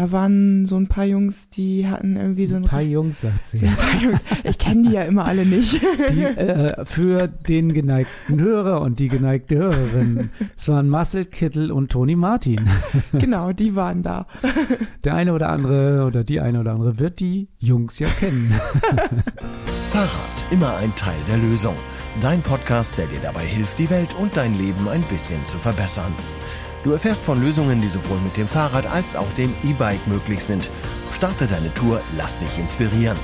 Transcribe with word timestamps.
Da 0.00 0.12
waren 0.12 0.64
so 0.64 0.76
ein 0.76 0.86
paar 0.86 1.04
Jungs, 1.04 1.50
die 1.50 1.86
hatten 1.86 2.16
irgendwie 2.16 2.46
so 2.46 2.56
ein 2.56 2.62
paar 2.62 2.80
Jungs, 2.80 3.20
sagt 3.20 3.44
sie. 3.44 3.58
Ein 3.66 3.76
paar 3.76 4.00
Jungs. 4.00 4.20
Ich 4.44 4.56
kenne 4.56 4.88
die 4.88 4.94
ja 4.94 5.02
immer 5.02 5.26
alle 5.26 5.44
nicht. 5.44 5.78
Die, 6.08 6.22
äh, 6.22 6.86
für 6.86 7.28
den 7.28 7.74
geneigten 7.74 8.40
Hörer 8.40 8.80
und 8.80 8.98
die 8.98 9.08
geneigte 9.08 9.56
Hörerin. 9.56 10.30
Es 10.56 10.68
waren 10.68 10.88
Marcel 10.88 11.26
Kittel 11.26 11.70
und 11.70 11.92
Toni 11.92 12.16
Martin. 12.16 12.66
Genau, 13.12 13.52
die 13.52 13.76
waren 13.76 14.02
da. 14.02 14.26
Der 15.04 15.14
eine 15.14 15.34
oder 15.34 15.50
andere 15.50 16.06
oder 16.06 16.24
die 16.24 16.40
eine 16.40 16.60
oder 16.60 16.72
andere 16.72 16.98
wird 16.98 17.20
die 17.20 17.48
Jungs 17.58 17.98
ja 17.98 18.08
kennen. 18.08 18.54
Fahrrad, 19.90 20.46
immer 20.50 20.76
ein 20.78 20.94
Teil 20.94 21.18
der 21.28 21.36
Lösung. 21.36 21.74
Dein 22.22 22.40
Podcast, 22.40 22.96
der 22.96 23.06
dir 23.06 23.20
dabei 23.20 23.44
hilft, 23.44 23.78
die 23.78 23.90
Welt 23.90 24.14
und 24.14 24.36
dein 24.36 24.56
Leben 24.56 24.88
ein 24.88 25.02
bisschen 25.02 25.44
zu 25.44 25.58
verbessern. 25.58 26.12
Du 26.82 26.92
erfährst 26.92 27.26
von 27.26 27.42
Lösungen, 27.42 27.82
die 27.82 27.88
sowohl 27.88 28.18
mit 28.20 28.38
dem 28.38 28.48
Fahrrad 28.48 28.86
als 28.86 29.14
auch 29.14 29.30
dem 29.34 29.52
E-Bike 29.64 30.06
möglich 30.06 30.42
sind. 30.42 30.70
Starte 31.12 31.46
deine 31.46 31.72
Tour, 31.74 32.00
lass 32.16 32.38
dich 32.38 32.58
inspirieren. 32.58 33.18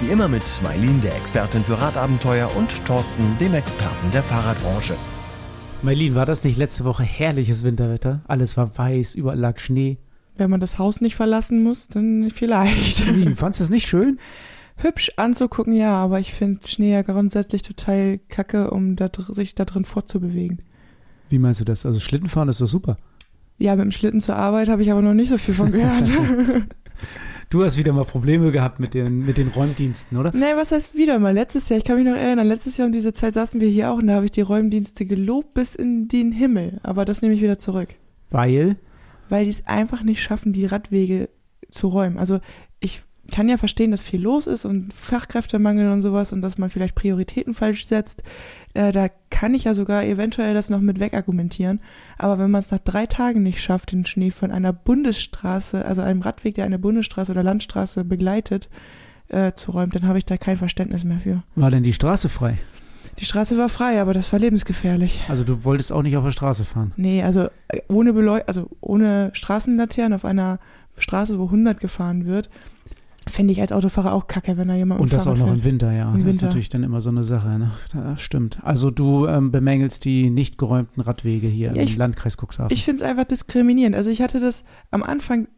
Wie 0.00 0.10
immer 0.10 0.28
mit 0.28 0.60
Mailin, 0.62 0.98
der 1.02 1.14
Expertin 1.16 1.62
für 1.62 1.78
Radabenteuer, 1.78 2.50
und 2.56 2.82
Thorsten, 2.86 3.36
dem 3.38 3.52
Experten 3.52 4.10
der 4.12 4.22
Fahrradbranche. 4.22 4.94
Mailin, 5.82 6.14
war 6.14 6.24
das 6.24 6.42
nicht 6.42 6.56
letzte 6.56 6.86
Woche 6.86 7.02
herrliches 7.02 7.64
Winterwetter? 7.64 8.22
Alles 8.28 8.56
war 8.56 8.78
weiß, 8.78 9.14
überall 9.14 9.38
lag 9.38 9.58
Schnee. 9.58 9.98
Wenn 10.38 10.48
man 10.48 10.60
das 10.60 10.78
Haus 10.78 11.02
nicht 11.02 11.16
verlassen 11.16 11.62
muss, 11.62 11.88
dann 11.88 12.30
vielleicht. 12.30 13.06
Wie, 13.14 13.34
fandest 13.34 13.60
du 13.60 13.64
es 13.64 13.70
nicht 13.70 13.88
schön? 13.88 14.20
Hübsch 14.76 15.12
anzugucken, 15.16 15.74
ja, 15.74 15.96
aber 15.96 16.18
ich 16.18 16.32
finde 16.32 16.66
Schnee 16.66 16.92
ja 16.92 17.02
grundsätzlich 17.02 17.60
total 17.60 18.20
kacke, 18.30 18.70
um 18.70 18.96
da, 18.96 19.10
sich 19.28 19.54
da 19.54 19.66
drin 19.66 19.84
fortzubewegen. 19.84 20.62
Wie 21.32 21.38
meinst 21.38 21.60
du 21.60 21.64
das? 21.64 21.86
Also 21.86 21.98
Schlittenfahren 21.98 22.50
ist 22.50 22.60
doch 22.60 22.66
super. 22.66 22.98
Ja, 23.58 23.74
mit 23.74 23.84
dem 23.84 23.90
Schlitten 23.90 24.20
zur 24.20 24.36
Arbeit 24.36 24.68
habe 24.68 24.82
ich 24.82 24.92
aber 24.92 25.00
noch 25.00 25.14
nicht 25.14 25.30
so 25.30 25.38
viel 25.38 25.54
von 25.54 25.72
gehört. 25.72 26.10
du 27.50 27.64
hast 27.64 27.78
wieder 27.78 27.94
mal 27.94 28.04
Probleme 28.04 28.52
gehabt 28.52 28.80
mit 28.80 28.92
den, 28.92 29.24
mit 29.24 29.38
den 29.38 29.48
Räumdiensten, 29.48 30.18
oder? 30.18 30.30
Nee, 30.34 30.56
was 30.56 30.72
heißt 30.72 30.94
wieder 30.94 31.18
mal? 31.18 31.32
Letztes 31.32 31.70
Jahr, 31.70 31.78
ich 31.78 31.84
kann 31.84 31.96
mich 31.96 32.04
noch 32.04 32.14
erinnern, 32.14 32.46
letztes 32.46 32.76
Jahr 32.76 32.84
um 32.84 32.92
diese 32.92 33.14
Zeit 33.14 33.32
saßen 33.32 33.62
wir 33.62 33.68
hier 33.68 33.90
auch 33.90 33.96
und 33.96 34.08
da 34.08 34.14
habe 34.16 34.26
ich 34.26 34.30
die 34.30 34.42
Räumdienste 34.42 35.06
gelobt 35.06 35.54
bis 35.54 35.74
in 35.74 36.06
den 36.06 36.32
Himmel. 36.32 36.80
Aber 36.82 37.06
das 37.06 37.22
nehme 37.22 37.34
ich 37.34 37.40
wieder 37.40 37.58
zurück. 37.58 37.88
Weil? 38.30 38.76
Weil 39.30 39.44
die 39.44 39.50
es 39.50 39.66
einfach 39.66 40.02
nicht 40.02 40.22
schaffen, 40.22 40.52
die 40.52 40.66
Radwege 40.66 41.30
zu 41.70 41.88
räumen. 41.88 42.18
Also 42.18 42.40
ich 42.78 43.04
kann 43.32 43.48
ja 43.48 43.56
verstehen, 43.56 43.90
dass 43.90 44.00
viel 44.02 44.20
los 44.20 44.46
ist 44.46 44.64
und 44.64 44.92
Fachkräftemangel 44.92 45.90
und 45.90 46.02
sowas 46.02 46.32
und 46.32 46.42
dass 46.42 46.58
man 46.58 46.70
vielleicht 46.70 46.94
Prioritäten 46.94 47.54
falsch 47.54 47.86
setzt. 47.86 48.22
Äh, 48.74 48.92
da 48.92 49.08
kann 49.30 49.54
ich 49.54 49.64
ja 49.64 49.74
sogar 49.74 50.04
eventuell 50.04 50.54
das 50.54 50.70
noch 50.70 50.80
mit 50.80 51.00
wegargumentieren. 51.00 51.80
Aber 52.18 52.38
wenn 52.38 52.50
man 52.50 52.60
es 52.60 52.70
nach 52.70 52.78
drei 52.78 53.06
Tagen 53.06 53.42
nicht 53.42 53.62
schafft, 53.62 53.92
den 53.92 54.04
Schnee 54.04 54.30
von 54.30 54.50
einer 54.50 54.72
Bundesstraße, 54.72 55.84
also 55.84 56.02
einem 56.02 56.20
Radweg, 56.20 56.54
der 56.54 56.66
eine 56.66 56.78
Bundesstraße 56.78 57.32
oder 57.32 57.42
Landstraße 57.42 58.04
begleitet, 58.04 58.68
äh, 59.28 59.52
zu 59.54 59.70
räumen, 59.70 59.92
dann 59.92 60.06
habe 60.06 60.18
ich 60.18 60.26
da 60.26 60.36
kein 60.36 60.58
Verständnis 60.58 61.02
mehr 61.02 61.18
für. 61.18 61.42
War 61.56 61.70
denn 61.70 61.82
die 61.82 61.94
Straße 61.94 62.28
frei? 62.28 62.58
Die 63.18 63.24
Straße 63.24 63.58
war 63.58 63.68
frei, 63.68 64.00
aber 64.00 64.14
das 64.14 64.32
war 64.32 64.38
lebensgefährlich. 64.38 65.22
Also 65.28 65.44
du 65.44 65.64
wolltest 65.64 65.90
auch 65.90 66.02
nicht 66.02 66.16
auf 66.16 66.24
der 66.24 66.32
Straße 66.32 66.64
fahren? 66.64 66.92
Nee, 66.96 67.22
also 67.22 67.48
äh, 67.68 67.80
ohne 67.88 68.12
Beleu 68.12 68.40
also 68.46 68.68
ohne 68.80 69.30
Straßenlaternen 69.32 70.12
auf 70.12 70.24
einer 70.24 70.58
Straße, 70.98 71.38
wo 71.38 71.44
100 71.44 71.80
gefahren 71.80 72.26
wird, 72.26 72.50
Fände 73.32 73.52
ich 73.52 73.60
als 73.62 73.72
Autofahrer 73.72 74.12
auch 74.12 74.26
kacke, 74.26 74.56
wenn 74.58 74.68
da 74.68 74.74
jemand 74.74 75.00
Und 75.00 75.10
das 75.12 75.24
Fahrrad 75.24 75.38
auch 75.38 75.40
noch 75.40 75.52
fährt. 75.52 75.58
im 75.60 75.64
Winter, 75.64 75.90
ja. 75.92 76.04
Im 76.04 76.12
das 76.12 76.18
Winter. 76.18 76.30
ist 76.30 76.42
natürlich 76.42 76.68
dann 76.68 76.82
immer 76.84 77.00
so 77.00 77.08
eine 77.08 77.24
Sache. 77.24 77.48
Ne? 77.58 77.70
Das 77.94 78.20
stimmt. 78.20 78.58
Also 78.62 78.90
du 78.90 79.26
ähm, 79.26 79.50
bemängelst 79.50 80.04
die 80.04 80.28
nicht 80.28 80.58
geräumten 80.58 81.00
Radwege 81.00 81.48
hier 81.48 81.68
Ja, 81.68 81.80
im 81.80 81.88
ich- 81.88 81.96
Landkreis 81.96 82.36
Cuxhaven. 82.36 82.72
Ich 82.72 82.84
finde 82.84 83.02
es 83.02 83.08
einfach 83.10 83.24
diskriminierend. 83.24 83.96
Also 83.96 84.10
ich 84.10 84.20
hatte 84.20 84.38
das 84.38 84.64
am 84.90 85.02
Anfang, 85.02 85.48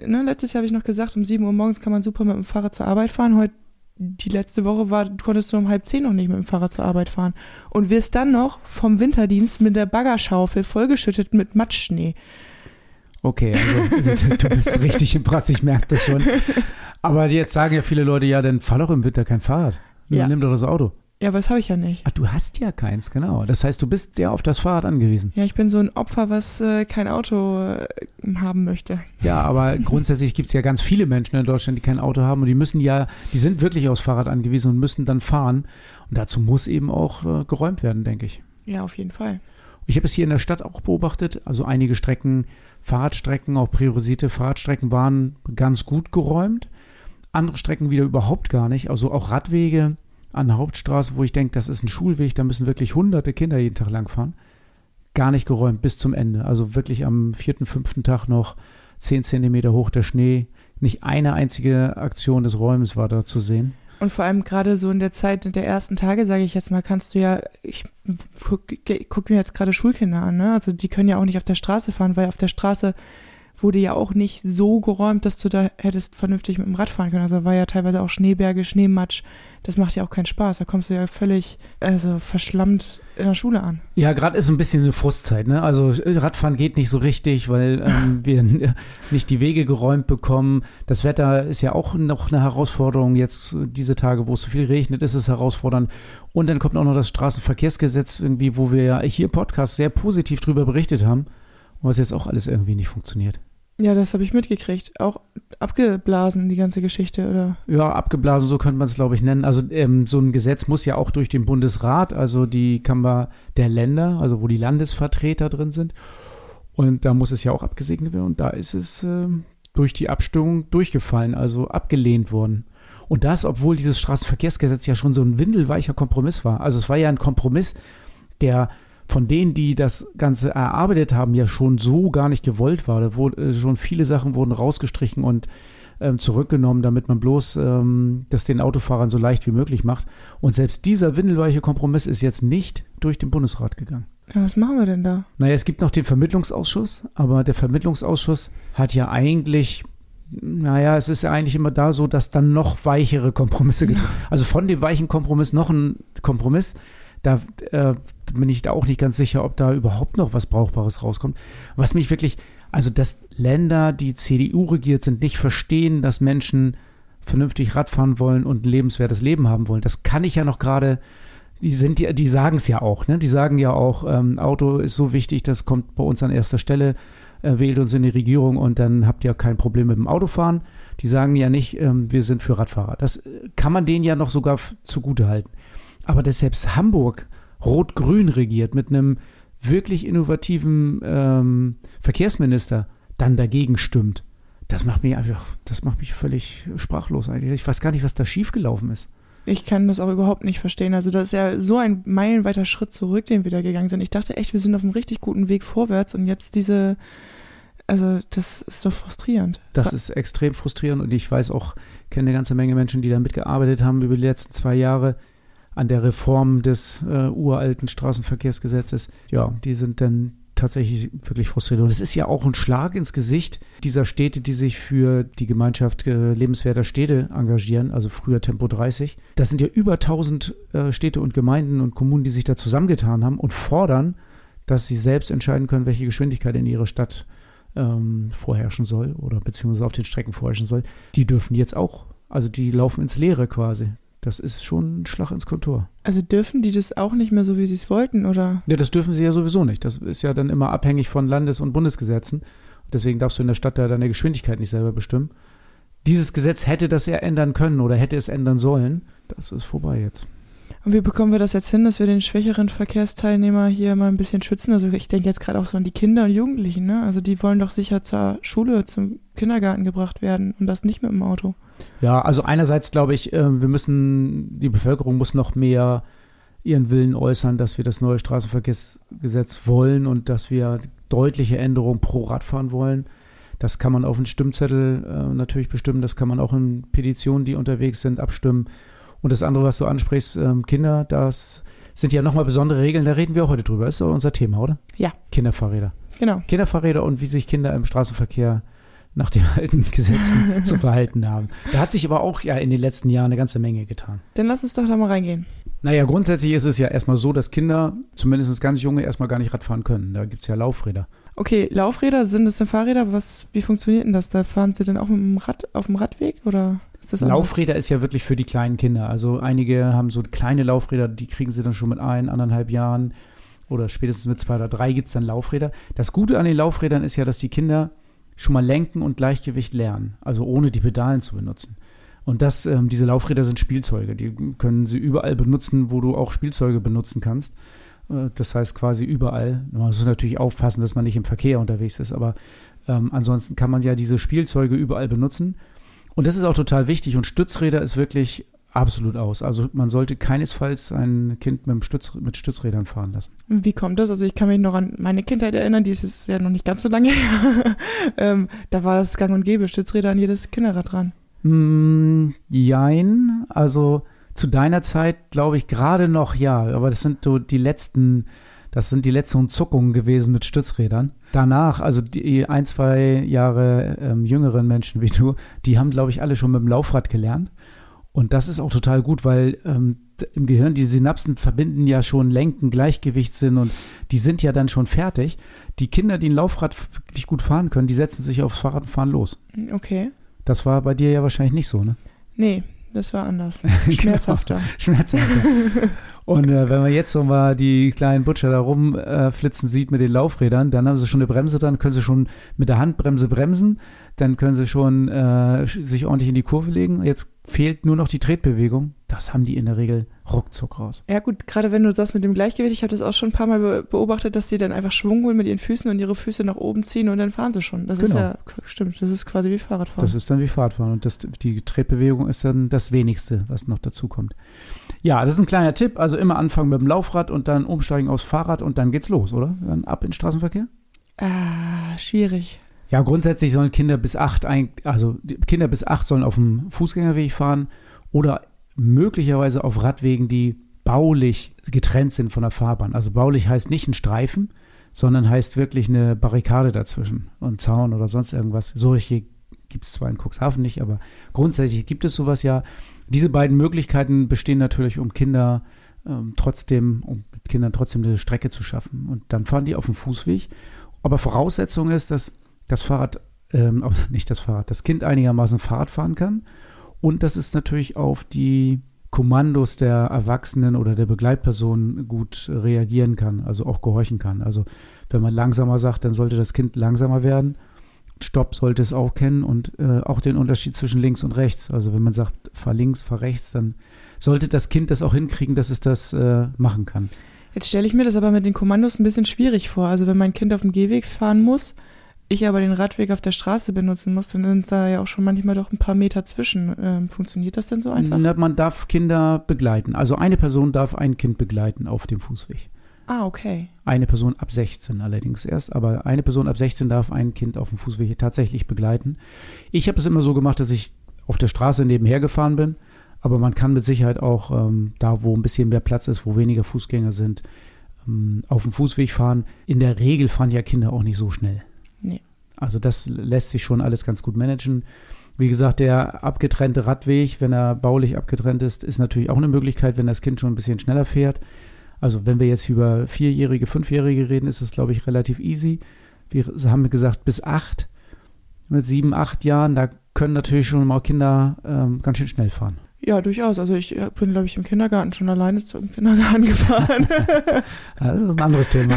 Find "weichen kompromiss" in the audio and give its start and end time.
154.80-155.52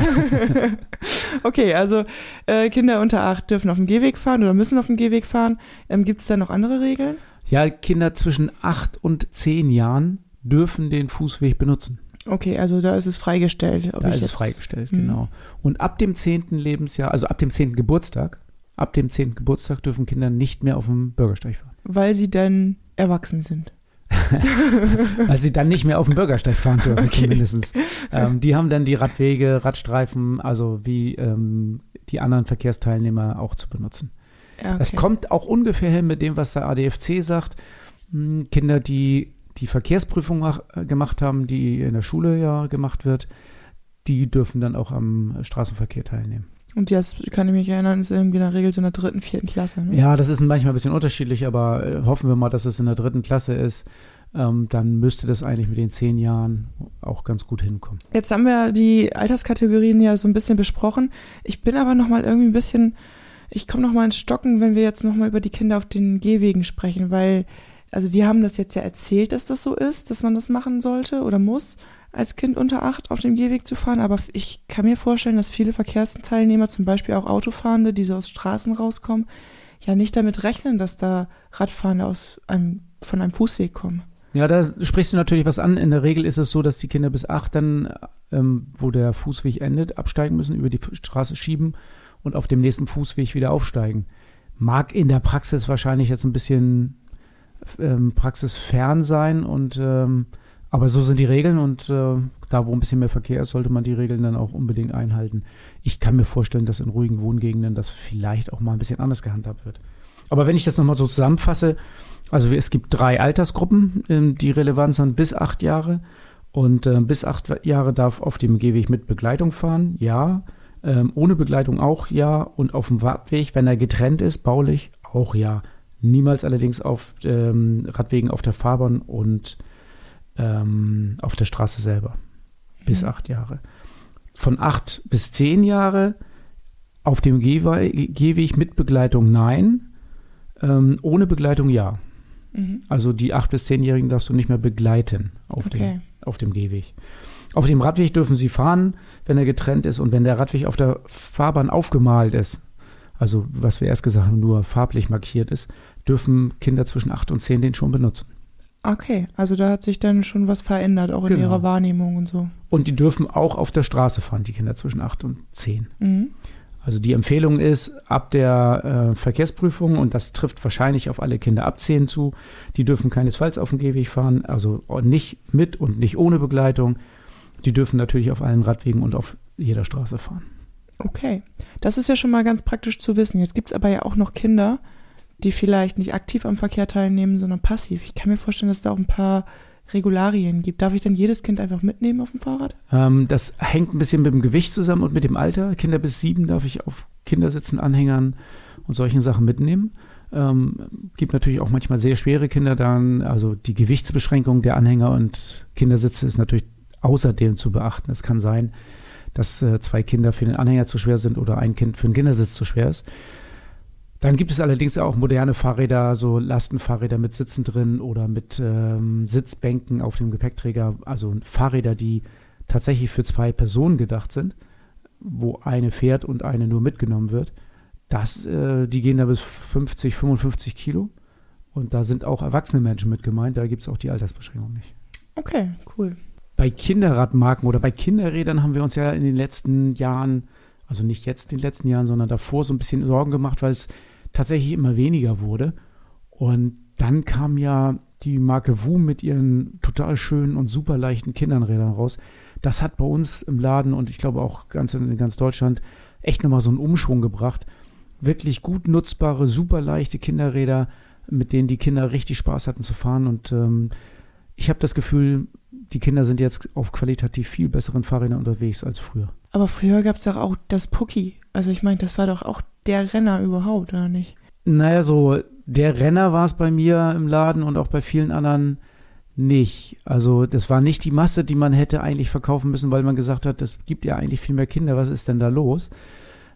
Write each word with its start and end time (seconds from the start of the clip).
okay, 1.44 1.76
also 1.76 2.06
äh, 2.48 2.70
Kinder 2.70 3.02
unter 3.02 3.22
acht 3.22 3.52
dürfen 3.52 3.70
auf 3.70 3.78
dem 3.78 3.86
Gehweg 3.86 4.18
fahren 4.18 4.42
oder 4.42 4.54
müssen 4.54 4.78
auf 4.80 4.88
dem 4.88 4.98
Gehweg 4.98 5.26
fahren. 5.26 5.60
Ähm, 5.90 6.06
Gibt 6.06 6.22
es 6.22 6.28
da 6.28 6.38
noch 6.38 6.50
andere 6.50 6.82
Regeln? 6.82 7.18
Ja, 7.46 7.70
Kinder 7.70 8.14
zwischen 8.14 8.52
acht 8.62 8.98
und 9.04 9.32
zehn 9.34 9.70
Jahren 9.70 10.20
dürfen 10.42 10.90
den 10.90 11.10
Fußweg 11.10 11.58
benutzen. 11.58 12.00
Okay, 12.30 12.58
also 12.58 12.82
da 12.82 12.96
ist 12.96 13.06
es 13.06 13.18
freigestellt. 13.18 13.92
da 13.94 14.10
ist 14.10 14.22
es 14.22 14.32
freigestellt, 14.32 14.92
mhm. 14.92 14.98
genau. 14.98 15.28
Und 15.62 15.82
ab 15.82 15.98
dem 15.98 16.16
zehnten 16.16 16.58
Lebensjahr, 16.58 17.12
also 17.12 17.28
ab 17.28 17.38
dem 17.40 17.52
zehnten 17.52 17.76
Geburtstag, 17.76 18.40
ab 18.76 18.94
dem 18.94 19.10
zehnten 19.10 19.36
Geburtstag 19.36 19.82
dürfen 19.84 20.06
Kinder 20.06 20.30
nicht 20.30 20.64
mehr 20.64 20.78
auf 20.78 20.86
dem 20.86 21.12
Bürgersteig 21.12 21.56
fahren. 21.58 21.76
Weil 21.84 22.16
sie 22.16 22.30
dann 22.30 22.78
erwachsen 22.96 23.42
sind. 23.44 23.74
Weil 25.28 25.38
sie 25.38 25.54
dann 25.54 25.68
nicht 25.68 25.86
mehr 25.86 26.00
auf 26.00 26.08
dem 26.08 26.16
Bürgersteig 26.16 26.56
fahren 26.56 26.82
dürfen, 26.84 27.06
okay. 27.06 27.22
zumindest. 27.22 27.76
Ähm, 28.12 28.40
die 28.40 28.56
haben 28.56 28.70
dann 28.70 28.86
die 28.86 28.96
Radwege, 28.96 29.64
Radstreifen, 29.64 30.42
also 30.42 30.80
wie 30.84 31.16
ähm, 31.16 31.82
die 32.10 32.20
anderen 32.20 32.46
Verkehrsteilnehmer 32.46 33.40
auch 33.40 33.56
zu 33.56 33.70
benutzen. 33.70 34.12
Okay. 34.60 34.76
Das 34.78 34.94
kommt 34.94 35.32
auch 35.32 35.46
ungefähr 35.46 35.92
hin 35.92 36.08
mit 36.08 36.22
dem, 36.22 36.38
was 36.38 36.54
der 36.54 36.68
ADFC 36.68 37.22
sagt. 37.24 37.56
Hm, 38.12 38.48
Kinder, 38.52 38.80
die 38.80 39.34
die 39.60 39.68
Verkehrsprüfung 39.68 40.40
mach, 40.40 40.62
äh, 40.74 40.86
gemacht 40.86 41.22
haben, 41.22 41.48
die 41.48 41.82
in 41.82 41.94
der 41.94 42.02
Schule 42.02 42.40
ja 42.40 42.68
gemacht 42.68 43.06
wird, 43.06 43.28
die 44.08 44.30
dürfen 44.30 44.62
dann 44.62 44.76
auch 44.76 44.92
am 44.92 45.38
Straßenverkehr 45.42 46.04
teilnehmen. 46.04 46.48
Und 46.76 46.92
das 46.92 47.16
kann 47.32 47.48
ich 47.48 47.54
mich 47.54 47.70
erinnern, 47.70 48.00
ist 48.00 48.12
irgendwie 48.12 48.38
in 48.38 48.44
der 48.44 48.54
Regel 48.54 48.72
so 48.72 48.80
in 48.80 48.84
der 48.84 48.92
dritten, 48.92 49.22
vierten 49.22 49.48
Klasse. 49.48 49.82
Ne? 49.82 49.96
Ja, 49.98 50.16
das 50.16 50.30
ist 50.30 50.40
manchmal 50.40 50.72
ein 50.72 50.76
bisschen 50.76 50.94
unterschiedlich, 50.94 51.48
aber 51.48 51.86
äh, 51.86 52.02
hoffen 52.06 52.30
wir 52.30 52.36
mal, 52.36 52.50
dass 52.50 52.66
es 52.66 52.80
in 52.80 52.86
der 52.86 52.96
dritten 52.96 53.22
Klasse 53.22 53.54
ist. 53.54 53.86
Ähm, 54.36 54.68
dann 54.70 55.00
müsste 55.00 55.26
das 55.26 55.42
eigentlich 55.42 55.68
mit 55.68 55.80
den 55.80 55.90
zehn 55.90 56.20
Jahren 56.20 56.68
auch 57.02 57.24
ganz 57.24 57.48
gut 57.48 57.64
hinkommen. 57.64 58.00
Jetzt 58.14 58.30
haben 58.30 58.44
wir 58.44 58.72
die 58.72 59.16
Alterskategorien 59.16 60.00
ja 60.02 60.16
so 60.18 60.28
ein 60.28 60.34
bisschen 60.34 60.56
besprochen. 60.56 61.12
Ich 61.44 61.62
bin 61.62 61.76
aber 61.76 61.96
noch 61.96 62.08
mal 62.08 62.24
irgendwie 62.24 62.48
ein 62.48 62.54
bisschen, 62.54 62.96
ich 63.50 63.68
komme 63.68 63.82
noch 63.82 63.94
mal 63.94 64.06
ins 64.06 64.18
Stocken, 64.18 64.62
wenn 64.62 64.76
wir 64.76 64.84
jetzt 64.84 65.04
noch 65.04 65.16
mal 65.16 65.28
über 65.28 65.42
die 65.42 65.50
Kinder 65.50 65.78
auf 65.78 65.86
den 65.86 66.20
Gehwegen 66.20 66.64
sprechen, 66.64 67.10
weil 67.10 67.46
also 67.92 68.14
wir 68.14 68.28
haben 68.28 68.42
das 68.42 68.58
jetzt 68.58 68.76
ja 68.76 68.82
erzählt, 68.82 69.32
dass 69.32 69.46
das 69.46 69.64
so 69.64 69.76
ist, 69.76 70.12
dass 70.12 70.24
man 70.24 70.36
das 70.36 70.50
machen 70.50 70.82
sollte 70.82 71.24
oder 71.24 71.40
muss 71.40 71.78
als 72.12 72.36
Kind 72.36 72.58
unter 72.58 72.84
acht 72.84 73.12
auf 73.12 73.20
dem 73.20 73.36
Gehweg 73.36 73.68
zu 73.68 73.76
fahren. 73.76 74.00
Aber 74.00 74.18
ich 74.34 74.62
kann 74.68 74.86
mir 74.86 74.98
vorstellen, 74.98 75.38
dass 75.38 75.50
viele 75.50 75.74
Verkehrsteilnehmer, 75.74 76.68
zum 76.68 76.86
Beispiel 76.86 77.16
auch 77.16 77.26
Autofahrende, 77.26 77.94
die 77.94 78.04
so 78.04 78.16
aus 78.16 78.30
Straßen 78.30 78.74
rauskommen, 78.74 79.28
ja 79.82 79.96
nicht 79.96 80.16
damit 80.16 80.44
rechnen, 80.44 80.78
dass 80.78 80.98
da 80.98 81.30
Radfahrende 81.52 82.06
aus 82.06 82.42
einem, 82.48 82.82
von 83.02 83.22
einem 83.22 83.32
Fußweg 83.32 83.74
kommen. 83.74 84.04
Ja, 84.34 84.48
da 84.48 84.64
sprichst 84.64 85.14
du 85.14 85.18
natürlich 85.18 85.46
was 85.46 85.60
an. 85.60 85.78
In 85.78 85.92
der 85.92 86.04
Regel 86.04 86.26
ist 86.26 86.38
es 86.38 86.52
so, 86.52 86.62
dass 86.62 86.78
die 86.78 86.88
Kinder 86.88 87.10
bis 87.10 87.28
acht 87.28 87.56
dann, 87.56 87.92
ähm, 88.32 88.68
wo 88.78 88.92
der 88.92 89.14
Fußweg 89.14 89.62
endet, 89.62 89.98
absteigen 89.98 90.36
müssen, 90.36 90.56
über 90.56 90.70
die 90.70 90.80
Straße 90.92 91.36
schieben 91.36 91.74
und 92.22 92.36
auf 92.36 92.48
dem 92.48 92.62
nächsten 92.62 92.86
Fußweg 92.86 93.34
wieder 93.34 93.52
aufsteigen. 93.52 94.06
Mag 94.58 94.94
in 94.94 95.08
der 95.08 95.20
Praxis 95.20 95.70
wahrscheinlich 95.70 96.10
jetzt 96.10 96.26
ein 96.26 96.34
bisschen 96.34 97.00
ähm, 97.80 98.14
praxisfern 98.14 99.04
sein 99.04 99.44
und 99.44 99.80
ähm, 99.82 100.28
aber 100.72 100.88
so 100.88 101.02
sind 101.02 101.20
die 101.20 101.26
Regeln 101.26 101.58
und 101.58 101.90
äh, 101.90 102.16
da, 102.50 102.66
wo 102.66 102.74
ein 102.74 102.80
bisschen 102.80 103.00
mehr 103.00 103.10
Verkehr 103.10 103.42
ist, 103.42 103.50
sollte 103.50 103.72
man 103.72 103.84
die 103.84 103.94
Regeln 103.94 104.22
dann 104.22 104.36
auch 104.36 104.54
unbedingt 104.54 104.94
einhalten. 104.94 105.44
Ich 105.82 106.00
kann 106.00 106.16
mir 106.16 106.26
vorstellen, 106.26 106.66
dass 106.66 106.80
in 106.80 106.90
ruhigen 106.90 107.22
Wohngegenden 107.22 107.74
das 107.76 107.90
vielleicht 107.90 108.54
auch 108.54 108.60
mal 108.60 108.74
ein 108.74 108.80
bisschen 108.80 109.00
anders 109.00 109.24
gehandhabt 109.24 109.66
wird. 109.66 109.80
Aber 110.30 110.46
wenn 110.46 110.56
ich 110.56 110.64
das 110.64 110.78
nochmal 110.78 110.98
so 110.98 111.08
zusammenfasse, 111.08 111.76
also 112.30 112.52
es 112.52 112.70
gibt 112.70 112.88
drei 112.90 113.20
Altersgruppen, 113.20 114.04
ähm, 114.10 114.36
die 114.36 114.52
relevant 114.52 114.96
sind 114.96 115.16
bis 115.16 115.34
acht 115.34 115.64
Jahre. 115.64 116.02
Und 116.52 116.88
äh, 116.88 117.00
bis 117.02 117.26
acht 117.26 117.66
Jahre 117.66 117.94
darf 117.94 118.22
auf 118.22 118.38
dem 118.38 118.58
Gehweg 118.58 118.90
mit 118.90 119.08
Begleitung 119.08 119.52
fahren, 119.52 119.96
ja. 120.00 120.44
Ähm, 120.82 121.12
ohne 121.14 121.36
Begleitung 121.36 121.80
auch 121.80 122.08
ja. 122.08 122.42
Und 122.42 122.74
auf 122.74 122.88
dem 122.88 122.98
Radweg, 122.98 123.54
wenn 123.54 123.68
er 123.68 123.78
getrennt 123.78 124.22
ist, 124.22 124.40
baulich, 124.40 124.92
auch 125.04 125.36
ja. 125.36 125.62
Niemals 126.02 126.44
allerdings 126.44 126.82
auf 126.82 127.14
ähm, 127.24 127.86
Radwegen 127.88 128.32
auf 128.32 128.42
der 128.42 128.54
Fahrbahn 128.54 129.00
und 129.00 129.58
ähm, 130.38 131.18
auf 131.22 131.36
der 131.36 131.46
Straße 131.46 131.82
selber. 131.82 132.16
Bis 132.86 133.02
mhm. 133.02 133.10
acht 133.10 133.30
Jahre. 133.30 133.60
Von 134.34 134.60
acht 134.60 135.02
bis 135.10 135.32
zehn 135.32 135.64
Jahre 135.64 136.16
auf 137.04 137.22
dem 137.22 137.40
Gehwe 137.40 137.90
Gehweg 137.90 138.58
mit 138.58 138.76
Begleitung 138.76 139.32
nein. 139.32 139.90
Ähm, 140.62 140.98
ohne 141.02 141.28
Begleitung 141.28 141.70
ja. 141.70 142.00
Mhm. 142.54 142.84
Also 142.88 143.14
die 143.14 143.34
acht 143.34 143.52
bis 143.52 143.66
zehnjährigen 143.66 144.10
darfst 144.10 144.30
du 144.30 144.34
nicht 144.34 144.50
mehr 144.50 144.58
begleiten 144.58 145.32
auf, 145.48 145.66
okay. 145.66 145.78
dem, 145.78 146.02
auf 146.22 146.38
dem 146.38 146.54
Gehweg. 146.54 146.94
Auf 147.54 147.66
dem 147.66 147.82
Radweg 147.82 148.14
dürfen 148.14 148.36
sie 148.36 148.50
fahren, 148.50 148.96
wenn 149.26 149.38
er 149.38 149.46
getrennt 149.46 149.86
ist 149.86 150.00
und 150.00 150.12
wenn 150.12 150.24
der 150.24 150.40
Radweg 150.40 150.66
auf 150.66 150.76
der 150.76 151.00
Fahrbahn 151.08 151.70
aufgemalt 151.70 152.36
ist, 152.36 152.62
also 153.18 153.46
was 153.52 153.82
wir 153.82 153.88
erst 153.88 154.04
gesagt 154.04 154.28
haben, 154.28 154.40
nur 154.40 154.64
farblich 154.64 155.10
markiert 155.10 155.52
ist, 155.52 155.72
dürfen 156.10 156.54
Kinder 156.60 156.86
zwischen 156.86 157.12
8 157.12 157.32
und 157.32 157.40
10 157.40 157.62
den 157.62 157.74
schon 157.74 157.92
benutzen. 157.92 158.28
Okay, 158.82 159.28
also 159.36 159.56
da 159.56 159.70
hat 159.70 159.84
sich 159.84 160.00
dann 160.00 160.24
schon 160.24 160.48
was 160.48 160.62
verändert, 160.62 161.12
auch 161.12 161.24
in 161.24 161.36
genau. 161.36 161.42
ihrer 161.42 161.64
Wahrnehmung 161.64 162.16
und 162.16 162.28
so. 162.28 162.50
Und 162.70 162.88
die 162.88 162.96
dürfen 162.96 163.30
auch 163.30 163.56
auf 163.56 163.72
der 163.72 163.84
Straße 163.84 164.22
fahren, 164.22 164.44
die 164.44 164.54
Kinder 164.54 164.76
zwischen 164.76 165.02
8 165.02 165.26
und 165.26 165.38
10. 165.52 165.88
Mhm. 166.00 166.30
Also 166.82 167.00
die 167.00 167.12
Empfehlung 167.12 167.60
ist, 167.60 167.94
ab 168.10 168.32
der 168.32 169.12
äh, 169.12 169.16
Verkehrsprüfung, 169.16 169.98
und 169.98 170.14
das 170.14 170.32
trifft 170.32 170.64
wahrscheinlich 170.64 171.10
auf 171.10 171.22
alle 171.22 171.38
Kinder 171.38 171.66
ab 171.66 171.80
10 171.80 172.08
zu, 172.08 172.34
die 172.78 172.86
dürfen 172.86 173.10
keinesfalls 173.10 173.58
auf 173.58 173.70
dem 173.70 173.80
Gehweg 173.80 174.08
fahren, 174.08 174.46
also 174.46 174.84
nicht 175.04 175.54
mit 175.54 175.76
und 175.76 176.00
nicht 176.00 176.18
ohne 176.18 176.40
Begleitung. 176.40 176.98
Die 177.66 177.74
dürfen 177.74 177.98
natürlich 177.98 178.32
auf 178.32 178.42
allen 178.42 178.64
Radwegen 178.64 179.04
und 179.04 179.14
auf 179.14 179.36
jeder 179.58 179.84
Straße 179.84 180.18
fahren. 180.18 180.44
Okay, 181.00 181.44
das 181.82 181.98
ist 181.98 182.08
ja 182.08 182.16
schon 182.16 182.32
mal 182.32 182.46
ganz 182.46 182.62
praktisch 182.62 183.00
zu 183.00 183.18
wissen. 183.18 183.40
Jetzt 183.40 183.56
gibt 183.56 183.70
es 183.70 183.74
aber 183.74 183.90
ja 183.90 184.04
auch 184.04 184.16
noch 184.16 184.34
Kinder, 184.34 184.80
die 185.44 185.52
vielleicht 185.52 185.98
nicht 185.98 186.14
aktiv 186.14 186.46
am 186.46 186.58
Verkehr 186.58 186.88
teilnehmen, 186.88 187.40
sondern 187.40 187.60
passiv. 187.60 188.04
Ich 188.04 188.16
kann 188.16 188.30
mir 188.30 188.38
vorstellen, 188.38 188.70
dass 188.70 188.82
da 188.82 188.92
auch 188.92 188.98
ein 188.98 189.06
paar 189.06 189.46
Regularien 189.94 190.62
gibt. 190.62 190.82
Darf 190.82 190.94
ich 190.94 191.02
dann 191.02 191.16
jedes 191.16 191.44
Kind 191.44 191.60
einfach 191.60 191.82
mitnehmen 191.82 192.22
auf 192.22 192.32
dem 192.32 192.40
Fahrrad? 192.40 192.76
Ähm, 192.92 193.28
das 193.28 193.54
hängt 193.58 193.94
ein 193.94 194.00
bisschen 194.00 194.22
mit 194.22 194.34
dem 194.34 194.42
Gewicht 194.42 194.74
zusammen 194.74 195.04
und 195.04 195.14
mit 195.14 195.24
dem 195.24 195.38
Alter. 195.38 195.76
Kinder 195.76 195.98
bis 195.98 196.20
sieben 196.20 196.48
darf 196.48 196.66
ich 196.66 196.86
auf 196.86 197.08
Kindersitzen, 197.26 197.80
Anhängern 197.80 198.36
und 198.88 198.94
solchen 198.94 199.22
Sachen 199.22 199.46
mitnehmen. 199.46 199.92
Ähm, 200.32 201.12
gibt 201.18 201.34
natürlich 201.34 201.60
auch 201.60 201.70
manchmal 201.70 202.00
sehr 202.00 202.16
schwere 202.16 202.50
Kinder 202.50 202.76
dann. 202.76 203.22
Also 203.22 203.56
die 203.56 203.74
Gewichtsbeschränkung 203.74 204.62
der 204.62 204.78
Anhänger 204.78 205.12
und 205.12 205.66
Kindersitze 205.76 206.28
ist 206.28 206.38
natürlich 206.38 206.66
außerdem 207.02 207.56
zu 207.56 207.72
beachten. 207.72 208.12
Es 208.12 208.24
kann 208.24 208.40
sein, 208.40 208.74
dass 209.34 209.62
äh, 209.62 209.80
zwei 209.80 210.04
Kinder 210.04 210.34
für 210.34 210.46
den 210.46 210.56
Anhänger 210.56 210.86
zu 210.86 210.98
schwer 210.98 211.18
sind 211.18 211.38
oder 211.38 211.58
ein 211.58 211.76
Kind 211.76 211.98
für 211.98 212.08
den 212.08 212.14
Kindersitz 212.14 212.54
zu 212.54 212.66
schwer 212.66 212.90
ist. 212.90 213.08
Dann 214.20 214.36
gibt 214.36 214.52
es 214.52 214.60
allerdings 214.60 214.98
auch 214.98 215.16
moderne 215.16 215.54
Fahrräder, 215.54 216.16
so 216.16 216.40
Lastenfahrräder 216.40 217.18
mit 217.18 217.34
Sitzen 217.34 217.64
drin 217.64 218.02
oder 218.02 218.28
mit 218.28 218.60
ähm, 218.60 219.28
Sitzbänken 219.30 220.02
auf 220.02 220.18
dem 220.18 220.30
Gepäckträger. 220.30 220.96
Also 221.06 221.36
Fahrräder, 221.44 221.96
die 221.96 222.24
tatsächlich 222.68 223.10
für 223.10 223.24
zwei 223.24 223.54
Personen 223.54 223.98
gedacht 223.98 224.34
sind, 224.34 224.56
wo 225.22 225.60
eine 225.64 225.92
fährt 225.92 226.26
und 226.26 226.44
eine 226.44 226.68
nur 226.68 226.82
mitgenommen 226.82 227.32
wird. 227.32 227.54
Das, 228.10 228.46
äh, 228.46 228.88
die 228.88 229.02
gehen 229.02 229.18
da 229.18 229.26
bis 229.26 229.40
50, 229.40 230.16
55 230.16 230.76
Kilo. 230.76 231.10
Und 231.74 231.94
da 231.94 232.04
sind 232.04 232.26
auch 232.26 232.42
erwachsene 232.42 232.82
Menschen 232.82 233.10
mit 233.10 233.24
gemeint. 233.24 233.56
Da 233.56 233.68
gibt 233.68 233.84
es 233.84 233.88
auch 233.88 233.98
die 233.98 234.10
Altersbeschränkung 234.10 234.74
nicht. 234.74 234.94
Okay, 235.36 235.70
cool. 235.98 236.18
Bei 236.58 236.70
Kinderradmarken 236.70 237.70
oder 237.70 237.80
bei 237.80 237.92
Kinderrädern 237.92 238.64
haben 238.64 238.74
wir 238.74 238.84
uns 238.84 238.96
ja 238.96 239.12
in 239.12 239.24
den 239.24 239.36
letzten 239.36 239.96
Jahren, 239.96 240.50
also 240.88 241.04
nicht 241.04 241.26
jetzt 241.26 241.54
in 241.54 241.60
den 241.60 241.62
letzten 241.62 241.88
Jahren, 241.88 242.06
sondern 242.06 242.28
davor 242.28 242.66
so 242.66 242.74
ein 242.74 242.80
bisschen 242.80 243.08
Sorgen 243.08 243.32
gemacht, 243.32 243.62
weil 243.62 243.72
es 243.72 243.88
tatsächlich 244.34 244.74
immer 244.74 244.96
weniger 244.96 245.40
wurde. 245.42 245.74
Und 246.30 246.78
dann 246.98 247.26
kam 247.26 247.58
ja 247.58 248.00
die 248.24 248.40
Marke 248.40 248.84
Woom 248.86 249.06
mit 249.06 249.24
ihren 249.24 249.80
total 249.82 250.16
schönen 250.18 250.58
und 250.58 250.68
super 250.68 250.98
leichten 250.98 251.34
Kindernrädern 251.34 251.94
raus. 251.94 252.18
Das 252.62 252.82
hat 252.82 252.98
bei 252.98 253.06
uns 253.06 253.42
im 253.42 253.60
Laden 253.60 253.94
und 253.94 254.10
ich 254.10 254.18
glaube 254.18 254.42
auch 254.42 254.68
ganz 254.68 254.94
in 254.94 255.16
ganz 255.18 255.38
Deutschland 255.38 255.82
echt 256.22 256.44
nochmal 256.44 256.60
so 256.60 256.70
einen 256.70 256.80
Umschwung 256.80 257.22
gebracht. 257.22 257.66
Wirklich 258.20 258.62
gut 258.62 258.88
nutzbare, 258.88 259.48
super 259.48 259.80
leichte 259.80 260.20
Kinderräder, 260.20 260.90
mit 261.30 261.54
denen 261.54 261.70
die 261.70 261.78
Kinder 261.78 262.12
richtig 262.12 262.38
Spaß 262.38 262.68
hatten 262.68 262.84
zu 262.84 262.94
fahren. 262.94 263.28
Und 263.28 263.54
ähm, 263.54 263.92
ich 264.58 264.70
habe 264.70 264.80
das 264.80 264.94
Gefühl, 264.94 265.48
die 265.72 266.00
Kinder 266.00 266.26
sind 266.26 266.42
jetzt 266.42 266.70
auf 266.76 266.92
qualitativ 266.92 267.48
viel 267.48 267.70
besseren 267.70 268.04
Fahrrädern 268.04 268.40
unterwegs 268.40 268.84
als 268.84 269.00
früher. 269.00 269.30
Aber 269.52 269.70
früher 269.70 270.04
gab 270.04 270.18
es 270.18 270.24
doch 270.24 270.36
auch 270.36 270.58
das 270.68 270.88
Pucki. 270.88 271.36
Also 271.54 271.72
ich 271.72 271.82
meine, 271.82 271.98
das 271.98 272.18
war 272.18 272.28
doch 272.28 272.42
auch 272.42 272.62
der 272.90 273.14
Renner 273.14 273.42
überhaupt, 273.42 273.94
oder 273.94 274.10
nicht? 274.10 274.36
Naja, 274.66 275.04
so 275.04 275.38
der 275.66 276.00
Renner 276.00 276.34
war 276.34 276.46
es 276.46 276.56
bei 276.56 276.72
mir 276.72 277.14
im 277.16 277.28
Laden 277.28 277.64
und 277.64 277.78
auch 277.78 277.88
bei 277.88 278.02
vielen 278.02 278.32
anderen 278.32 278.80
nicht. 279.36 279.98
Also 280.04 280.46
das 280.46 280.70
war 280.70 280.82
nicht 280.82 281.06
die 281.06 281.12
Masse, 281.12 281.44
die 281.44 281.56
man 281.56 281.72
hätte 281.72 282.02
eigentlich 282.02 282.30
verkaufen 282.30 282.72
müssen, 282.72 282.92
weil 282.92 283.04
man 283.04 283.16
gesagt 283.16 283.46
hat, 283.46 283.62
das 283.62 283.78
gibt 283.86 284.04
ja 284.04 284.16
eigentlich 284.16 284.42
viel 284.42 284.56
mehr 284.56 284.68
Kinder, 284.68 284.98
was 284.98 285.10
ist 285.10 285.28
denn 285.28 285.40
da 285.40 285.48
los? 285.48 285.92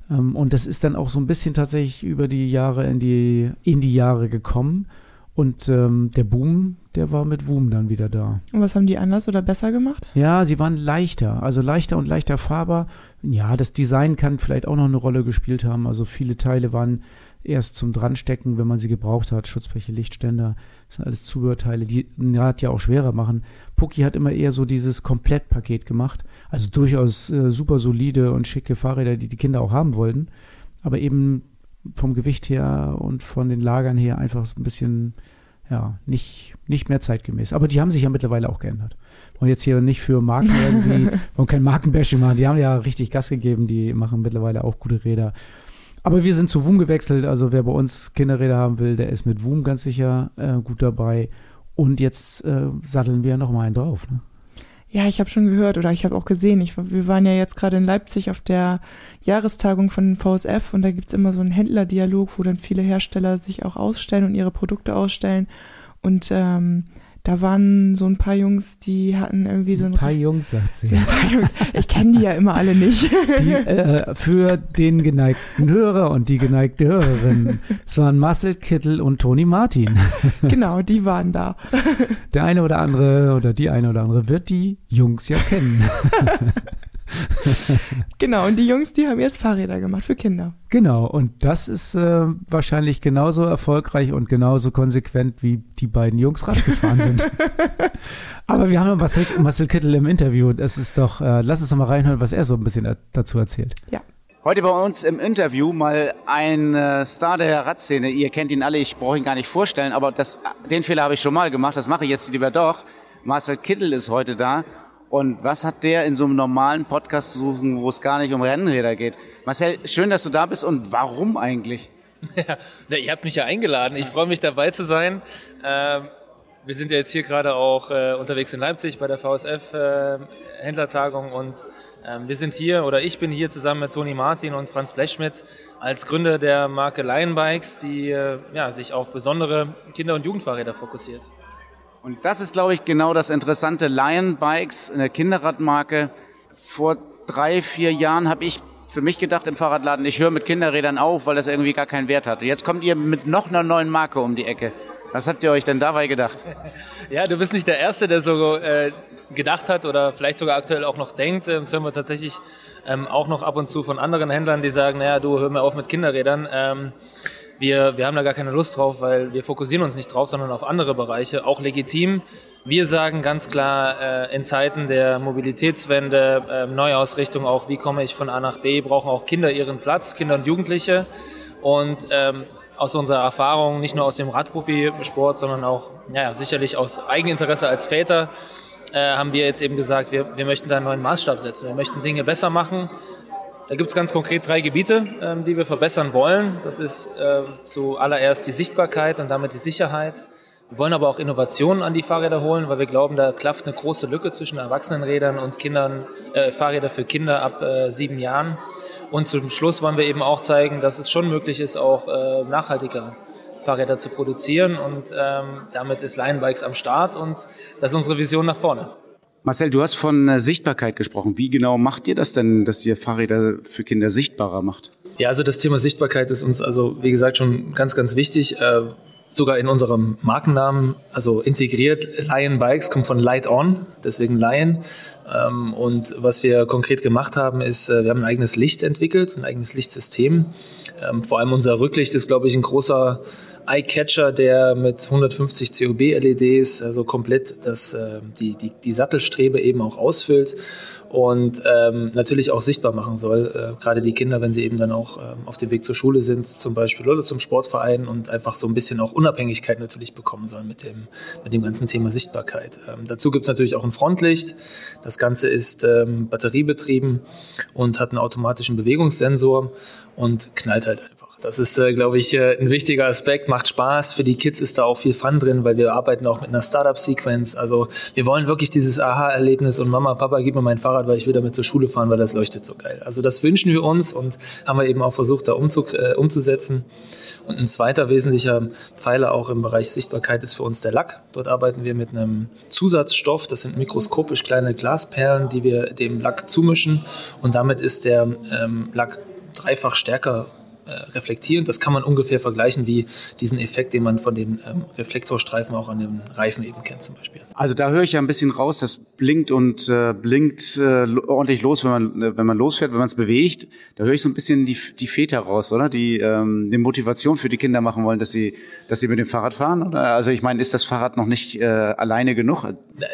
Ähm, 0.09 0.35
und 0.35 0.51
das 0.51 0.65
ist 0.65 0.83
dann 0.83 0.95
auch 0.95 1.09
so 1.09 1.19
ein 1.19 1.27
bisschen 1.27 1.53
tatsächlich 1.53 2.03
über 2.03 2.27
die 2.27 2.49
Jahre 2.49 2.85
in 2.87 2.99
die, 2.99 3.51
in 3.61 3.79
die 3.79 3.93
Jahre 3.93 4.27
gekommen. 4.27 4.87
Und 5.35 5.67
ähm, 5.67 6.11
der 6.15 6.25
Boom, 6.25 6.75
der 6.95 7.11
war 7.11 7.25
mit 7.25 7.47
Woom 7.47 7.71
dann 7.71 7.89
wieder 7.89 8.09
da. 8.09 8.41
Und 8.51 8.61
was 8.61 8.75
haben 8.75 8.85
die 8.85 8.97
anders 8.97 9.27
oder 9.27 9.41
besser 9.41 9.71
gemacht? 9.71 10.05
Ja, 10.13 10.45
sie 10.45 10.59
waren 10.59 10.77
leichter, 10.77 11.41
also 11.41 11.61
leichter 11.61 11.97
und 11.97 12.07
leichter 12.07 12.37
fahrbar. 12.37 12.87
Ja, 13.23 13.55
das 13.55 13.71
Design 13.71 14.17
kann 14.17 14.37
vielleicht 14.37 14.67
auch 14.67 14.75
noch 14.75 14.85
eine 14.85 14.97
Rolle 14.97 15.23
gespielt 15.23 15.63
haben. 15.63 15.87
Also 15.87 16.03
viele 16.03 16.35
Teile 16.35 16.73
waren 16.73 17.03
erst 17.43 17.75
zum 17.75 17.93
Dranstecken, 17.93 18.57
wenn 18.57 18.67
man 18.67 18.77
sie 18.77 18.89
gebraucht 18.89 19.31
hat. 19.31 19.47
Schutzfläche, 19.47 19.91
Lichtständer, 19.91 20.55
das 20.87 20.97
sind 20.97 21.05
alles 21.05 21.25
Zubehörteile, 21.25 21.85
die 21.85 22.07
ein 22.17 22.37
Rad 22.37 22.61
ja 22.61 22.69
auch 22.69 22.79
schwerer 22.79 23.13
machen. 23.13 23.43
Pucki 23.75 24.01
hat 24.01 24.15
immer 24.15 24.31
eher 24.31 24.51
so 24.51 24.65
dieses 24.65 25.03
Komplettpaket 25.03 25.85
gemacht. 25.85 26.23
Also 26.49 26.69
durchaus 26.69 27.29
äh, 27.29 27.51
super 27.51 27.79
solide 27.79 28.31
und 28.31 28.47
schicke 28.47 28.75
Fahrräder, 28.75 29.17
die 29.17 29.27
die 29.27 29.37
Kinder 29.37 29.61
auch 29.61 29.71
haben 29.71 29.95
wollten. 29.95 30.27
Aber 30.81 30.99
eben 30.99 31.43
vom 31.95 32.13
Gewicht 32.13 32.49
her 32.49 32.97
und 32.99 33.23
von 33.23 33.49
den 33.49 33.61
Lagern 33.61 33.97
her 33.97 34.17
einfach 34.17 34.45
so 34.45 34.59
ein 34.59 34.63
bisschen, 34.63 35.13
ja, 35.69 35.97
nicht, 36.05 36.55
nicht 36.67 36.89
mehr 36.89 36.99
zeitgemäß. 36.99 37.53
Aber 37.53 37.67
die 37.67 37.81
haben 37.81 37.91
sich 37.91 38.03
ja 38.03 38.09
mittlerweile 38.09 38.49
auch 38.49 38.59
geändert. 38.59 38.97
Und 39.43 39.49
jetzt 39.49 39.63
hier 39.63 39.81
nicht 39.81 39.99
für 39.99 40.21
Marken 40.21 40.51
irgendwie, 40.63 41.09
wollen 41.35 41.47
kein 41.49 41.63
Markenbashing 41.63 42.21
machen. 42.21 42.37
Die 42.37 42.47
haben 42.47 42.57
ja 42.57 42.77
richtig 42.77 43.11
Gas 43.11 43.27
gegeben, 43.27 43.67
die 43.67 43.91
machen 43.91 44.21
mittlerweile 44.21 44.63
auch 44.63 44.79
gute 44.79 45.03
Räder. 45.03 45.33
Aber 46.01 46.23
wir 46.23 46.33
sind 46.33 46.49
zu 46.49 46.65
WUM 46.65 46.77
gewechselt. 46.77 47.25
Also 47.25 47.51
wer 47.51 47.63
bei 47.63 47.73
uns 47.73 48.13
Kinderräder 48.13 48.55
haben 48.55 48.79
will, 48.79 48.95
der 48.95 49.09
ist 49.09 49.25
mit 49.25 49.43
WUM 49.43 49.65
ganz 49.65 49.83
sicher 49.83 50.31
äh, 50.37 50.61
gut 50.61 50.81
dabei. 50.81 51.27
Und 51.75 51.99
jetzt 51.99 52.45
äh, 52.45 52.67
satteln 52.83 53.25
wir 53.25 53.35
nochmal 53.35 53.65
einen 53.65 53.75
drauf. 53.75 54.09
Ne? 54.09 54.21
Ja, 54.89 55.07
ich 55.07 55.19
habe 55.19 55.29
schon 55.29 55.47
gehört 55.47 55.77
oder 55.77 55.91
ich 55.91 56.05
habe 56.05 56.15
auch 56.15 56.23
gesehen. 56.23 56.61
Ich, 56.61 56.77
wir 56.77 57.07
waren 57.07 57.25
ja 57.25 57.33
jetzt 57.33 57.57
gerade 57.57 57.75
in 57.75 57.85
Leipzig 57.85 58.31
auf 58.31 58.39
der 58.39 58.79
Jahrestagung 59.23 59.89
von 59.89 60.15
VSF 60.15 60.73
und 60.73 60.83
da 60.83 60.91
gibt's 60.91 61.13
immer 61.13 61.33
so 61.33 61.41
einen 61.41 61.51
Händlerdialog, 61.51 62.39
wo 62.39 62.43
dann 62.43 62.55
viele 62.55 62.81
Hersteller 62.81 63.39
sich 63.39 63.65
auch 63.65 63.75
ausstellen 63.75 64.23
und 64.23 64.35
ihre 64.35 64.51
Produkte 64.51 64.95
ausstellen. 64.95 65.47
Und 66.01 66.29
ähm, 66.31 66.85
da 67.23 67.39
waren 67.39 67.95
so 67.95 68.05
ein 68.05 68.17
paar 68.17 68.33
Jungs, 68.33 68.79
die 68.79 69.15
hatten 69.15 69.45
irgendwie 69.45 69.77
so 69.77 69.85
ein. 69.85 69.93
Ein 69.93 69.97
paar 69.97 70.11
Jungs, 70.11 70.49
sagt 70.49 70.75
sie. 70.75 70.87
ein 70.93 71.05
paar 71.05 71.31
Jungs. 71.31 71.49
Ich 71.71 71.87
kenne 71.87 72.17
die 72.17 72.21
ja 72.21 72.31
immer 72.33 72.53
alle 72.53 72.75
nicht. 72.75 73.09
Die, 73.39 73.53
äh, 73.53 74.13
für 74.13 74.57
den 74.57 75.03
geneigten 75.03 75.69
Hörer 75.69 76.11
und 76.11 76.27
die 76.27 76.37
geneigte 76.37 76.85
Hörerin. 76.85 77.59
Es 77.85 77.97
waren 77.97 78.19
Marcel 78.19 78.55
Kittel 78.55 78.99
und 78.99 79.21
Toni 79.21 79.45
Martin. 79.45 79.97
Genau, 80.41 80.81
die 80.81 81.05
waren 81.05 81.31
da. 81.31 81.55
Der 82.33 82.43
eine 82.43 82.63
oder 82.63 82.79
andere 82.79 83.35
oder 83.35 83.53
die 83.53 83.69
eine 83.69 83.89
oder 83.89 84.01
andere 84.01 84.27
wird 84.27 84.49
die 84.49 84.77
Jungs 84.87 85.29
ja 85.29 85.37
kennen. 85.37 85.81
genau, 88.19 88.47
und 88.47 88.55
die 88.55 88.67
Jungs, 88.67 88.93
die 88.93 89.07
haben 89.07 89.19
jetzt 89.19 89.37
Fahrräder 89.37 89.79
gemacht 89.79 90.05
für 90.05 90.15
Kinder. 90.15 90.53
Genau, 90.69 91.05
und 91.05 91.43
das 91.43 91.67
ist 91.67 91.95
äh, 91.95 92.25
wahrscheinlich 92.47 93.01
genauso 93.01 93.43
erfolgreich 93.43 94.11
und 94.11 94.29
genauso 94.29 94.71
konsequent, 94.71 95.43
wie 95.43 95.57
die 95.79 95.87
beiden 95.87 96.19
Jungs 96.19 96.47
Rad 96.47 96.63
gefahren 96.65 96.99
sind. 96.99 97.31
Aber 98.47 98.69
wir 98.69 98.79
haben 98.79 98.87
ja 98.87 98.95
Marcel, 98.95 99.25
Marcel 99.39 99.67
Kittel 99.67 99.93
im 99.95 100.05
Interview. 100.05 100.53
Das 100.53 100.77
ist 100.77 100.97
doch, 100.97 101.21
äh, 101.21 101.41
lass 101.41 101.61
uns 101.61 101.69
doch 101.69 101.77
mal 101.77 101.85
reinhören, 101.85 102.19
was 102.19 102.33
er 102.33 102.45
so 102.45 102.55
ein 102.55 102.63
bisschen 102.63 102.95
dazu 103.13 103.39
erzählt. 103.39 103.75
Ja. 103.91 104.01
Heute 104.43 104.61
bei 104.61 104.69
uns 104.69 105.05
im 105.05 105.21
Interview 105.21 105.71
mal 105.71 106.13
ein 106.25 106.75
äh, 106.75 107.05
Star 107.05 107.37
der 107.37 107.65
Radszene. 107.65 108.09
Ihr 108.09 108.29
kennt 108.29 108.51
ihn 108.51 108.61
alle, 108.61 108.77
ich 108.77 108.97
brauche 108.97 109.17
ihn 109.17 109.23
gar 109.23 109.35
nicht 109.35 109.47
vorstellen, 109.47 109.93
aber 109.93 110.11
das, 110.11 110.37
den 110.69 110.83
Fehler 110.83 111.03
habe 111.03 111.13
ich 111.13 111.21
schon 111.21 111.33
mal 111.33 111.49
gemacht, 111.49 111.77
das 111.77 111.87
mache 111.87 112.03
ich 112.03 112.09
jetzt 112.09 112.29
lieber 112.33 112.51
doch. 112.51 112.83
Marcel 113.23 113.55
Kittel 113.55 113.93
ist 113.93 114.09
heute 114.09 114.35
da 114.35 114.65
und 115.13 115.43
was 115.43 115.63
hat 115.63 115.83
der 115.83 116.05
in 116.05 116.15
so 116.15 116.25
einem 116.25 116.35
normalen 116.35 116.85
Podcast 116.85 117.33
zu 117.33 117.37
suchen, 117.37 117.79
wo 117.79 117.87
es 117.87 118.01
gar 118.01 118.17
nicht 118.17 118.33
um 118.33 118.41
Rennräder 118.41 118.95
geht? 118.95 119.15
Marcel, 119.45 119.77
schön, 119.85 120.09
dass 120.09 120.23
du 120.23 120.31
da 120.31 120.47
bist 120.47 120.63
und 120.63 120.91
warum 120.91 121.37
eigentlich? 121.37 121.91
Ja, 122.35 122.57
na, 122.87 122.97
ihr 122.97 123.11
habt 123.11 123.23
mich 123.23 123.35
ja 123.35 123.43
eingeladen. 123.43 123.95
Ich 123.95 124.07
freue 124.07 124.25
mich 124.25 124.39
dabei 124.39 124.71
zu 124.71 124.85
sein. 124.85 125.21
Ähm, 125.63 126.07
wir 126.65 126.73
sind 126.73 126.89
ja 126.89 126.97
jetzt 126.97 127.11
hier 127.11 127.21
gerade 127.21 127.53
auch 127.53 127.91
äh, 127.91 128.13
unterwegs 128.13 128.53
in 128.53 128.59
Leipzig 128.59 128.97
bei 128.97 129.05
der 129.05 129.19
VSF 129.19 129.73
äh, 129.73 130.17
Händlertagung 130.61 131.31
und 131.31 131.63
ähm, 132.07 132.27
wir 132.27 132.35
sind 132.35 132.55
hier 132.55 132.83
oder 132.83 133.01
ich 133.01 133.19
bin 133.19 133.29
hier 133.29 133.51
zusammen 133.51 133.81
mit 133.81 133.93
Toni 133.93 134.15
Martin 134.15 134.55
und 134.55 134.67
Franz 134.67 134.93
Blechschmidt 134.93 135.45
als 135.79 136.07
Gründer 136.07 136.39
der 136.39 136.67
Marke 136.69 137.03
Lion 137.03 137.35
Bikes, 137.35 137.77
die 137.77 138.09
äh, 138.09 138.39
ja, 138.53 138.71
sich 138.71 138.93
auf 138.93 139.11
besondere 139.11 139.75
Kinder- 139.93 140.15
und 140.15 140.25
Jugendfahrräder 140.25 140.73
fokussiert. 140.73 141.29
Und 142.03 142.25
das 142.25 142.41
ist, 142.41 142.51
glaube 142.51 142.73
ich, 142.73 142.83
genau 142.83 143.13
das 143.13 143.29
Interessante. 143.29 143.87
Lion 143.87 144.35
Bikes, 144.35 144.91
eine 144.91 145.09
Kinderradmarke. 145.09 146.09
Vor 146.53 146.97
drei, 147.27 147.61
vier 147.61 147.93
Jahren 147.93 148.27
habe 148.27 148.43
ich 148.43 148.59
für 148.91 149.01
mich 149.01 149.19
gedacht 149.19 149.47
im 149.47 149.55
Fahrradladen, 149.55 150.05
ich 150.05 150.19
höre 150.19 150.29
mit 150.29 150.43
Kinderrädern 150.43 150.97
auf, 150.97 151.27
weil 151.27 151.35
das 151.35 151.47
irgendwie 151.47 151.71
gar 151.71 151.85
keinen 151.85 152.09
Wert 152.09 152.27
hat. 152.27 152.41
Jetzt 152.41 152.65
kommt 152.65 152.83
ihr 152.83 152.95
mit 152.95 153.25
noch 153.25 153.47
einer 153.47 153.63
neuen 153.63 153.87
Marke 153.87 154.19
um 154.19 154.35
die 154.35 154.43
Ecke. 154.43 154.73
Was 155.13 155.27
habt 155.27 155.43
ihr 155.43 155.51
euch 155.51 155.63
denn 155.63 155.79
dabei 155.79 156.07
gedacht? 156.07 156.43
Ja, 157.11 157.27
du 157.27 157.37
bist 157.37 157.53
nicht 157.53 157.67
der 157.67 157.77
Erste, 157.77 158.07
der 158.07 158.21
so 158.21 158.55
äh, 158.55 158.91
gedacht 159.35 159.69
hat 159.69 159.85
oder 159.85 160.11
vielleicht 160.11 160.39
sogar 160.39 160.57
aktuell 160.57 160.83
auch 160.83 160.97
noch 160.97 161.11
denkt. 161.11 161.47
Das 161.47 161.71
hören 161.71 161.83
wir 161.83 161.93
tatsächlich 161.93 162.33
ähm, 162.87 163.07
auch 163.07 163.27
noch 163.27 163.43
ab 163.43 163.55
und 163.55 163.69
zu 163.69 163.83
von 163.83 163.99
anderen 163.99 164.31
Händlern, 164.31 164.63
die 164.63 164.71
sagen, 164.71 164.97
naja, 164.97 165.19
du 165.19 165.39
hör 165.39 165.51
mir 165.51 165.61
auf 165.61 165.75
mit 165.75 165.87
Kinderrädern. 165.87 166.47
Ähm, 166.51 166.93
wir, 167.59 167.95
wir 167.95 168.07
haben 168.07 168.15
da 168.15 168.23
gar 168.23 168.33
keine 168.33 168.49
Lust 168.49 168.75
drauf, 168.75 169.01
weil 169.01 169.33
wir 169.33 169.43
fokussieren 169.43 169.83
uns 169.83 169.95
nicht 169.95 170.11
drauf, 170.11 170.29
sondern 170.29 170.49
auf 170.49 170.63
andere 170.63 170.95
Bereiche, 170.95 171.45
auch 171.45 171.61
legitim. 171.61 172.23
Wir 172.65 172.87
sagen 172.87 173.21
ganz 173.21 173.49
klar, 173.49 174.01
äh, 174.01 174.35
in 174.35 174.43
Zeiten 174.43 174.87
der 174.87 175.19
Mobilitätswende, 175.19 176.43
äh, 176.49 176.65
Neuausrichtung 176.65 177.45
auch, 177.45 177.69
wie 177.69 177.77
komme 177.77 178.03
ich 178.03 178.15
von 178.15 178.29
A 178.29 178.39
nach 178.39 178.57
B, 178.61 178.81
brauchen 178.81 179.09
auch 179.09 179.27
Kinder 179.27 179.51
ihren 179.51 179.77
Platz, 179.77 180.15
Kinder 180.15 180.35
und 180.35 180.47
Jugendliche. 180.47 181.05
Und 181.61 182.07
ähm, 182.09 182.45
aus 182.77 182.95
unserer 182.95 183.23
Erfahrung, 183.23 183.79
nicht 183.79 183.95
nur 183.95 184.05
aus 184.05 184.17
dem 184.17 184.29
Radprofisport, 184.29 185.37
sondern 185.37 185.63
auch 185.63 185.91
ja, 186.13 186.33
sicherlich 186.35 186.77
aus 186.77 186.99
Eigeninteresse 186.99 187.67
als 187.67 187.85
Väter, 187.85 188.29
äh, 188.91 188.99
haben 188.99 189.33
wir 189.33 189.45
jetzt 189.45 189.61
eben 189.61 189.75
gesagt, 189.75 190.11
wir, 190.11 190.37
wir 190.37 190.45
möchten 190.45 190.69
da 190.69 190.77
einen 190.77 190.85
neuen 190.85 191.01
Maßstab 191.01 191.39
setzen. 191.39 191.67
Wir 191.67 191.75
möchten 191.75 192.01
Dinge 192.01 192.23
besser 192.23 192.49
machen, 192.49 192.89
da 193.69 193.75
gibt 193.75 193.89
es 193.89 193.95
ganz 193.95 194.11
konkret 194.11 194.45
drei 194.47 194.59
Gebiete, 194.61 195.05
ähm, 195.21 195.45
die 195.45 195.55
wir 195.55 195.65
verbessern 195.65 196.13
wollen. 196.13 196.59
Das 196.63 196.79
ist 196.79 197.07
äh, 197.17 197.43
zuallererst 197.61 198.45
die 198.45 198.51
Sichtbarkeit 198.51 199.19
und 199.19 199.29
damit 199.29 199.53
die 199.53 199.57
Sicherheit. 199.57 200.25
Wir 200.73 200.79
wollen 200.79 200.93
aber 200.93 201.07
auch 201.07 201.19
Innovationen 201.19 201.83
an 201.83 201.93
die 201.93 202.01
Fahrräder 202.01 202.41
holen, 202.41 202.67
weil 202.67 202.79
wir 202.79 202.87
glauben, 202.87 203.15
da 203.15 203.31
klafft 203.31 203.67
eine 203.67 203.75
große 203.75 204.07
Lücke 204.07 204.31
zwischen 204.31 204.57
Erwachsenenrädern 204.57 205.37
und 205.37 205.59
Kindern, 205.59 206.07
äh, 206.33 206.51
Fahrräder 206.51 206.89
für 206.89 207.03
Kinder 207.05 207.43
ab 207.43 207.61
äh, 207.61 207.91
sieben 207.91 208.17
Jahren. 208.17 208.57
Und 209.11 209.27
zum 209.27 209.51
Schluss 209.51 209.83
wollen 209.83 209.97
wir 209.97 210.05
eben 210.05 210.23
auch 210.23 210.41
zeigen, 210.41 210.81
dass 210.81 210.97
es 210.97 211.11
schon 211.11 211.29
möglich 211.29 211.59
ist, 211.59 211.77
auch 211.77 212.07
äh, 212.07 212.49
nachhaltiger 212.49 213.15
Fahrräder 213.63 213.99
zu 213.99 214.09
produzieren. 214.09 214.75
Und 214.75 215.13
ähm, 215.15 215.67
damit 215.73 216.01
ist 216.01 216.15
Lionbikes 216.17 216.63
am 216.63 216.73
Start 216.73 217.15
und 217.15 217.35
das 217.79 217.91
ist 217.91 217.95
unsere 217.95 218.17
Vision 218.17 218.47
nach 218.47 218.57
vorne. 218.57 218.89
Marcel, 219.43 219.69
du 219.69 219.83
hast 219.83 219.93
von 219.93 220.39
Sichtbarkeit 220.39 220.95
gesprochen. 220.95 221.37
Wie 221.37 221.51
genau 221.51 221.77
macht 221.77 222.07
ihr 222.07 222.15
das 222.15 222.33
denn, 222.33 222.65
dass 222.65 222.83
ihr 222.83 222.97
Fahrräder 222.97 223.57
für 223.63 223.83
Kinder 223.83 224.09
sichtbarer 224.09 224.63
macht? 224.63 224.91
Ja, 225.19 225.29
also 225.29 225.43
das 225.43 225.59
Thema 225.59 225.77
Sichtbarkeit 225.77 226.31
ist 226.31 226.41
uns 226.41 226.63
also, 226.63 226.97
wie 227.03 227.11
gesagt, 227.11 227.37
schon 227.37 227.75
ganz, 227.75 227.95
ganz 227.95 228.15
wichtig. 228.15 228.59
Sogar 229.35 229.57
in 229.57 229.67
unserem 229.67 230.17
Markennamen, 230.21 230.93
also 231.11 231.41
integriert. 231.41 232.07
Lion 232.27 232.59
Bikes 232.59 232.91
kommt 232.91 233.07
von 233.07 233.17
Light 233.17 233.47
On, 233.47 233.87
deswegen 234.03 234.37
Lion. 234.37 234.85
Ähm, 235.27 235.73
und 235.73 236.13
was 236.19 236.43
wir 236.43 236.67
konkret 236.67 237.01
gemacht 237.01 237.35
haben, 237.35 237.61
ist, 237.61 237.89
äh, 237.89 238.03
wir 238.03 238.11
haben 238.11 238.19
ein 238.19 238.25
eigenes 238.25 238.55
Licht 238.55 238.83
entwickelt, 238.83 239.35
ein 239.35 239.43
eigenes 239.43 239.73
Lichtsystem. 239.73 240.45
Ähm, 241.01 241.23
vor 241.23 241.39
allem 241.39 241.51
unser 241.51 241.79
Rücklicht 241.79 242.13
ist, 242.13 242.27
glaube 242.27 242.47
ich, 242.47 242.55
ein 242.55 242.61
großer 242.61 243.21
Eye-Catcher, 243.67 244.31
der 244.31 244.75
mit 244.75 245.03
150 245.03 245.71
COB-LEDs 245.71 246.81
also 246.81 247.03
komplett 247.03 247.65
das, 247.65 247.93
äh, 247.93 248.21
die, 248.39 248.55
die, 248.55 248.71
die 248.83 248.93
Sattelstrebe 248.93 249.59
eben 249.59 249.81
auch 249.81 249.97
ausfüllt 249.97 250.55
und 251.13 251.61
ähm, 251.63 252.09
natürlich 252.15 252.49
auch 252.49 252.61
sichtbar 252.61 252.91
machen 252.91 253.17
soll. 253.17 253.51
Äh, 253.53 253.79
gerade 253.79 254.01
die 254.01 254.13
Kinder, 254.13 254.41
wenn 254.41 254.51
sie 254.51 254.63
eben 254.63 254.77
dann 254.77 254.91
auch 254.91 255.17
ähm, 255.17 255.47
auf 255.47 255.57
dem 255.57 255.69
Weg 255.69 255.83
zur 255.83 255.93
Schule 255.93 256.21
sind, 256.21 256.47
zum 256.47 256.73
Beispiel 256.73 257.07
oder 257.07 257.23
zum 257.23 257.37
Sportverein 257.37 258.07
und 258.07 258.31
einfach 258.31 258.55
so 258.55 258.65
ein 258.67 258.73
bisschen 258.73 258.99
auch 258.99 259.11
Unabhängigkeit 259.11 259.79
natürlich 259.79 260.15
bekommen 260.15 260.47
sollen 260.47 260.67
mit 260.67 260.83
dem, 260.83 261.07
mit 261.43 261.53
dem 261.53 261.61
ganzen 261.61 261.85
Thema 261.85 262.09
Sichtbarkeit. 262.09 262.79
Ähm, 262.87 263.05
dazu 263.05 263.29
gibt's 263.29 263.47
natürlich 263.47 263.75
auch 263.75 263.83
ein 263.83 263.91
Frontlicht. 263.91 264.55
Das 265.03 265.19
Ganze 265.19 265.49
ist 265.49 265.83
ähm, 265.83 266.29
batteriebetrieben 266.29 267.21
und 267.75 267.99
hat 267.99 268.09
einen 268.09 268.17
automatischen 268.17 268.75
Bewegungssensor 268.75 269.71
und 270.15 270.55
knallt 270.55 270.87
halt 270.87 270.99
einfach. 270.99 271.22
Das 271.43 271.59
ist, 271.59 271.77
äh, 271.77 271.93
glaube 271.93 272.17
ich, 272.17 272.33
äh, 272.33 272.57
ein 272.57 272.69
wichtiger 272.69 273.05
Aspekt. 273.05 273.49
Macht 273.49 273.67
Spaß. 273.67 274.13
Für 274.13 274.23
die 274.23 274.35
Kids 274.35 274.61
ist 274.61 274.77
da 274.77 274.85
auch 274.85 274.97
viel 274.97 275.13
Fun 275.13 275.39
drin, 275.39 275.65
weil 275.65 275.75
wir 275.75 275.93
arbeiten 275.93 276.25
auch 276.25 276.39
mit 276.39 276.47
einer 276.47 276.61
Startup-Sequenz. 276.61 277.55
Also 277.55 277.89
wir 278.13 278.25
wollen 278.25 278.47
wirklich 278.47 278.69
dieses 278.69 278.97
Aha-Erlebnis 279.01 279.77
und 279.77 279.89
Mama, 279.89 280.15
Papa, 280.15 280.39
gib 280.39 280.55
mir 280.55 280.61
mein 280.61 280.77
Fahrrad, 280.77 281.05
weil 281.05 281.17
ich 281.17 281.27
will 281.27 281.33
damit 281.33 281.53
zur 281.53 281.65
Schule 281.65 281.89
fahren, 281.89 282.09
weil 282.09 282.17
das 282.17 282.31
leuchtet 282.31 282.65
so 282.65 282.75
geil. 282.75 283.01
Also 283.03 283.21
das 283.21 283.43
wünschen 283.43 283.73
wir 283.73 283.83
uns 283.83 284.13
und 284.13 284.37
haben 284.65 284.79
wir 284.79 284.85
eben 284.85 285.01
auch 285.01 285.13
versucht, 285.13 285.49
da 285.49 285.53
umzu 285.53 285.83
äh, 285.97 286.13
umzusetzen. 286.13 286.85
Und 287.45 287.57
ein 287.57 287.67
zweiter 287.67 288.07
wesentlicher 288.07 288.69
Pfeiler 288.95 289.33
auch 289.33 289.49
im 289.49 289.63
Bereich 289.63 289.91
Sichtbarkeit 289.91 290.43
ist 290.43 290.53
für 290.53 290.63
uns 290.63 290.79
der 290.79 290.93
Lack. 290.93 291.23
Dort 291.33 291.49
arbeiten 291.49 291.83
wir 291.83 291.93
mit 291.93 292.11
einem 292.11 292.47
Zusatzstoff. 292.69 293.47
Das 293.47 293.63
sind 293.63 293.77
mikroskopisch 293.77 294.43
kleine 294.43 294.73
Glasperlen, 294.73 295.49
die 295.49 295.63
wir 295.63 295.87
dem 295.87 296.21
Lack 296.21 296.49
zumischen. 296.49 297.03
Und 297.41 297.55
damit 297.55 297.81
ist 297.81 298.05
der 298.05 298.29
ähm, 298.49 298.91
Lack 298.93 299.19
dreifach 299.53 299.95
stärker 299.95 300.45
äh, 300.85 300.91
reflektieren. 300.91 301.65
Das 301.65 301.79
kann 301.79 301.93
man 301.93 302.03
ungefähr 302.03 302.39
vergleichen 302.39 302.87
wie 302.87 303.05
diesen 303.39 303.59
Effekt, 303.59 303.93
den 303.93 304.03
man 304.03 304.19
von 304.19 304.35
den 304.35 304.59
ähm, 304.67 304.85
Reflektorstreifen 304.97 305.75
auch 305.75 305.89
an 305.89 305.99
den 305.99 306.21
Reifen 306.33 306.63
eben 306.63 306.83
kennt 306.83 307.01
zum 307.01 307.15
Beispiel. 307.15 307.41
Also 307.55 307.73
da 307.73 307.89
höre 307.89 308.03
ich 308.03 308.13
ja 308.13 308.19
ein 308.19 308.27
bisschen 308.27 308.51
raus, 308.51 308.79
das 308.79 308.97
blinkt 308.97 309.51
und 309.51 309.87
äh, 309.87 310.13
blinkt 310.13 310.77
äh, 310.77 311.05
ordentlich 311.27 311.61
los, 311.61 311.83
wenn 311.83 311.91
man, 311.91 312.21
äh, 312.21 312.37
wenn 312.37 312.45
man 312.45 312.57
losfährt, 312.57 312.91
wenn 312.91 312.97
man 312.97 313.07
es 313.07 313.15
bewegt. 313.15 313.67
Da 313.95 314.03
höre 314.03 314.13
ich 314.13 314.21
so 314.21 314.29
ein 314.29 314.33
bisschen 314.33 314.65
die, 314.65 314.77
die 314.99 315.07
Väter 315.07 315.39
raus, 315.39 315.71
oder? 315.71 315.87
Die 315.87 316.19
ähm, 316.19 316.65
eine 316.67 316.77
Motivation 316.79 317.37
für 317.37 317.49
die 317.49 317.57
Kinder 317.57 317.81
machen 317.81 318.03
wollen, 318.05 318.19
dass 318.19 318.31
sie, 318.31 318.55
dass 318.87 318.99
sie 318.99 319.07
mit 319.07 319.19
dem 319.19 319.27
Fahrrad 319.27 319.53
fahren. 319.53 319.83
Oder? 319.83 320.15
Also 320.15 320.31
ich 320.31 320.41
meine, 320.41 320.59
ist 320.61 320.73
das 320.73 320.83
Fahrrad 320.83 321.15
noch 321.15 321.27
nicht 321.27 321.61
äh, 321.61 321.65
alleine 321.65 322.35
genug? 322.35 322.63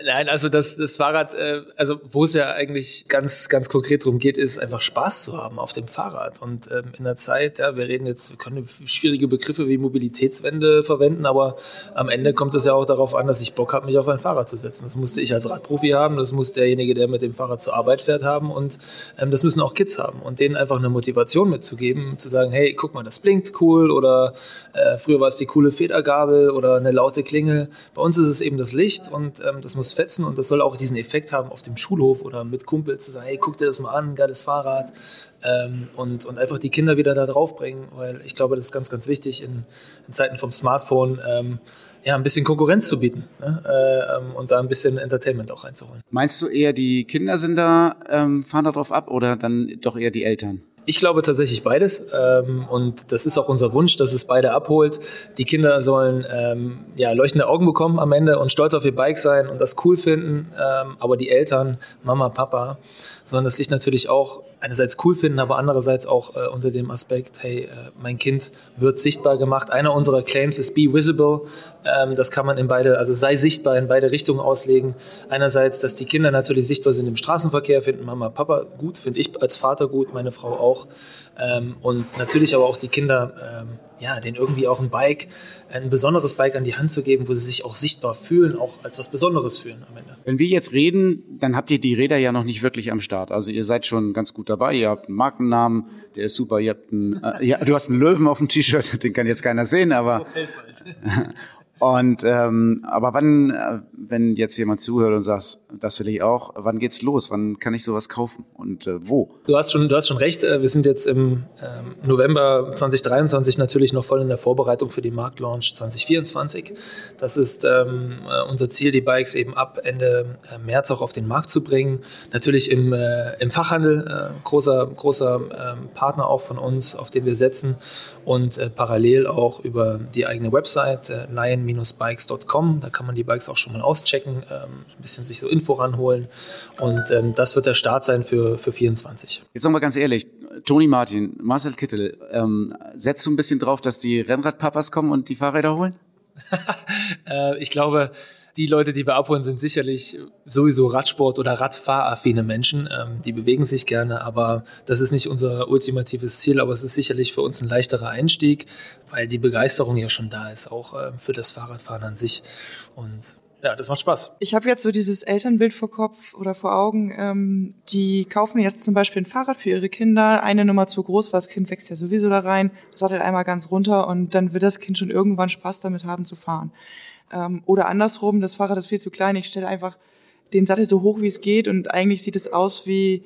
Nein, 0.05 0.29
also 0.29 0.47
das, 0.47 0.77
das 0.77 0.95
Fahrrad, 0.95 1.33
äh, 1.33 1.61
also 1.75 1.99
wo 2.09 2.23
es 2.23 2.33
ja 2.33 2.53
eigentlich 2.53 3.05
ganz, 3.07 3.49
ganz 3.49 3.67
konkret 3.69 4.05
darum 4.05 4.19
geht, 4.19 4.37
ist 4.37 4.57
einfach 4.57 4.81
Spaß 4.81 5.25
zu 5.25 5.37
haben 5.37 5.59
auf 5.59 5.73
dem 5.73 5.87
Fahrrad. 5.87 6.41
Und 6.41 6.69
ähm, 6.71 6.93
in 6.97 7.03
der 7.03 7.15
Zeit, 7.15 7.59
ja, 7.59 7.75
wir 7.75 7.87
reden 7.87 8.05
jetzt, 8.05 8.29
wir 8.29 8.37
können 8.37 8.67
schwierige 8.85 9.27
Begriffe 9.27 9.67
wie 9.67 9.77
Mobilitätswende 9.77 10.83
verwenden, 10.83 11.25
aber 11.25 11.57
am 11.93 12.09
Ende 12.09 12.33
kommt 12.33 12.55
es 12.55 12.65
ja 12.65 12.73
auch 12.73 12.85
darauf 12.85 13.15
an, 13.15 13.27
dass 13.27 13.41
ich 13.41 13.53
Bock 13.53 13.73
habe, 13.73 13.85
mich 13.85 13.97
auf 13.97 14.07
ein 14.07 14.19
Fahrrad 14.19 14.28
Fahrrad 14.29 14.47
zu 14.47 14.57
setzen. 14.57 14.83
Das 14.83 14.95
musste 14.95 15.21
ich 15.21 15.33
als 15.33 15.49
Radprofi 15.49 15.89
haben, 15.89 16.15
das 16.17 16.31
muss 16.31 16.51
derjenige, 16.51 16.93
der 16.93 17.07
mit 17.07 17.23
dem 17.23 17.33
Fahrrad 17.33 17.61
zur 17.61 17.73
Arbeit 17.73 18.03
fährt, 18.03 18.23
haben 18.23 18.51
und 18.51 18.77
ähm, 19.17 19.31
das 19.31 19.43
müssen 19.43 19.59
auch 19.59 19.73
Kids 19.73 19.97
haben 19.97 20.21
und 20.21 20.39
denen 20.39 20.55
einfach 20.55 20.77
eine 20.77 20.89
Motivation 20.89 21.49
mitzugeben, 21.49 22.19
zu 22.19 22.29
sagen, 22.29 22.51
hey, 22.51 22.75
guck 22.75 22.93
mal, 22.93 23.03
das 23.03 23.19
blinkt 23.19 23.59
cool 23.59 23.89
oder 23.89 24.33
äh, 24.73 24.99
früher 24.99 25.19
war 25.19 25.29
es 25.29 25.37
die 25.37 25.47
coole 25.47 25.71
Federgabel 25.71 26.51
oder 26.51 26.75
eine 26.75 26.91
laute 26.91 27.23
Klingel. 27.23 27.69
Bei 27.95 28.03
uns 28.03 28.19
ist 28.19 28.27
es 28.27 28.39
eben 28.39 28.57
das 28.57 28.73
Licht 28.73 29.11
und 29.11 29.39
ähm, 29.39 29.61
das 29.61 29.75
muss 29.75 29.93
fetzen 29.93 30.25
und 30.25 30.37
das 30.37 30.47
soll 30.47 30.61
auch 30.61 30.77
diesen 30.77 30.95
Effekt 30.95 31.31
haben 31.31 31.51
auf 31.51 31.63
dem 31.63 31.75
Schulhof 31.75 32.21
oder 32.21 32.43
mit 32.43 32.67
Kumpels 32.67 33.05
zu 33.05 33.11
sagen, 33.11 33.25
hey, 33.25 33.37
guck 33.37 33.57
dir 33.57 33.65
das 33.65 33.79
mal 33.79 33.95
an, 33.95 34.13
geiles 34.13 34.43
Fahrrad 34.43 34.93
ähm, 35.43 35.87
und, 35.95 36.25
und 36.25 36.37
einfach 36.37 36.59
die 36.59 36.69
Kinder 36.69 36.97
wieder 36.97 37.15
da 37.15 37.25
drauf 37.25 37.55
bringen, 37.55 37.87
weil 37.95 38.21
ich 38.25 38.35
glaube, 38.35 38.55
das 38.55 38.65
ist 38.65 38.71
ganz, 38.71 38.91
ganz 38.91 39.07
wichtig 39.07 39.43
in, 39.43 39.63
in 40.07 40.13
Zeiten 40.13 40.37
vom 40.37 40.51
Smartphone. 40.51 41.19
Ähm, 41.27 41.59
ja, 42.03 42.15
ein 42.15 42.23
bisschen 42.23 42.45
Konkurrenz 42.45 42.87
zu 42.87 42.99
bieten 42.99 43.23
ne? 43.39 43.61
äh, 43.65 44.17
ähm, 44.17 44.35
und 44.35 44.51
da 44.51 44.59
ein 44.59 44.67
bisschen 44.67 44.97
Entertainment 44.97 45.51
auch 45.51 45.63
reinzuholen. 45.63 46.01
Meinst 46.09 46.41
du 46.41 46.47
eher, 46.47 46.73
die 46.73 47.05
Kinder 47.05 47.37
sind 47.37 47.55
da, 47.55 47.95
ähm, 48.09 48.43
fahren 48.43 48.65
da 48.65 48.71
drauf 48.71 48.91
ab 48.91 49.09
oder 49.09 49.35
dann 49.35 49.67
doch 49.81 49.97
eher 49.97 50.11
die 50.11 50.23
Eltern? 50.23 50.61
Ich 50.89 50.97
glaube 50.97 51.21
tatsächlich 51.21 51.61
beides 51.61 52.03
ähm, 52.11 52.65
und 52.67 53.11
das 53.11 53.27
ist 53.27 53.37
auch 53.37 53.47
unser 53.47 53.73
Wunsch, 53.73 53.95
dass 53.97 54.11
es 54.11 54.25
beide 54.25 54.53
abholt. 54.53 54.99
Die 55.37 55.45
Kinder 55.45 55.83
sollen 55.83 56.25
ähm, 56.27 56.79
ja, 56.95 57.11
leuchtende 57.11 57.47
Augen 57.47 57.67
bekommen 57.67 57.99
am 57.99 58.11
Ende 58.11 58.39
und 58.39 58.51
stolz 58.51 58.73
auf 58.73 58.83
ihr 58.83 58.95
Bike 58.95 59.19
sein 59.19 59.47
und 59.47 59.61
das 59.61 59.75
cool 59.85 59.97
finden, 59.97 60.51
ähm, 60.55 60.97
aber 60.99 61.15
die 61.15 61.29
Eltern, 61.29 61.77
Mama, 62.01 62.29
Papa, 62.29 62.79
sollen 63.23 63.43
das 63.43 63.59
Licht 63.59 63.69
natürlich 63.69 64.09
auch 64.09 64.41
einerseits 64.61 64.97
cool 65.05 65.15
finden, 65.15 65.39
aber 65.39 65.57
andererseits 65.57 66.05
auch 66.07 66.35
äh, 66.35 66.47
unter 66.47 66.71
dem 66.71 66.91
Aspekt, 66.91 67.43
hey, 67.43 67.65
äh, 67.65 67.67
mein 68.01 68.17
Kind 68.17 68.51
wird 68.75 68.97
sichtbar 68.97 69.37
gemacht. 69.37 69.71
Einer 69.71 69.93
unserer 69.93 70.23
Claims 70.23 70.57
ist 70.57 70.73
Be 70.73 70.91
Visible. 70.91 71.41
Das 72.15 72.29
kann 72.29 72.45
man 72.45 72.57
in 72.57 72.67
beide, 72.67 72.97
also 72.97 73.13
sei 73.13 73.37
sichtbar 73.37 73.77
in 73.77 73.87
beide 73.87 74.11
Richtungen 74.11 74.41
auslegen. 74.41 74.95
Einerseits, 75.29 75.79
dass 75.79 75.95
die 75.95 76.03
Kinder 76.03 76.29
natürlich 76.29 76.67
sichtbar 76.67 76.91
sind 76.91 77.07
im 77.07 77.15
Straßenverkehr, 77.15 77.81
finden 77.81 78.05
Mama, 78.05 78.29
Papa 78.29 78.65
gut, 78.77 78.97
finde 78.97 79.19
ich 79.19 79.41
als 79.41 79.55
Vater 79.55 79.87
gut, 79.87 80.13
meine 80.13 80.33
Frau 80.33 80.49
auch. 80.49 80.78
Ähm, 81.39 81.75
und 81.81 82.17
natürlich 82.17 82.55
aber 82.55 82.65
auch 82.65 82.77
die 82.77 82.89
Kinder, 82.89 83.33
ähm, 83.61 83.79
ja, 83.99 84.19
denen 84.19 84.35
irgendwie 84.35 84.67
auch 84.67 84.79
ein 84.79 84.89
Bike, 84.89 85.27
ein 85.71 85.89
besonderes 85.89 86.33
Bike 86.33 86.55
an 86.55 86.63
die 86.63 86.75
Hand 86.75 86.91
zu 86.91 87.03
geben, 87.03 87.27
wo 87.27 87.33
sie 87.33 87.45
sich 87.45 87.65
auch 87.65 87.75
sichtbar 87.75 88.13
fühlen, 88.13 88.57
auch 88.57 88.83
als 88.83 88.99
was 88.99 89.09
Besonderes 89.09 89.59
fühlen 89.59 89.83
am 89.89 89.97
Ende. 89.97 90.17
Wenn 90.25 90.39
wir 90.39 90.47
jetzt 90.47 90.71
reden, 90.71 91.23
dann 91.39 91.55
habt 91.55 91.71
ihr 91.71 91.79
die 91.79 91.93
Räder 91.93 92.17
ja 92.17 92.31
noch 92.31 92.43
nicht 92.43 92.61
wirklich 92.61 92.91
am 92.91 93.01
Start. 93.01 93.31
Also 93.31 93.51
ihr 93.51 93.63
seid 93.63 93.85
schon 93.85 94.13
ganz 94.13 94.33
gut 94.33 94.49
dabei. 94.49 94.73
Ihr 94.73 94.89
habt 94.89 95.07
einen 95.07 95.17
Markennamen, 95.17 95.85
der 96.15 96.25
ist 96.25 96.35
super. 96.35 96.59
Ihr 96.59 96.71
habt 96.71 96.91
einen, 96.91 97.21
äh, 97.23 97.45
ja, 97.45 97.57
du 97.63 97.73
hast 97.73 97.89
einen 97.89 97.99
Löwen 97.99 98.27
auf 98.27 98.37
dem 98.37 98.47
T-Shirt, 98.47 99.03
den 99.03 99.13
kann 99.13 99.27
jetzt 99.27 99.43
keiner 99.43 99.65
sehen, 99.65 99.91
aber 99.91 100.25
Und 101.79 102.23
ähm, 102.25 102.81
aber 102.83 103.13
wann, 103.13 103.51
äh, 103.51 103.79
wenn 103.93 104.35
jetzt 104.35 104.57
jemand 104.57 104.81
zuhört 104.81 105.13
und 105.13 105.21
sagt, 105.21 105.59
das 105.79 105.97
will 105.99 106.09
ich 106.09 106.21
auch, 106.21 106.51
wann 106.55 106.77
geht's 106.77 107.01
los? 107.01 107.31
Wann 107.31 107.57
kann 107.57 107.73
ich 107.73 107.85
sowas 107.85 108.09
kaufen 108.09 108.43
und 108.53 108.85
äh, 108.85 109.07
wo? 109.07 109.29
Du 109.47 109.55
hast 109.55 109.71
schon, 109.71 109.87
du 109.87 109.95
hast 109.95 110.09
schon 110.09 110.17
recht. 110.17 110.43
Äh, 110.43 110.61
wir 110.61 110.67
sind 110.67 110.85
jetzt 110.85 111.07
im 111.07 111.45
ähm, 111.61 111.95
November 112.03 112.73
2023 112.75 113.57
natürlich 113.57 113.93
noch 113.93 114.03
voll 114.03 114.21
in 114.21 114.27
der 114.27 114.37
Vorbereitung 114.37 114.89
für 114.89 115.01
den 115.01 115.15
Marktlaunch 115.15 115.73
2024. 115.73 116.73
Das 117.17 117.37
ist 117.37 117.63
ähm, 117.63 118.19
äh, 118.29 118.49
unser 118.49 118.67
Ziel, 118.67 118.91
die 118.91 119.01
Bikes 119.01 119.35
eben 119.35 119.55
ab 119.55 119.79
Ende 119.81 120.37
März 120.65 120.91
auch 120.91 121.01
auf 121.01 121.13
den 121.13 121.27
Markt 121.27 121.49
zu 121.49 121.63
bringen. 121.63 121.99
Natürlich 122.33 122.71
im, 122.71 122.91
äh, 122.91 123.35
im 123.39 123.51
Fachhandel 123.51 124.05
äh, 124.05 124.33
großer 124.43 124.85
großer 124.85 125.39
äh, 125.49 125.95
Partner 125.95 126.27
auch 126.27 126.41
von 126.41 126.57
uns, 126.57 126.97
auf 126.97 127.09
den 127.09 127.23
wir 127.23 127.35
setzen 127.35 127.77
und 128.25 128.59
parallel 128.75 129.27
auch 129.27 129.61
über 129.61 129.99
die 130.13 130.25
eigene 130.25 130.51
Website 130.51 131.09
äh, 131.09 131.27
Lion 131.31 131.68
bikescom 131.73 132.79
Da 132.81 132.89
kann 132.89 133.05
man 133.05 133.15
die 133.15 133.23
Bikes 133.23 133.49
auch 133.49 133.57
schon 133.57 133.73
mal 133.73 133.81
auschecken, 133.81 134.43
ähm, 134.49 134.85
ein 134.97 135.01
bisschen 135.01 135.23
sich 135.23 135.39
so 135.39 135.47
Info 135.47 135.73
ranholen. 135.73 136.27
Und 136.79 137.11
ähm, 137.11 137.33
das 137.33 137.55
wird 137.55 137.65
der 137.65 137.73
Start 137.73 138.05
sein 138.05 138.23
für, 138.23 138.57
für 138.57 138.71
24. 138.71 139.43
Jetzt 139.53 139.63
wir 139.71 139.79
ganz 139.79 139.95
ehrlich, 139.95 140.27
Toni 140.65 140.87
Martin, 140.87 141.37
Marcel 141.41 141.73
Kittel, 141.73 142.17
ähm, 142.31 142.75
setzt 142.95 143.25
du 143.25 143.31
ein 143.31 143.35
bisschen 143.35 143.59
drauf, 143.59 143.81
dass 143.81 143.97
die 143.97 144.21
Rennradpapas 144.21 144.91
kommen 144.91 145.11
und 145.11 145.29
die 145.29 145.35
Fahrräder 145.35 145.75
holen? 145.75 145.95
ich 147.59 147.69
glaube, 147.69 148.11
die 148.57 148.67
Leute, 148.67 148.93
die 148.93 149.05
wir 149.05 149.15
abholen, 149.15 149.43
sind 149.43 149.59
sicherlich 149.59 150.17
sowieso 150.45 150.87
Radsport- 150.87 151.39
oder 151.39 151.53
Radfahraffine 151.53 152.43
Menschen. 152.43 152.89
Ähm, 152.91 153.21
die 153.23 153.31
bewegen 153.31 153.65
sich 153.65 153.85
gerne, 153.85 154.21
aber 154.21 154.63
das 154.85 154.99
ist 154.99 155.11
nicht 155.11 155.27
unser 155.27 155.69
ultimatives 155.69 156.39
Ziel. 156.39 156.59
Aber 156.59 156.73
es 156.73 156.83
ist 156.83 156.95
sicherlich 156.95 157.33
für 157.33 157.41
uns 157.41 157.61
ein 157.61 157.69
leichterer 157.69 158.09
Einstieg, 158.09 158.65
weil 159.09 159.27
die 159.27 159.37
Begeisterung 159.37 159.97
ja 159.97 160.09
schon 160.09 160.29
da 160.29 160.49
ist, 160.49 160.71
auch 160.71 160.93
äh, 160.93 161.11
für 161.17 161.33
das 161.33 161.51
Fahrradfahren 161.51 162.03
an 162.03 162.15
sich. 162.15 162.43
Und 162.95 163.37
ja, 163.61 163.75
das 163.75 163.89
macht 163.89 163.99
Spaß. 163.99 164.33
Ich 164.39 164.53
habe 164.53 164.69
jetzt 164.69 164.83
so 164.83 164.89
dieses 164.89 165.23
Elternbild 165.23 165.73
vor 165.73 165.91
Kopf 165.91 166.33
oder 166.33 166.53
vor 166.53 166.75
Augen. 166.75 167.13
Ähm, 167.17 167.75
die 167.89 168.25
kaufen 168.25 168.59
jetzt 168.59 168.83
zum 168.83 168.93
Beispiel 168.93 169.23
ein 169.23 169.25
Fahrrad 169.25 169.57
für 169.57 169.69
ihre 169.69 169.89
Kinder, 169.89 170.43
eine 170.43 170.63
Nummer 170.63 170.87
zu 170.87 171.03
groß, 171.03 171.33
weil 171.33 171.39
das 171.39 171.49
Kind 171.49 171.69
wächst 171.69 171.89
ja 171.89 171.97
sowieso 171.97 172.29
da 172.29 172.39
rein, 172.39 172.71
sattelt 172.95 173.21
einmal 173.21 173.43
ganz 173.43 173.69
runter 173.69 174.07
und 174.07 174.33
dann 174.33 174.53
wird 174.53 174.63
das 174.63 174.79
Kind 174.79 174.97
schon 174.97 175.09
irgendwann 175.09 175.49
Spaß 175.49 175.81
damit 175.81 176.05
haben 176.05 176.25
zu 176.25 176.35
fahren. 176.35 176.71
Ähm, 177.31 177.63
oder 177.65 177.87
andersrum, 177.87 178.41
das 178.41 178.55
Fahrrad 178.55 178.77
ist 178.77 178.87
viel 178.87 178.99
zu 178.99 179.11
klein, 179.11 179.35
ich 179.35 179.47
stelle 179.47 179.67
einfach 179.67 179.97
den 180.53 180.65
Sattel 180.65 180.85
so 180.85 181.01
hoch, 181.01 181.21
wie 181.21 181.27
es 181.27 181.41
geht 181.41 181.67
und 181.67 181.91
eigentlich 181.91 182.23
sieht 182.23 182.35
es 182.35 182.51
aus 182.51 182.87
wie, 182.87 183.23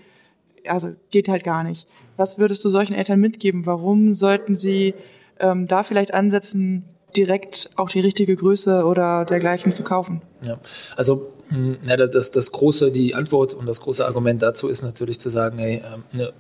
also 0.68 0.90
geht 1.10 1.30
halt 1.30 1.44
gar 1.44 1.64
nicht. 1.64 1.88
Was 2.18 2.38
würdest 2.38 2.64
du 2.66 2.70
solchen 2.70 2.94
Eltern 2.94 3.20
mitgeben? 3.20 3.66
Warum 3.66 4.14
sollten 4.14 4.56
sie 4.56 4.94
ähm, 5.40 5.68
da 5.68 5.84
vielleicht 5.84 6.14
ansetzen, 6.14 6.86
direkt 7.16 7.70
auch 7.76 7.90
die 7.90 8.00
richtige 8.00 8.36
Größe 8.36 8.86
oder 8.86 9.26
dergleichen 9.26 9.72
zu 9.72 9.84
kaufen? 9.84 10.22
Ja, 10.42 10.60
also 10.96 11.32
hm, 11.50 11.78
ja, 11.88 11.96
das, 11.98 12.32
das 12.32 12.52
große, 12.52 12.92
die 12.92 13.16
Antwort 13.16 13.54
und 13.54 13.66
das 13.66 13.82
große 13.82 14.06
Argument 14.06 14.42
dazu 14.42 14.68
ist 14.68 14.82
natürlich 14.82 15.20
zu 15.20 15.30
sagen, 15.30 15.58
hey, 15.60 15.82
ähm, 15.94 16.04
eine 16.12 16.34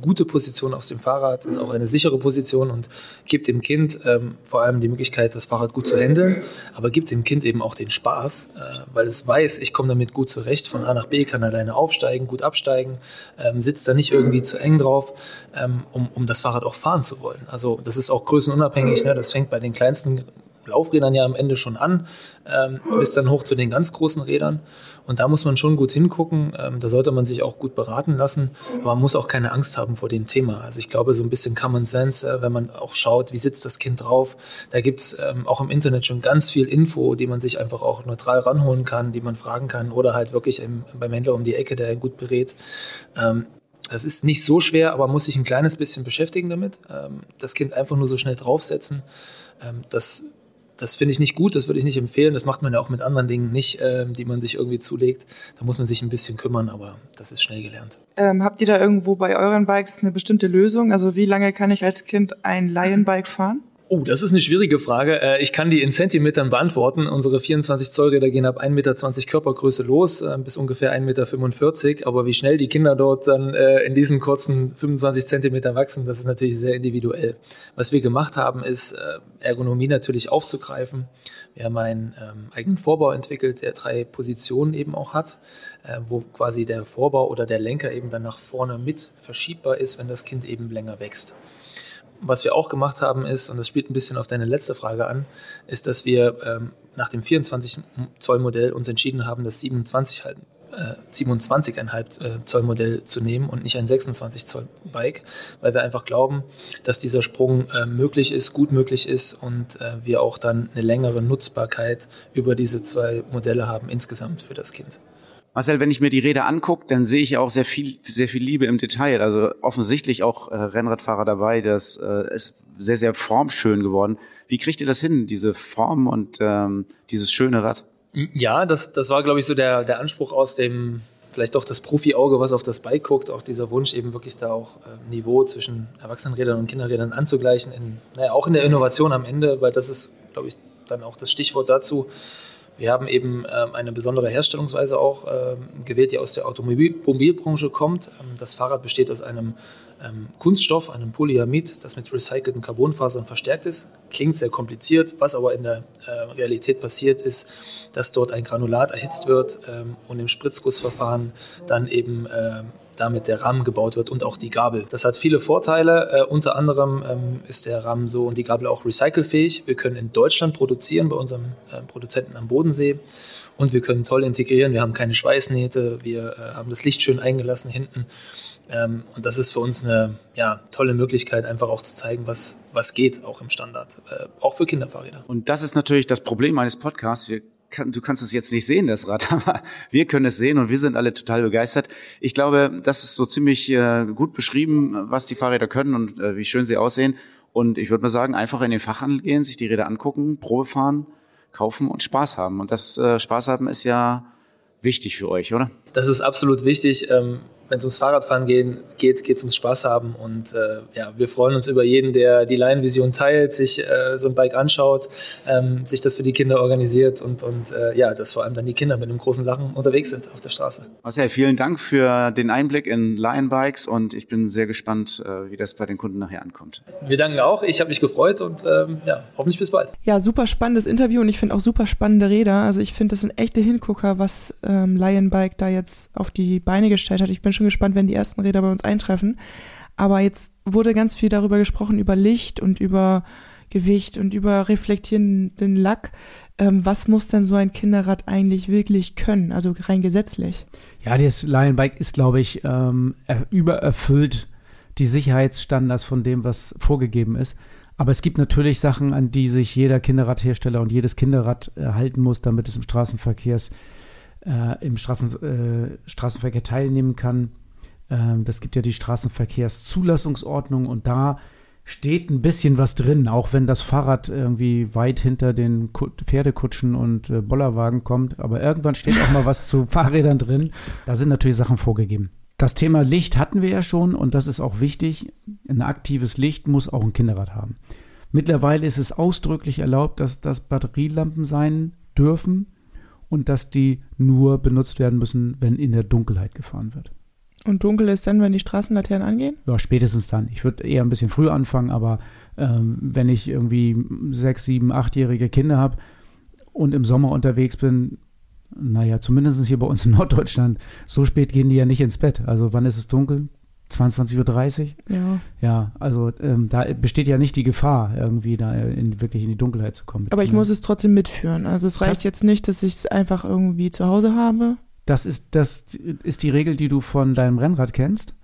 gute 0.00 0.24
Position 0.24 0.74
auf 0.74 0.86
dem 0.86 0.98
Fahrrad, 0.98 1.44
ist 1.44 1.58
auch 1.58 1.70
eine 1.70 1.86
sichere 1.86 2.18
Position 2.18 2.70
und 2.70 2.88
gibt 3.26 3.48
dem 3.48 3.60
Kind 3.60 3.98
ähm, 4.04 4.36
vor 4.42 4.62
allem 4.62 4.80
die 4.80 4.88
Möglichkeit, 4.88 5.34
das 5.34 5.44
Fahrrad 5.44 5.72
gut 5.72 5.86
zu 5.86 5.96
handeln, 5.96 6.42
aber 6.74 6.90
gibt 6.90 7.10
dem 7.10 7.24
Kind 7.24 7.44
eben 7.44 7.62
auch 7.62 7.74
den 7.74 7.90
Spaß, 7.90 8.50
äh, 8.56 8.60
weil 8.92 9.06
es 9.06 9.26
weiß, 9.26 9.58
ich 9.58 9.72
komme 9.72 9.88
damit 9.88 10.14
gut 10.14 10.30
zurecht, 10.30 10.68
von 10.68 10.84
A 10.84 10.94
nach 10.94 11.06
B 11.06 11.24
kann 11.24 11.44
alleine 11.44 11.74
aufsteigen, 11.74 12.26
gut 12.26 12.42
absteigen, 12.42 12.98
ähm, 13.38 13.62
sitzt 13.62 13.86
da 13.86 13.94
nicht 13.94 14.12
irgendwie 14.12 14.42
zu 14.42 14.58
eng 14.58 14.78
drauf, 14.78 15.12
ähm, 15.54 15.84
um, 15.92 16.08
um 16.14 16.26
das 16.26 16.40
Fahrrad 16.40 16.64
auch 16.64 16.74
fahren 16.74 17.02
zu 17.02 17.20
wollen. 17.20 17.46
Also 17.50 17.80
das 17.84 17.96
ist 17.96 18.10
auch 18.10 18.24
größenunabhängig, 18.24 19.04
ne? 19.04 19.14
das 19.14 19.32
fängt 19.32 19.50
bei 19.50 19.60
den 19.60 19.72
kleinsten 19.72 20.24
Laufrädern 20.66 21.14
ja 21.14 21.24
am 21.24 21.34
Ende 21.34 21.56
schon 21.56 21.76
an, 21.76 22.06
ähm, 22.46 22.80
bis 22.98 23.12
dann 23.12 23.30
hoch 23.30 23.42
zu 23.42 23.54
den 23.54 23.70
ganz 23.70 23.92
großen 23.92 24.22
Rädern. 24.22 24.60
Und 25.06 25.20
da 25.20 25.28
muss 25.28 25.44
man 25.44 25.56
schon 25.56 25.76
gut 25.76 25.92
hingucken. 25.92 26.52
Ähm, 26.58 26.80
da 26.80 26.88
sollte 26.88 27.10
man 27.12 27.26
sich 27.26 27.42
auch 27.42 27.58
gut 27.58 27.74
beraten 27.74 28.16
lassen. 28.16 28.50
Aber 28.80 28.94
man 28.94 29.00
muss 29.00 29.16
auch 29.16 29.28
keine 29.28 29.52
Angst 29.52 29.78
haben 29.78 29.96
vor 29.96 30.08
dem 30.08 30.26
Thema. 30.26 30.60
Also 30.60 30.78
ich 30.78 30.88
glaube, 30.88 31.14
so 31.14 31.22
ein 31.22 31.30
bisschen 31.30 31.54
Common 31.54 31.84
Sense, 31.84 32.28
äh, 32.28 32.42
wenn 32.42 32.52
man 32.52 32.70
auch 32.70 32.94
schaut, 32.94 33.32
wie 33.32 33.38
sitzt 33.38 33.64
das 33.64 33.78
Kind 33.78 34.02
drauf. 34.02 34.36
Da 34.70 34.80
gibt's 34.80 35.16
ähm, 35.20 35.46
auch 35.46 35.60
im 35.60 35.70
Internet 35.70 36.06
schon 36.06 36.20
ganz 36.20 36.50
viel 36.50 36.66
Info, 36.66 37.14
die 37.14 37.26
man 37.26 37.40
sich 37.40 37.58
einfach 37.58 37.82
auch 37.82 38.04
neutral 38.04 38.40
ranholen 38.40 38.84
kann, 38.84 39.12
die 39.12 39.20
man 39.20 39.36
fragen 39.36 39.68
kann 39.68 39.92
oder 39.92 40.14
halt 40.14 40.32
wirklich 40.32 40.62
im, 40.62 40.84
beim 40.98 41.12
Händler 41.12 41.34
um 41.34 41.44
die 41.44 41.54
Ecke, 41.54 41.76
der 41.76 41.96
gut 41.96 42.16
berät. 42.16 42.54
Ähm, 43.16 43.46
das 43.90 44.04
ist 44.04 44.24
nicht 44.24 44.44
so 44.44 44.60
schwer, 44.60 44.92
aber 44.92 45.06
man 45.06 45.12
muss 45.12 45.26
sich 45.26 45.36
ein 45.36 45.44
kleines 45.44 45.76
bisschen 45.76 46.04
beschäftigen 46.04 46.48
damit. 46.48 46.78
Ähm, 46.88 47.20
das 47.38 47.54
Kind 47.54 47.72
einfach 47.72 47.96
nur 47.96 48.06
so 48.06 48.16
schnell 48.16 48.36
draufsetzen. 48.36 49.02
Ähm, 49.60 49.82
das 49.90 50.24
das 50.76 50.96
finde 50.96 51.12
ich 51.12 51.18
nicht 51.18 51.34
gut, 51.34 51.54
das 51.54 51.68
würde 51.68 51.78
ich 51.78 51.84
nicht 51.84 51.96
empfehlen. 51.96 52.34
Das 52.34 52.44
macht 52.44 52.62
man 52.62 52.72
ja 52.72 52.80
auch 52.80 52.88
mit 52.88 53.02
anderen 53.02 53.28
Dingen 53.28 53.52
nicht, 53.52 53.80
äh, 53.80 54.06
die 54.06 54.24
man 54.24 54.40
sich 54.40 54.56
irgendwie 54.56 54.78
zulegt. 54.78 55.26
Da 55.58 55.64
muss 55.64 55.78
man 55.78 55.86
sich 55.86 56.02
ein 56.02 56.08
bisschen 56.08 56.36
kümmern, 56.36 56.68
aber 56.68 56.96
das 57.16 57.32
ist 57.32 57.42
schnell 57.42 57.62
gelernt. 57.62 57.98
Ähm, 58.16 58.42
habt 58.42 58.60
ihr 58.60 58.66
da 58.66 58.80
irgendwo 58.80 59.14
bei 59.16 59.36
euren 59.36 59.66
Bikes 59.66 60.00
eine 60.02 60.12
bestimmte 60.12 60.46
Lösung? 60.46 60.92
Also 60.92 61.14
wie 61.16 61.26
lange 61.26 61.52
kann 61.52 61.70
ich 61.70 61.84
als 61.84 62.04
Kind 62.04 62.44
ein 62.44 62.68
Lion-Bike 62.68 63.28
fahren? 63.28 63.62
Oh, 63.94 64.00
das 64.00 64.22
ist 64.22 64.30
eine 64.32 64.40
schwierige 64.40 64.78
Frage. 64.78 65.20
Äh, 65.20 65.42
ich 65.42 65.52
kann 65.52 65.68
die 65.68 65.82
in 65.82 65.92
Zentimetern 65.92 66.48
beantworten. 66.48 67.06
Unsere 67.06 67.40
24 67.40 67.92
Zoll 67.92 68.08
Räder 68.08 68.30
gehen 68.30 68.46
ab 68.46 68.58
1,20 68.58 68.70
Meter 68.70 68.94
Körpergröße 68.94 69.82
los 69.82 70.22
äh, 70.22 70.38
bis 70.42 70.56
ungefähr 70.56 70.98
1,45 70.98 71.86
Meter. 71.88 72.06
Aber 72.06 72.24
wie 72.24 72.32
schnell 72.32 72.56
die 72.56 72.68
Kinder 72.68 72.96
dort 72.96 73.26
dann 73.26 73.52
äh, 73.52 73.80
in 73.80 73.94
diesen 73.94 74.18
kurzen 74.18 74.74
25 74.74 75.26
Zentimeter 75.26 75.74
wachsen, 75.74 76.06
das 76.06 76.20
ist 76.20 76.24
natürlich 76.24 76.58
sehr 76.58 76.74
individuell. 76.74 77.36
Was 77.76 77.92
wir 77.92 78.00
gemacht 78.00 78.38
haben, 78.38 78.64
ist 78.64 78.96
Ergonomie 79.40 79.88
natürlich 79.88 80.30
aufzugreifen. 80.30 81.04
Wir 81.54 81.66
haben 81.66 81.76
einen 81.76 82.14
ähm, 82.18 82.46
eigenen 82.54 82.78
Vorbau 82.78 83.10
entwickelt, 83.10 83.60
der 83.60 83.72
drei 83.72 84.04
Positionen 84.04 84.72
eben 84.72 84.94
auch 84.94 85.12
hat, 85.12 85.36
wo 86.08 86.20
quasi 86.32 86.64
der 86.64 86.86
Vorbau 86.86 87.28
oder 87.28 87.44
der 87.44 87.58
Lenker 87.58 87.92
eben 87.92 88.08
dann 88.08 88.22
nach 88.22 88.38
vorne 88.38 88.78
mit 88.78 89.10
verschiebbar 89.20 89.76
ist, 89.76 89.98
wenn 89.98 90.08
das 90.08 90.24
Kind 90.24 90.46
eben 90.46 90.70
länger 90.70 90.98
wächst 90.98 91.34
was 92.22 92.44
wir 92.44 92.54
auch 92.54 92.68
gemacht 92.68 93.02
haben 93.02 93.26
ist, 93.26 93.50
und 93.50 93.56
das 93.56 93.66
spielt 93.66 93.90
ein 93.90 93.94
bisschen 93.94 94.16
auf 94.16 94.26
deine 94.26 94.44
letzte 94.44 94.74
Frage 94.74 95.06
an, 95.06 95.26
ist, 95.66 95.86
dass 95.86 96.04
wir 96.04 96.36
ähm, 96.44 96.72
nach 96.96 97.08
dem 97.08 97.22
24 97.22 97.80
Zoll 98.18 98.38
Modell 98.38 98.72
uns 98.72 98.88
entschieden 98.88 99.26
haben, 99.26 99.44
das 99.44 99.60
27 99.60 100.24
halt, 100.24 100.38
äh, 100.72 100.94
27,5 101.12 102.24
äh, 102.24 102.44
Zoll 102.44 102.62
Modell 102.62 103.04
zu 103.04 103.20
nehmen 103.20 103.48
und 103.48 103.62
nicht 103.62 103.76
ein 103.76 103.86
26 103.86 104.46
Zoll 104.46 104.68
Bike, 104.92 105.22
weil 105.60 105.74
wir 105.74 105.82
einfach 105.82 106.04
glauben, 106.04 106.44
dass 106.84 106.98
dieser 106.98 107.22
Sprung 107.22 107.68
äh, 107.70 107.86
möglich 107.86 108.32
ist, 108.32 108.52
gut 108.52 108.72
möglich 108.72 109.08
ist 109.08 109.34
und 109.34 109.80
äh, 109.80 109.96
wir 110.04 110.22
auch 110.22 110.38
dann 110.38 110.70
eine 110.72 110.82
längere 110.82 111.22
Nutzbarkeit 111.22 112.08
über 112.34 112.54
diese 112.54 112.82
zwei 112.82 113.24
Modelle 113.32 113.68
haben 113.68 113.88
insgesamt 113.88 114.42
für 114.42 114.54
das 114.54 114.72
Kind. 114.72 115.00
Marcel, 115.54 115.80
wenn 115.80 115.90
ich 115.90 116.00
mir 116.00 116.08
die 116.08 116.18
Räder 116.18 116.46
angucke, 116.46 116.86
dann 116.86 117.04
sehe 117.04 117.22
ich 117.22 117.36
auch 117.36 117.50
sehr 117.50 117.64
viel, 117.64 117.98
sehr 118.02 118.28
viel 118.28 118.42
Liebe 118.42 118.64
im 118.66 118.78
Detail. 118.78 119.20
Also 119.20 119.50
offensichtlich 119.60 120.22
auch 120.22 120.50
äh, 120.50 120.56
Rennradfahrer 120.56 121.24
dabei. 121.24 121.60
Das 121.60 121.98
äh, 121.98 122.34
ist 122.34 122.54
sehr, 122.78 122.96
sehr 122.96 123.12
formschön 123.12 123.82
geworden. 123.82 124.18
Wie 124.48 124.58
kriegt 124.58 124.80
ihr 124.80 124.86
das 124.86 125.00
hin, 125.00 125.26
diese 125.26 125.52
Form 125.52 126.06
und 126.06 126.38
ähm, 126.40 126.86
dieses 127.10 127.30
schöne 127.30 127.62
Rad? 127.62 127.84
Ja, 128.14 128.66
das, 128.66 128.92
das 128.92 129.10
war, 129.10 129.22
glaube 129.22 129.40
ich, 129.40 129.46
so 129.46 129.54
der, 129.54 129.84
der 129.84 130.00
Anspruch 130.00 130.32
aus 130.32 130.54
dem, 130.54 131.02
vielleicht 131.30 131.54
doch 131.54 131.64
das 131.64 131.80
Profi-Auge, 131.80 132.40
was 132.40 132.52
auf 132.52 132.62
das 132.62 132.80
Bike 132.80 133.04
guckt, 133.04 133.30
auch 133.30 133.42
dieser 133.42 133.70
Wunsch, 133.70 133.94
eben 133.94 134.12
wirklich 134.14 134.36
da 134.36 134.52
auch 134.52 134.76
äh, 134.76 135.10
Niveau 135.10 135.44
zwischen 135.44 135.88
Erwachsenenrädern 136.02 136.58
und 136.58 136.66
Kinderrädern 136.66 137.12
anzugleichen, 137.12 137.72
in, 137.72 137.98
naja, 138.16 138.32
auch 138.32 138.46
in 138.46 138.54
der 138.54 138.64
Innovation 138.64 139.12
am 139.12 139.24
Ende, 139.24 139.60
weil 139.60 139.72
das 139.72 139.90
ist, 139.90 140.32
glaube 140.32 140.48
ich, 140.48 140.56
dann 140.88 141.02
auch 141.02 141.16
das 141.16 141.30
Stichwort 141.30 141.68
dazu. 141.68 142.08
Wir 142.78 142.90
haben 142.90 143.06
eben 143.06 143.44
ähm, 143.44 143.74
eine 143.74 143.92
besondere 143.92 144.28
Herstellungsweise 144.28 144.98
auch 144.98 145.26
ähm, 145.26 145.84
gewählt, 145.84 146.12
die 146.12 146.18
aus 146.18 146.32
der 146.32 146.46
Automobilbranche 146.46 147.70
kommt. 147.70 148.08
Ähm, 148.20 148.36
das 148.38 148.54
Fahrrad 148.54 148.82
besteht 148.82 149.10
aus 149.10 149.22
einem 149.22 149.54
ähm, 150.02 150.28
Kunststoff, 150.38 150.90
einem 150.90 151.12
Polyamid, 151.12 151.84
das 151.84 151.96
mit 151.96 152.12
recycelten 152.12 152.62
Carbonfasern 152.62 153.26
verstärkt 153.26 153.66
ist. 153.66 153.88
Klingt 154.10 154.36
sehr 154.36 154.50
kompliziert, 154.50 155.14
was 155.18 155.34
aber 155.34 155.54
in 155.54 155.62
der 155.62 155.84
äh, 156.06 156.10
Realität 156.36 156.80
passiert 156.80 157.22
ist, 157.22 157.88
dass 157.92 158.12
dort 158.12 158.32
ein 158.32 158.44
Granulat 158.44 158.90
erhitzt 158.90 159.28
wird 159.28 159.58
ähm, 159.68 159.96
und 160.08 160.18
im 160.18 160.28
Spritzgussverfahren 160.28 161.32
dann 161.66 161.86
eben 161.88 162.26
äh, 162.26 162.62
damit 162.96 163.28
der 163.28 163.40
Rahmen 163.42 163.64
gebaut 163.64 163.96
wird 163.96 164.10
und 164.10 164.22
auch 164.22 164.36
die 164.36 164.50
Gabel. 164.50 164.86
Das 164.90 165.04
hat 165.04 165.16
viele 165.16 165.40
Vorteile. 165.40 166.10
Äh, 166.12 166.22
unter 166.24 166.56
anderem 166.56 167.02
ähm, 167.08 167.40
ist 167.48 167.66
der 167.66 167.84
Rahmen 167.84 168.08
so 168.08 168.26
und 168.26 168.38
die 168.38 168.44
Gabel 168.44 168.66
auch 168.66 168.84
recycelfähig. 168.84 169.66
Wir 169.66 169.74
können 169.74 169.96
in 169.96 170.12
Deutschland 170.12 170.54
produzieren 170.54 171.08
bei 171.08 171.16
unserem 171.16 171.46
äh, 171.70 171.82
Produzenten 171.82 172.36
am 172.36 172.48
Bodensee 172.48 172.98
und 173.56 173.72
wir 173.72 173.80
können 173.80 174.04
toll 174.04 174.24
integrieren. 174.24 174.72
Wir 174.72 174.82
haben 174.82 174.92
keine 174.92 175.14
Schweißnähte, 175.14 175.98
wir 176.02 176.36
äh, 176.38 176.54
haben 176.54 176.70
das 176.70 176.84
Licht 176.84 177.02
schön 177.02 177.18
eingelassen 177.18 177.70
hinten. 177.70 178.06
Ähm, 178.70 179.04
und 179.14 179.26
das 179.26 179.38
ist 179.38 179.52
für 179.52 179.60
uns 179.60 179.84
eine 179.84 180.16
ja, 180.34 180.60
tolle 180.70 180.94
Möglichkeit, 180.94 181.44
einfach 181.44 181.68
auch 181.68 181.82
zu 181.82 181.94
zeigen, 181.94 182.26
was, 182.26 182.58
was 182.72 182.94
geht, 182.94 183.24
auch 183.24 183.40
im 183.40 183.50
Standard, 183.50 183.98
äh, 184.10 184.26
auch 184.40 184.56
für 184.56 184.66
Kinderfahrräder. 184.66 185.24
Und 185.26 185.48
das 185.48 185.62
ist 185.62 185.74
natürlich 185.74 186.06
das 186.06 186.20
Problem 186.20 186.54
meines 186.54 186.76
Podcasts. 186.76 187.28
Wir 187.28 187.42
du 187.86 188.00
kannst 188.00 188.22
es 188.22 188.32
jetzt 188.32 188.52
nicht 188.52 188.66
sehen, 188.66 188.86
das 188.86 189.08
Rad, 189.08 189.32
aber 189.32 189.62
wir 189.90 190.06
können 190.06 190.26
es 190.26 190.36
sehen 190.36 190.58
und 190.58 190.68
wir 190.68 190.78
sind 190.78 190.96
alle 190.96 191.14
total 191.14 191.42
begeistert. 191.42 191.88
Ich 192.20 192.34
glaube, 192.34 192.80
das 192.84 193.04
ist 193.04 193.14
so 193.14 193.24
ziemlich 193.24 193.70
äh, 193.70 194.06
gut 194.14 194.32
beschrieben, 194.32 195.10
was 195.10 195.26
die 195.26 195.34
Fahrräder 195.34 195.68
können 195.68 195.94
und 195.94 196.20
äh, 196.20 196.36
wie 196.36 196.44
schön 196.44 196.64
sie 196.64 196.76
aussehen. 196.76 197.16
Und 197.52 197.78
ich 197.78 197.90
würde 197.90 198.02
mal 198.02 198.08
sagen, 198.08 198.34
einfach 198.34 198.62
in 198.62 198.70
den 198.70 198.80
Fachhandel 198.80 199.20
gehen, 199.20 199.44
sich 199.44 199.56
die 199.56 199.66
Räder 199.66 199.86
angucken, 199.86 200.38
Probe 200.38 200.64
fahren, 200.64 201.06
kaufen 201.52 201.88
und 201.88 202.02
Spaß 202.02 202.38
haben. 202.38 202.60
Und 202.60 202.70
das 202.70 202.96
äh, 202.96 203.18
Spaß 203.18 203.48
haben 203.48 203.68
ist 203.68 203.84
ja 203.84 204.24
wichtig 204.80 205.16
für 205.16 205.28
euch, 205.28 205.52
oder? 205.52 205.70
Das 205.92 206.08
ist 206.08 206.22
absolut 206.22 206.64
wichtig. 206.64 207.10
Wenn 207.72 207.78
es 207.78 207.84
ums 207.84 207.96
Fahrradfahren 207.96 208.44
gehen, 208.44 208.80
geht, 208.98 209.24
geht 209.24 209.38
es 209.38 209.42
ums 209.42 209.56
Spaß 209.56 209.86
haben. 209.86 210.14
Und 210.22 210.52
äh, 210.52 210.82
ja, 210.94 211.14
wir 211.16 211.26
freuen 211.26 211.54
uns 211.54 211.68
über 211.68 211.82
jeden, 211.82 212.12
der 212.12 212.44
die 212.44 212.56
Laienvision 212.56 213.12
teilt, 213.12 213.54
sich 213.54 213.80
äh, 213.80 214.18
so 214.18 214.28
ein 214.28 214.34
Bike 214.34 214.54
anschaut, 214.54 215.08
ähm, 215.48 215.86
sich 215.86 216.02
das 216.02 216.18
für 216.18 216.22
die 216.22 216.34
Kinder 216.34 216.60
organisiert 216.60 217.22
und, 217.22 217.42
und 217.42 217.72
äh, 217.72 217.96
ja, 217.96 218.12
dass 218.12 218.34
vor 218.34 218.44
allem 218.44 218.52
dann 218.52 218.66
die 218.66 218.74
Kinder 218.74 218.98
mit 218.98 219.08
einem 219.08 219.16
großen 219.16 219.42
Lachen 219.46 219.72
unterwegs 219.72 220.10
sind 220.10 220.28
auf 220.34 220.42
der 220.42 220.50
Straße. 220.50 220.84
Marcel, 221.02 221.30
vielen 221.30 221.56
Dank 221.56 221.80
für 221.80 222.30
den 222.32 222.50
Einblick 222.50 222.86
in 222.86 223.16
Lion 223.16 223.48
Bikes 223.48 223.86
und 223.86 224.12
ich 224.12 224.28
bin 224.28 224.50
sehr 224.50 224.66
gespannt, 224.66 225.22
äh, 225.24 225.50
wie 225.50 225.56
das 225.56 225.72
bei 225.72 225.86
den 225.86 225.96
Kunden 225.96 226.18
nachher 226.18 226.42
ankommt. 226.42 226.82
Wir 227.00 227.16
danken 227.16 227.40
auch. 227.40 227.62
Ich 227.62 227.80
habe 227.80 227.88
mich 227.88 228.00
gefreut 228.00 228.42
und 228.42 228.64
ähm, 228.66 229.00
ja, 229.06 229.24
hoffentlich 229.38 229.58
bis 229.58 229.70
bald. 229.70 229.92
Ja, 230.02 230.20
super 230.20 230.46
spannendes 230.46 230.84
Interview 230.84 231.22
und 231.22 231.30
ich 231.30 231.38
finde 231.38 231.54
auch 231.54 231.60
super 231.60 231.86
spannende 231.86 232.28
Räder. 232.28 232.64
Also 232.64 232.80
ich 232.80 232.92
finde, 232.92 233.14
das 233.14 233.20
sind 233.22 233.32
echte 233.38 233.62
Hingucker, 233.62 234.18
was 234.18 234.52
ähm, 234.62 234.94
Lion 234.98 235.30
Bike 235.30 235.56
da 235.56 235.68
jetzt 235.68 236.14
auf 236.14 236.30
die 236.30 236.60
Beine 236.60 236.90
gestellt 236.90 237.22
hat. 237.22 237.30
Ich 237.30 237.40
bin 237.40 237.54
schon 237.54 237.61
schon 237.62 237.68
gespannt, 237.68 237.94
wenn 237.94 238.06
die 238.06 238.14
ersten 238.14 238.40
Räder 238.40 238.62
bei 238.62 238.70
uns 238.70 238.84
eintreffen. 238.84 239.38
Aber 239.96 240.20
jetzt 240.20 240.56
wurde 240.64 240.94
ganz 240.94 241.14
viel 241.14 241.28
darüber 241.28 241.58
gesprochen, 241.58 241.98
über 241.98 242.16
Licht 242.16 242.60
und 242.60 242.80
über 242.80 243.24
Gewicht 243.70 244.18
und 244.18 244.34
über 244.34 244.68
reflektierenden 244.68 245.76
Lack. 245.76 246.12
Ähm, 246.58 246.84
was 246.84 247.08
muss 247.08 247.28
denn 247.28 247.44
so 247.44 247.54
ein 247.54 247.72
Kinderrad 247.72 248.28
eigentlich 248.28 248.68
wirklich 248.68 249.16
können, 249.16 249.52
also 249.52 249.74
rein 249.78 250.02
gesetzlich? 250.02 250.66
Ja, 251.04 251.16
das 251.16 251.42
Lion 251.42 251.76
Bike 251.76 251.98
ist, 251.98 252.14
glaube 252.14 252.40
ich, 252.40 252.62
ähm, 252.64 253.14
übererfüllt 253.50 254.48
die 254.98 255.06
Sicherheitsstandards 255.06 256.04
von 256.04 256.22
dem, 256.22 256.44
was 256.44 256.74
vorgegeben 256.78 257.36
ist. 257.36 257.56
Aber 257.96 258.10
es 258.10 258.22
gibt 258.22 258.36
natürlich 258.38 258.80
Sachen, 258.80 259.14
an 259.14 259.30
die 259.30 259.48
sich 259.48 259.74
jeder 259.76 260.00
Kinderradhersteller 260.00 260.80
und 260.80 260.92
jedes 260.92 261.16
Kinderrad 261.16 261.70
äh, 261.76 261.92
halten 261.92 262.20
muss, 262.20 262.42
damit 262.42 262.68
es 262.68 262.76
im 262.76 262.82
Straßenverkehrs 262.82 263.70
äh, 264.46 264.84
im 264.84 264.96
Strafen, 264.96 265.28
äh, 265.42 265.98
Straßenverkehr 266.06 266.62
teilnehmen 266.62 267.16
kann. 267.16 267.52
Ähm, 268.10 268.44
das 268.44 268.60
gibt 268.60 268.76
ja 268.76 268.82
die 268.82 268.92
Straßenverkehrszulassungsordnung 268.92 270.86
und 270.86 271.06
da 271.06 271.38
steht 271.84 272.30
ein 272.30 272.42
bisschen 272.42 272.78
was 272.78 272.94
drin, 272.94 273.26
auch 273.26 273.52
wenn 273.52 273.66
das 273.66 273.82
Fahrrad 273.82 274.28
irgendwie 274.28 274.94
weit 274.94 275.18
hinter 275.18 275.52
den 275.52 275.90
Pferdekutschen 276.24 276.94
und 276.94 277.28
äh, 277.30 277.40
Bollerwagen 277.40 278.04
kommt. 278.04 278.38
Aber 278.38 278.62
irgendwann 278.62 278.94
steht 278.94 279.20
auch 279.20 279.32
mal 279.32 279.46
was 279.46 279.66
zu 279.66 279.86
Fahrrädern 279.90 280.38
drin. 280.38 280.72
Da 281.06 281.14
sind 281.14 281.28
natürlich 281.28 281.56
Sachen 281.56 281.78
vorgegeben. 281.78 282.30
Das 282.56 282.74
Thema 282.74 283.02
Licht 283.02 283.36
hatten 283.36 283.62
wir 283.62 283.70
ja 283.70 283.82
schon 283.82 284.14
und 284.14 284.34
das 284.34 284.46
ist 284.46 284.60
auch 284.60 284.78
wichtig. 284.78 285.32
Ein 285.68 285.82
aktives 285.82 286.36
Licht 286.36 286.68
muss 286.68 286.88
auch 286.88 287.02
ein 287.02 287.12
Kinderrad 287.12 287.56
haben. 287.56 287.76
Mittlerweile 288.30 288.86
ist 288.86 288.98
es 288.98 289.10
ausdrücklich 289.10 289.80
erlaubt, 289.80 290.20
dass 290.20 290.40
das 290.40 290.60
Batterielampen 290.60 291.44
sein 291.44 291.92
dürfen 292.16 292.71
und 293.32 293.48
dass 293.48 293.70
die 293.70 294.02
nur 294.18 294.58
benutzt 294.58 294.98
werden 294.98 295.18
müssen, 295.18 295.56
wenn 295.58 295.76
in 295.76 295.92
der 295.92 296.02
Dunkelheit 296.02 296.54
gefahren 296.54 296.94
wird. 296.94 297.12
Und 297.64 297.82
dunkel 297.82 298.10
ist 298.10 298.26
dann, 298.26 298.42
wenn 298.42 298.52
die 298.52 298.58
Straßenlaternen 298.58 299.26
angehen? 299.26 299.56
Ja, 299.66 299.78
spätestens 299.78 300.26
dann. 300.26 300.48
Ich 300.52 300.64
würde 300.64 300.86
eher 300.86 301.02
ein 301.02 301.08
bisschen 301.08 301.30
früher 301.30 301.54
anfangen, 301.54 301.90
aber 301.90 302.18
ähm, 302.58 302.98
wenn 303.00 303.30
ich 303.30 303.48
irgendwie 303.48 303.96
sechs, 304.32 304.66
sieben, 304.66 304.92
achtjährige 304.92 305.48
Kinder 305.48 305.78
habe 305.78 305.96
und 306.74 306.92
im 306.92 307.06
Sommer 307.06 307.30
unterwegs 307.30 307.78
bin, 307.78 308.18
naja, 308.78 309.18
zumindest 309.18 309.64
hier 309.64 309.78
bei 309.78 309.86
uns 309.86 310.04
in 310.04 310.12
Norddeutschland, 310.12 310.78
so 311.06 311.24
spät 311.24 311.52
gehen 311.52 311.70
die 311.70 311.76
ja 311.76 311.86
nicht 311.86 312.02
ins 312.02 312.18
Bett. 312.18 312.42
Also 312.44 312.74
wann 312.74 312.84
ist 312.84 312.98
es 312.98 313.08
dunkel? 313.08 313.48
22.30 313.92 314.80
Uhr? 314.82 315.14
Ja. 315.16 315.40
Ja, 315.60 315.92
also 316.00 316.30
ähm, 316.40 316.68
da 316.68 316.84
besteht 316.92 317.28
ja 317.28 317.38
nicht 317.38 317.56
die 317.56 317.62
Gefahr, 317.62 318.16
irgendwie 318.16 318.56
da 318.56 318.72
in, 318.74 319.20
wirklich 319.20 319.42
in 319.44 319.48
die 319.50 319.56
Dunkelheit 319.56 319.94
zu 319.96 320.04
kommen. 320.04 320.26
Aber 320.30 320.44
ich 320.44 320.52
muss 320.52 320.68
es 320.68 320.80
trotzdem 320.80 321.14
mitführen. 321.14 321.66
Also 321.66 321.86
es 321.86 322.00
reicht 322.00 322.16
Das- 322.16 322.22
jetzt 322.24 322.44
nicht, 322.44 322.68
dass 322.68 322.82
ich 322.82 322.94
es 322.96 323.06
einfach 323.06 323.44
irgendwie 323.44 323.90
zu 323.90 324.06
Hause 324.06 324.34
habe. 324.34 324.76
Das 325.06 325.26
ist, 325.26 325.54
das 325.54 325.94
ist 326.22 326.42
die 326.42 326.50
Regel, 326.50 326.76
die 326.76 326.88
du 326.88 327.00
von 327.00 327.34
deinem 327.34 327.58
Rennrad 327.58 327.92
kennst, 327.92 328.34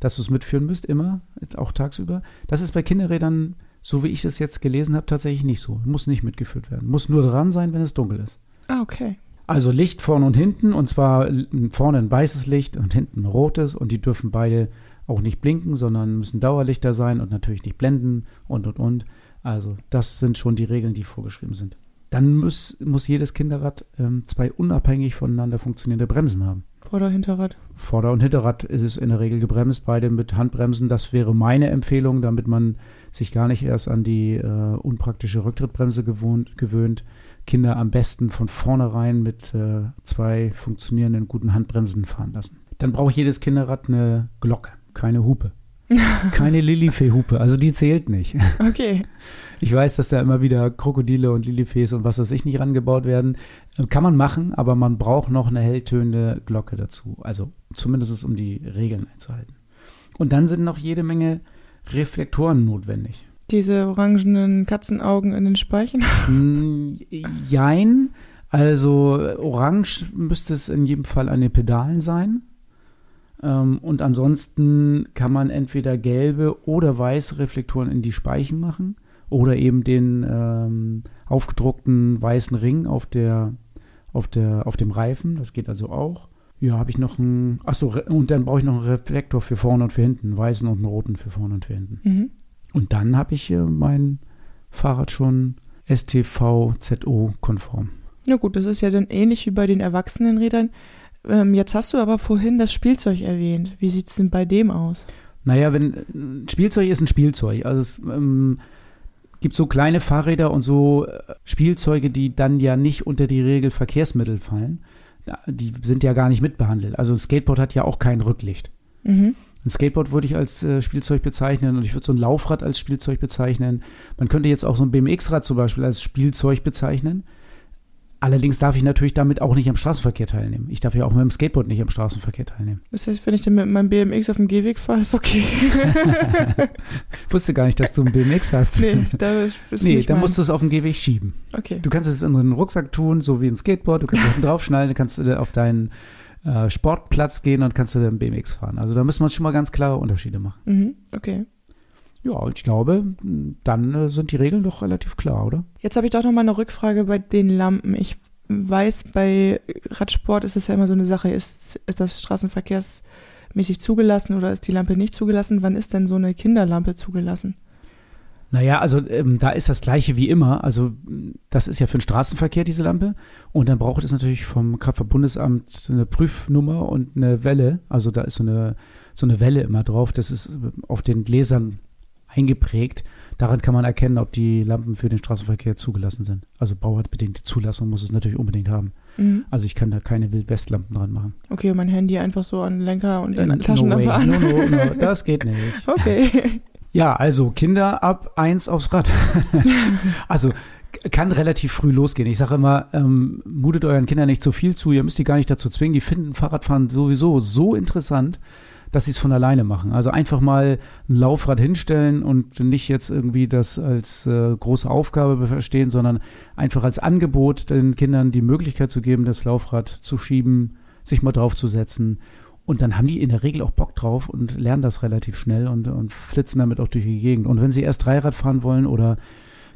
dass 0.00 0.16
du 0.16 0.22
es 0.22 0.30
mitführen 0.30 0.64
müsst, 0.64 0.84
immer, 0.86 1.20
auch 1.56 1.72
tagsüber. 1.72 2.22
Das 2.46 2.60
ist 2.60 2.72
bei 2.72 2.82
Kinderrädern, 2.82 3.56
so 3.82 4.02
wie 4.02 4.08
ich 4.08 4.22
das 4.22 4.38
jetzt 4.38 4.60
gelesen 4.62 4.96
habe, 4.96 5.06
tatsächlich 5.06 5.44
nicht 5.44 5.60
so. 5.60 5.80
Muss 5.84 6.06
nicht 6.06 6.22
mitgeführt 6.22 6.70
werden. 6.70 6.88
Muss 6.88 7.08
nur 7.08 7.22
dran 7.22 7.52
sein, 7.52 7.72
wenn 7.72 7.82
es 7.82 7.94
dunkel 7.94 8.20
ist. 8.20 8.38
Ah, 8.68 8.80
okay. 8.80 9.18
Also 9.46 9.70
Licht 9.70 10.02
vorne 10.02 10.26
und 10.26 10.36
hinten, 10.36 10.72
und 10.74 10.88
zwar 10.88 11.28
vorne 11.70 11.98
ein 11.98 12.10
weißes 12.10 12.46
Licht 12.46 12.76
und 12.76 12.92
hinten 12.92 13.22
ein 13.22 13.26
rotes, 13.26 13.74
und 13.74 13.92
die 13.92 14.00
dürfen 14.00 14.30
beide 14.30 14.68
auch 15.08 15.20
nicht 15.20 15.40
blinken, 15.40 15.74
sondern 15.74 16.18
müssen 16.18 16.38
Dauerlichter 16.38 16.94
sein 16.94 17.20
und 17.20 17.30
natürlich 17.30 17.64
nicht 17.64 17.78
blenden 17.78 18.26
und 18.46 18.66
und 18.66 18.78
und. 18.78 19.04
Also, 19.42 19.76
das 19.90 20.18
sind 20.18 20.38
schon 20.38 20.54
die 20.54 20.64
Regeln, 20.64 20.94
die 20.94 21.04
vorgeschrieben 21.04 21.54
sind. 21.54 21.76
Dann 22.10 22.36
muss, 22.36 22.76
muss 22.80 23.06
jedes 23.06 23.34
Kinderrad 23.34 23.84
ähm, 23.98 24.22
zwei 24.26 24.50
unabhängig 24.52 25.14
voneinander 25.14 25.58
funktionierende 25.58 26.06
Bremsen 26.06 26.44
haben. 26.44 26.64
Vorder-, 26.80 27.10
Hinterrad. 27.10 27.56
Vorder- 27.74 28.12
und 28.12 28.22
Hinterrad 28.22 28.64
ist 28.64 28.82
es 28.82 28.96
in 28.96 29.10
der 29.10 29.20
Regel 29.20 29.40
gebremst, 29.40 29.84
beide 29.84 30.08
mit 30.08 30.34
Handbremsen. 30.34 30.88
Das 30.88 31.12
wäre 31.12 31.34
meine 31.34 31.68
Empfehlung, 31.68 32.22
damit 32.22 32.46
man 32.46 32.76
sich 33.12 33.30
gar 33.30 33.48
nicht 33.48 33.62
erst 33.62 33.88
an 33.88 34.04
die 34.04 34.36
äh, 34.36 34.76
unpraktische 34.76 35.44
Rücktrittbremse 35.44 36.02
gewohnt, 36.02 36.56
gewöhnt. 36.56 37.04
Kinder 37.46 37.76
am 37.76 37.90
besten 37.90 38.30
von 38.30 38.48
vornherein 38.48 39.22
mit 39.22 39.54
äh, 39.54 39.82
zwei 40.02 40.50
funktionierenden 40.50 41.28
guten 41.28 41.52
Handbremsen 41.52 42.04
fahren 42.04 42.32
lassen. 42.32 42.58
Dann 42.78 42.92
braucht 42.92 43.16
jedes 43.16 43.40
Kinderrad 43.40 43.88
eine 43.88 44.28
Glocke, 44.40 44.70
keine 44.98 45.24
Hupe. 45.24 45.52
Keine 46.32 46.60
Lilifee-Hupe, 46.60 47.40
also 47.40 47.56
die 47.56 47.72
zählt 47.72 48.10
nicht. 48.10 48.36
Okay. 48.58 49.06
Ich 49.58 49.72
weiß, 49.72 49.96
dass 49.96 50.10
da 50.10 50.20
immer 50.20 50.42
wieder 50.42 50.70
Krokodile 50.70 51.32
und 51.32 51.46
Lilifees 51.46 51.94
und 51.94 52.04
was 52.04 52.18
weiß 52.18 52.30
ich 52.32 52.44
nicht 52.44 52.60
rangebaut 52.60 53.06
werden. 53.06 53.38
Kann 53.88 54.02
man 54.02 54.14
machen, 54.14 54.52
aber 54.52 54.74
man 54.74 54.98
braucht 54.98 55.30
noch 55.30 55.46
eine 55.46 55.60
helltönende 55.60 56.42
Glocke 56.44 56.76
dazu. 56.76 57.16
Also 57.22 57.52
zumindest 57.72 58.22
um 58.22 58.36
die 58.36 58.56
Regeln 58.56 59.06
einzuhalten. 59.10 59.54
Und 60.18 60.34
dann 60.34 60.46
sind 60.46 60.62
noch 60.62 60.76
jede 60.76 61.02
Menge 61.02 61.40
Reflektoren 61.90 62.66
notwendig. 62.66 63.26
Diese 63.50 63.88
orangenen 63.88 64.66
Katzenaugen 64.66 65.32
in 65.32 65.46
den 65.46 65.56
Speichen. 65.56 66.04
Mm, 66.28 66.98
Jein. 67.48 68.10
Also 68.50 69.18
orange 69.38 70.04
müsste 70.14 70.52
es 70.52 70.68
in 70.68 70.84
jedem 70.84 71.04
Fall 71.04 71.30
an 71.30 71.40
den 71.40 71.50
Pedalen 71.50 72.02
sein. 72.02 72.42
Ähm, 73.42 73.78
und 73.78 74.02
ansonsten 74.02 75.08
kann 75.14 75.32
man 75.32 75.50
entweder 75.50 75.96
gelbe 75.96 76.66
oder 76.66 76.98
weiße 76.98 77.38
Reflektoren 77.38 77.90
in 77.90 78.02
die 78.02 78.12
Speichen 78.12 78.60
machen 78.60 78.96
oder 79.30 79.56
eben 79.56 79.84
den 79.84 80.26
ähm, 80.28 81.02
aufgedruckten 81.26 82.20
weißen 82.20 82.56
Ring 82.56 82.86
auf 82.86 83.06
der 83.06 83.54
auf 84.12 84.26
der 84.26 84.66
auf 84.66 84.76
dem 84.76 84.90
Reifen. 84.90 85.36
Das 85.36 85.52
geht 85.52 85.68
also 85.68 85.90
auch. 85.90 86.28
Ja, 86.60 86.78
habe 86.78 86.90
ich 86.90 86.98
noch 86.98 87.18
einen. 87.18 87.60
Achso, 87.64 87.94
und 88.08 88.30
dann 88.30 88.44
brauche 88.44 88.58
ich 88.58 88.64
noch 88.64 88.78
einen 88.78 88.90
Reflektor 88.90 89.40
für 89.40 89.56
vorne 89.56 89.84
und 89.84 89.92
für 89.92 90.02
hinten, 90.02 90.28
einen 90.28 90.36
weißen 90.36 90.66
und 90.66 90.78
einen 90.78 90.86
roten 90.86 91.16
für 91.16 91.30
vorne 91.30 91.54
und 91.54 91.64
für 91.64 91.74
hinten. 91.74 92.00
Mhm. 92.02 92.30
Und 92.72 92.92
dann 92.92 93.16
habe 93.16 93.34
ich 93.34 93.50
äh, 93.50 93.58
mein 93.58 94.18
Fahrrad 94.70 95.10
schon 95.10 95.56
STVZO-konform. 95.88 97.90
Na 98.26 98.36
gut, 98.36 98.56
das 98.56 98.64
ist 98.64 98.80
ja 98.80 98.90
dann 98.90 99.06
ähnlich 99.08 99.46
wie 99.46 99.52
bei 99.52 99.66
den 99.66 99.80
Erwachsenenrädern. 99.80 100.70
Ähm, 101.28 101.54
jetzt 101.54 101.74
hast 101.74 101.92
du 101.92 101.98
aber 101.98 102.18
vorhin 102.18 102.58
das 102.58 102.72
Spielzeug 102.72 103.20
erwähnt. 103.20 103.76
Wie 103.78 103.88
sieht 103.88 104.08
es 104.08 104.16
denn 104.16 104.30
bei 104.30 104.44
dem 104.44 104.70
aus? 104.70 105.06
Naja, 105.44 105.72
wenn 105.72 106.04
ein 106.14 106.46
Spielzeug 106.50 106.88
ist 106.88 107.00
ein 107.00 107.06
Spielzeug. 107.06 107.64
Also 107.64 107.80
es 107.80 107.98
ähm, 107.98 108.60
gibt 109.40 109.54
so 109.54 109.66
kleine 109.66 110.00
Fahrräder 110.00 110.50
und 110.50 110.62
so 110.62 111.06
äh, 111.06 111.20
Spielzeuge, 111.44 112.10
die 112.10 112.34
dann 112.34 112.60
ja 112.60 112.76
nicht 112.76 113.06
unter 113.06 113.26
die 113.26 113.40
Regel 113.40 113.70
Verkehrsmittel 113.70 114.38
fallen. 114.38 114.80
Die 115.46 115.74
sind 115.84 116.04
ja 116.04 116.14
gar 116.14 116.28
nicht 116.28 116.40
mitbehandelt. 116.40 116.98
Also 116.98 117.12
ein 117.12 117.18
Skateboard 117.18 117.58
hat 117.58 117.74
ja 117.74 117.84
auch 117.84 117.98
kein 117.98 118.20
Rücklicht. 118.20 118.70
Mhm. 119.04 119.34
Ein 119.64 119.70
Skateboard 119.70 120.12
würde 120.12 120.26
ich 120.26 120.36
als 120.36 120.62
äh, 120.62 120.80
Spielzeug 120.80 121.22
bezeichnen 121.22 121.76
und 121.76 121.84
ich 121.84 121.94
würde 121.94 122.06
so 122.06 122.12
ein 122.12 122.18
Laufrad 122.18 122.62
als 122.62 122.78
Spielzeug 122.78 123.20
bezeichnen. 123.20 123.82
Man 124.16 124.28
könnte 124.28 124.48
jetzt 124.48 124.64
auch 124.64 124.76
so 124.76 124.84
ein 124.84 124.90
BMX-Rad 124.90 125.44
zum 125.44 125.56
Beispiel 125.56 125.84
als 125.84 126.00
Spielzeug 126.00 126.64
bezeichnen. 126.64 127.24
Allerdings 128.20 128.58
darf 128.58 128.74
ich 128.74 128.82
natürlich 128.82 129.14
damit 129.14 129.40
auch 129.40 129.54
nicht 129.54 129.68
am 129.70 129.76
Straßenverkehr 129.76 130.26
teilnehmen. 130.26 130.66
Ich 130.70 130.80
darf 130.80 130.94
ja 130.96 131.04
auch 131.04 131.12
mit 131.12 131.20
dem 131.20 131.30
Skateboard 131.30 131.68
nicht 131.68 131.80
am 131.80 131.88
Straßenverkehr 131.88 132.46
teilnehmen. 132.46 132.80
Das 132.90 133.06
heißt, 133.06 133.24
wenn 133.26 133.34
ich 133.34 133.42
dann 133.42 133.54
mit 133.54 133.68
meinem 133.68 133.88
BMX 133.88 134.28
auf 134.28 134.36
dem 134.38 134.48
Gehweg 134.48 134.80
fahre, 134.80 135.00
ist 135.02 135.14
okay. 135.14 135.44
Ich 137.26 137.32
wusste 137.32 137.54
gar 137.54 137.66
nicht, 137.66 137.78
dass 137.80 137.92
du 137.92 138.02
ein 138.02 138.10
BMX 138.12 138.52
hast. 138.52 138.80
nee, 138.80 139.06
da 139.16 139.42
ist, 139.42 139.56
nee, 139.82 140.02
dann 140.02 140.16
mein- 140.16 140.20
musst 140.22 140.36
du 140.38 140.42
es 140.42 140.50
auf 140.50 140.60
den 140.60 140.70
Gehweg 140.70 140.96
schieben. 140.96 141.34
Okay. 141.52 141.78
Du 141.80 141.90
kannst 141.90 142.08
es 142.08 142.22
in 142.22 142.34
einen 142.34 142.52
Rucksack 142.52 142.92
tun, 142.92 143.20
so 143.20 143.40
wie 143.40 143.46
ein 143.48 143.56
Skateboard. 143.56 144.02
Du 144.02 144.06
kannst 144.06 144.26
es 144.26 144.40
draufschnallen, 144.42 144.88
du 144.88 144.94
kannst 144.94 145.20
auf 145.28 145.52
deinen 145.52 145.90
äh, 146.44 146.70
Sportplatz 146.70 147.42
gehen 147.42 147.62
und 147.62 147.74
kannst 147.74 147.94
du 147.94 148.00
dann 148.00 148.18
BMX 148.18 148.54
fahren. 148.54 148.78
Also 148.78 148.94
da 148.94 149.04
müssen 149.04 149.22
wir 149.24 149.28
schon 149.28 149.44
mal 149.44 149.52
ganz 149.52 149.70
klare 149.72 149.96
Unterschiede 149.96 150.38
machen. 150.38 150.58
Mhm. 150.64 150.94
Okay. 151.12 151.44
Ja, 152.22 152.32
und 152.32 152.58
ich 152.58 152.64
glaube, 152.64 153.04
dann 153.64 153.94
äh, 153.94 154.08
sind 154.08 154.32
die 154.32 154.36
Regeln 154.36 154.62
doch 154.62 154.82
relativ 154.82 155.16
klar, 155.16 155.46
oder? 155.46 155.64
Jetzt 155.80 155.96
habe 155.96 156.06
ich 156.06 156.10
doch 156.10 156.24
noch 156.24 156.32
mal 156.32 156.40
eine 156.40 156.56
Rückfrage 156.56 157.04
bei 157.04 157.18
den 157.18 157.48
Lampen. 157.48 157.94
Ich 157.94 158.16
weiß, 158.48 159.04
bei 159.12 159.60
Radsport 159.90 160.44
ist 160.44 160.56
es 160.56 160.66
ja 160.66 160.74
immer 160.74 160.86
so 160.86 160.94
eine 160.94 161.06
Sache, 161.06 161.30
ist, 161.30 161.80
ist 161.86 162.00
das 162.00 162.20
straßenverkehrsmäßig 162.20 163.78
zugelassen 163.80 164.36
oder 164.36 164.52
ist 164.52 164.66
die 164.66 164.72
Lampe 164.72 164.96
nicht 164.96 165.14
zugelassen? 165.14 165.62
Wann 165.62 165.76
ist 165.76 165.94
denn 165.94 166.08
so 166.08 166.16
eine 166.16 166.34
Kinderlampe 166.34 166.96
zugelassen? 166.96 167.56
Naja, 168.50 168.78
also 168.78 169.06
ähm, 169.08 169.38
da 169.38 169.50
ist 169.50 169.68
das 169.68 169.82
gleiche 169.82 170.16
wie 170.16 170.30
immer. 170.30 170.64
Also 170.64 170.92
das 171.50 171.68
ist 171.68 171.80
ja 171.80 171.86
für 171.86 171.98
den 171.98 172.02
Straßenverkehr 172.02 172.64
diese 172.64 172.82
Lampe. 172.82 173.14
Und 173.52 173.68
dann 173.68 173.78
braucht 173.78 174.02
es 174.04 174.12
natürlich 174.12 174.46
vom 174.46 174.78
Kraftfahrtbundesamt 174.78 175.88
eine 175.92 176.06
Prüfnummer 176.06 176.88
und 176.88 177.14
eine 177.14 177.44
Welle. 177.44 177.80
Also 177.90 178.10
da 178.10 178.22
ist 178.22 178.36
so 178.36 178.42
eine, 178.42 178.74
so 179.12 179.26
eine 179.26 179.40
Welle 179.40 179.60
immer 179.60 179.84
drauf. 179.84 180.12
Das 180.12 180.30
ist 180.30 180.50
auf 180.88 181.02
den 181.02 181.24
Gläsern 181.24 181.78
eingeprägt. 182.28 183.04
Daran 183.38 183.62
kann 183.62 183.74
man 183.74 183.84
erkennen, 183.84 184.18
ob 184.18 184.32
die 184.32 184.64
Lampen 184.64 184.94
für 184.94 185.08
den 185.08 185.18
Straßenverkehr 185.18 185.76
zugelassen 185.76 186.24
sind. 186.24 186.44
Also 186.58 186.74
bauartbedingte 186.74 187.42
Zulassung 187.42 187.88
muss 187.88 188.02
es 188.02 188.10
natürlich 188.10 188.38
unbedingt 188.38 188.68
haben. 188.68 188.92
Mhm. 189.16 189.44
Also 189.50 189.66
ich 189.66 189.74
kann 189.74 189.90
da 189.90 190.00
keine 190.00 190.32
Wildwestlampen 190.32 190.96
dran 190.96 191.12
machen. 191.12 191.34
Okay, 191.48 191.72
mein 191.72 191.88
Handy 191.88 192.18
einfach 192.18 192.42
so 192.42 192.62
an 192.62 192.78
den 192.78 192.82
Lenker 192.82 193.22
und 193.22 193.38
dann 193.38 193.48
No 193.48 193.54
an 193.54 193.60
Taschenlampe 193.60 194.06
way. 194.06 194.12
an. 194.12 194.28
No, 194.28 194.38
no, 194.38 194.66
no, 194.66 194.94
das 194.98 195.24
geht 195.24 195.44
nicht. 195.44 195.58
Okay. 195.86 196.60
Ja, 196.92 197.14
also 197.14 197.50
Kinder 197.50 198.02
ab 198.02 198.32
eins 198.36 198.68
aufs 198.68 198.92
Rad. 198.92 199.10
also 200.28 200.52
kann 201.10 201.32
relativ 201.32 201.72
früh 201.72 201.90
losgehen. 201.90 202.28
Ich 202.28 202.38
sage 202.38 202.54
immer, 202.54 202.88
ähm, 202.92 203.42
mutet 203.44 203.84
euren 203.84 204.06
Kindern 204.06 204.26
nicht 204.26 204.42
zu 204.42 204.52
viel 204.52 204.74
zu, 204.74 204.92
ihr 204.92 205.02
müsst 205.02 205.18
die 205.18 205.24
gar 205.24 205.36
nicht 205.36 205.50
dazu 205.50 205.68
zwingen. 205.68 205.92
Die 205.94 206.00
finden 206.00 206.34
Fahrradfahren 206.34 206.88
sowieso 206.88 207.40
so 207.40 207.74
interessant, 207.74 208.40
dass 208.90 209.04
sie 209.04 209.12
es 209.12 209.18
von 209.18 209.32
alleine 209.32 209.64
machen. 209.64 209.92
Also 209.92 210.10
einfach 210.10 210.40
mal 210.40 210.78
ein 211.08 211.16
Laufrad 211.16 211.60
hinstellen 211.60 212.22
und 212.22 212.60
nicht 212.60 212.88
jetzt 212.88 213.10
irgendwie 213.10 213.48
das 213.48 213.78
als 213.78 214.26
äh, 214.26 214.56
große 214.56 214.90
Aufgabe 214.90 215.46
verstehen, 215.46 215.90
sondern 215.90 216.20
einfach 216.56 216.84
als 216.84 216.98
Angebot 216.98 217.70
den 217.70 217.96
Kindern 217.96 218.32
die 218.32 218.42
Möglichkeit 218.42 218.90
zu 218.90 219.02
geben, 219.02 219.24
das 219.24 219.44
Laufrad 219.44 219.88
zu 219.88 220.18
schieben, 220.18 220.76
sich 221.02 221.22
mal 221.22 221.32
draufzusetzen. 221.32 222.18
Und 222.64 222.82
dann 222.82 222.98
haben 222.98 223.06
die 223.06 223.22
in 223.22 223.30
der 223.30 223.42
Regel 223.42 223.62
auch 223.62 223.70
Bock 223.70 223.94
drauf 223.96 224.28
und 224.28 224.58
lernen 224.58 224.82
das 224.82 225.02
relativ 225.02 225.36
schnell 225.36 225.68
und, 225.68 225.88
und 225.88 226.12
flitzen 226.12 226.58
damit 226.58 226.80
auch 226.80 226.88
durch 226.88 227.04
die 227.04 227.20
Gegend. 227.20 227.46
Und 227.46 227.62
wenn 227.62 227.72
sie 227.72 227.82
erst 227.82 228.04
Dreirad 228.04 228.34
fahren 228.34 228.62
wollen 228.62 228.86
oder 228.86 229.16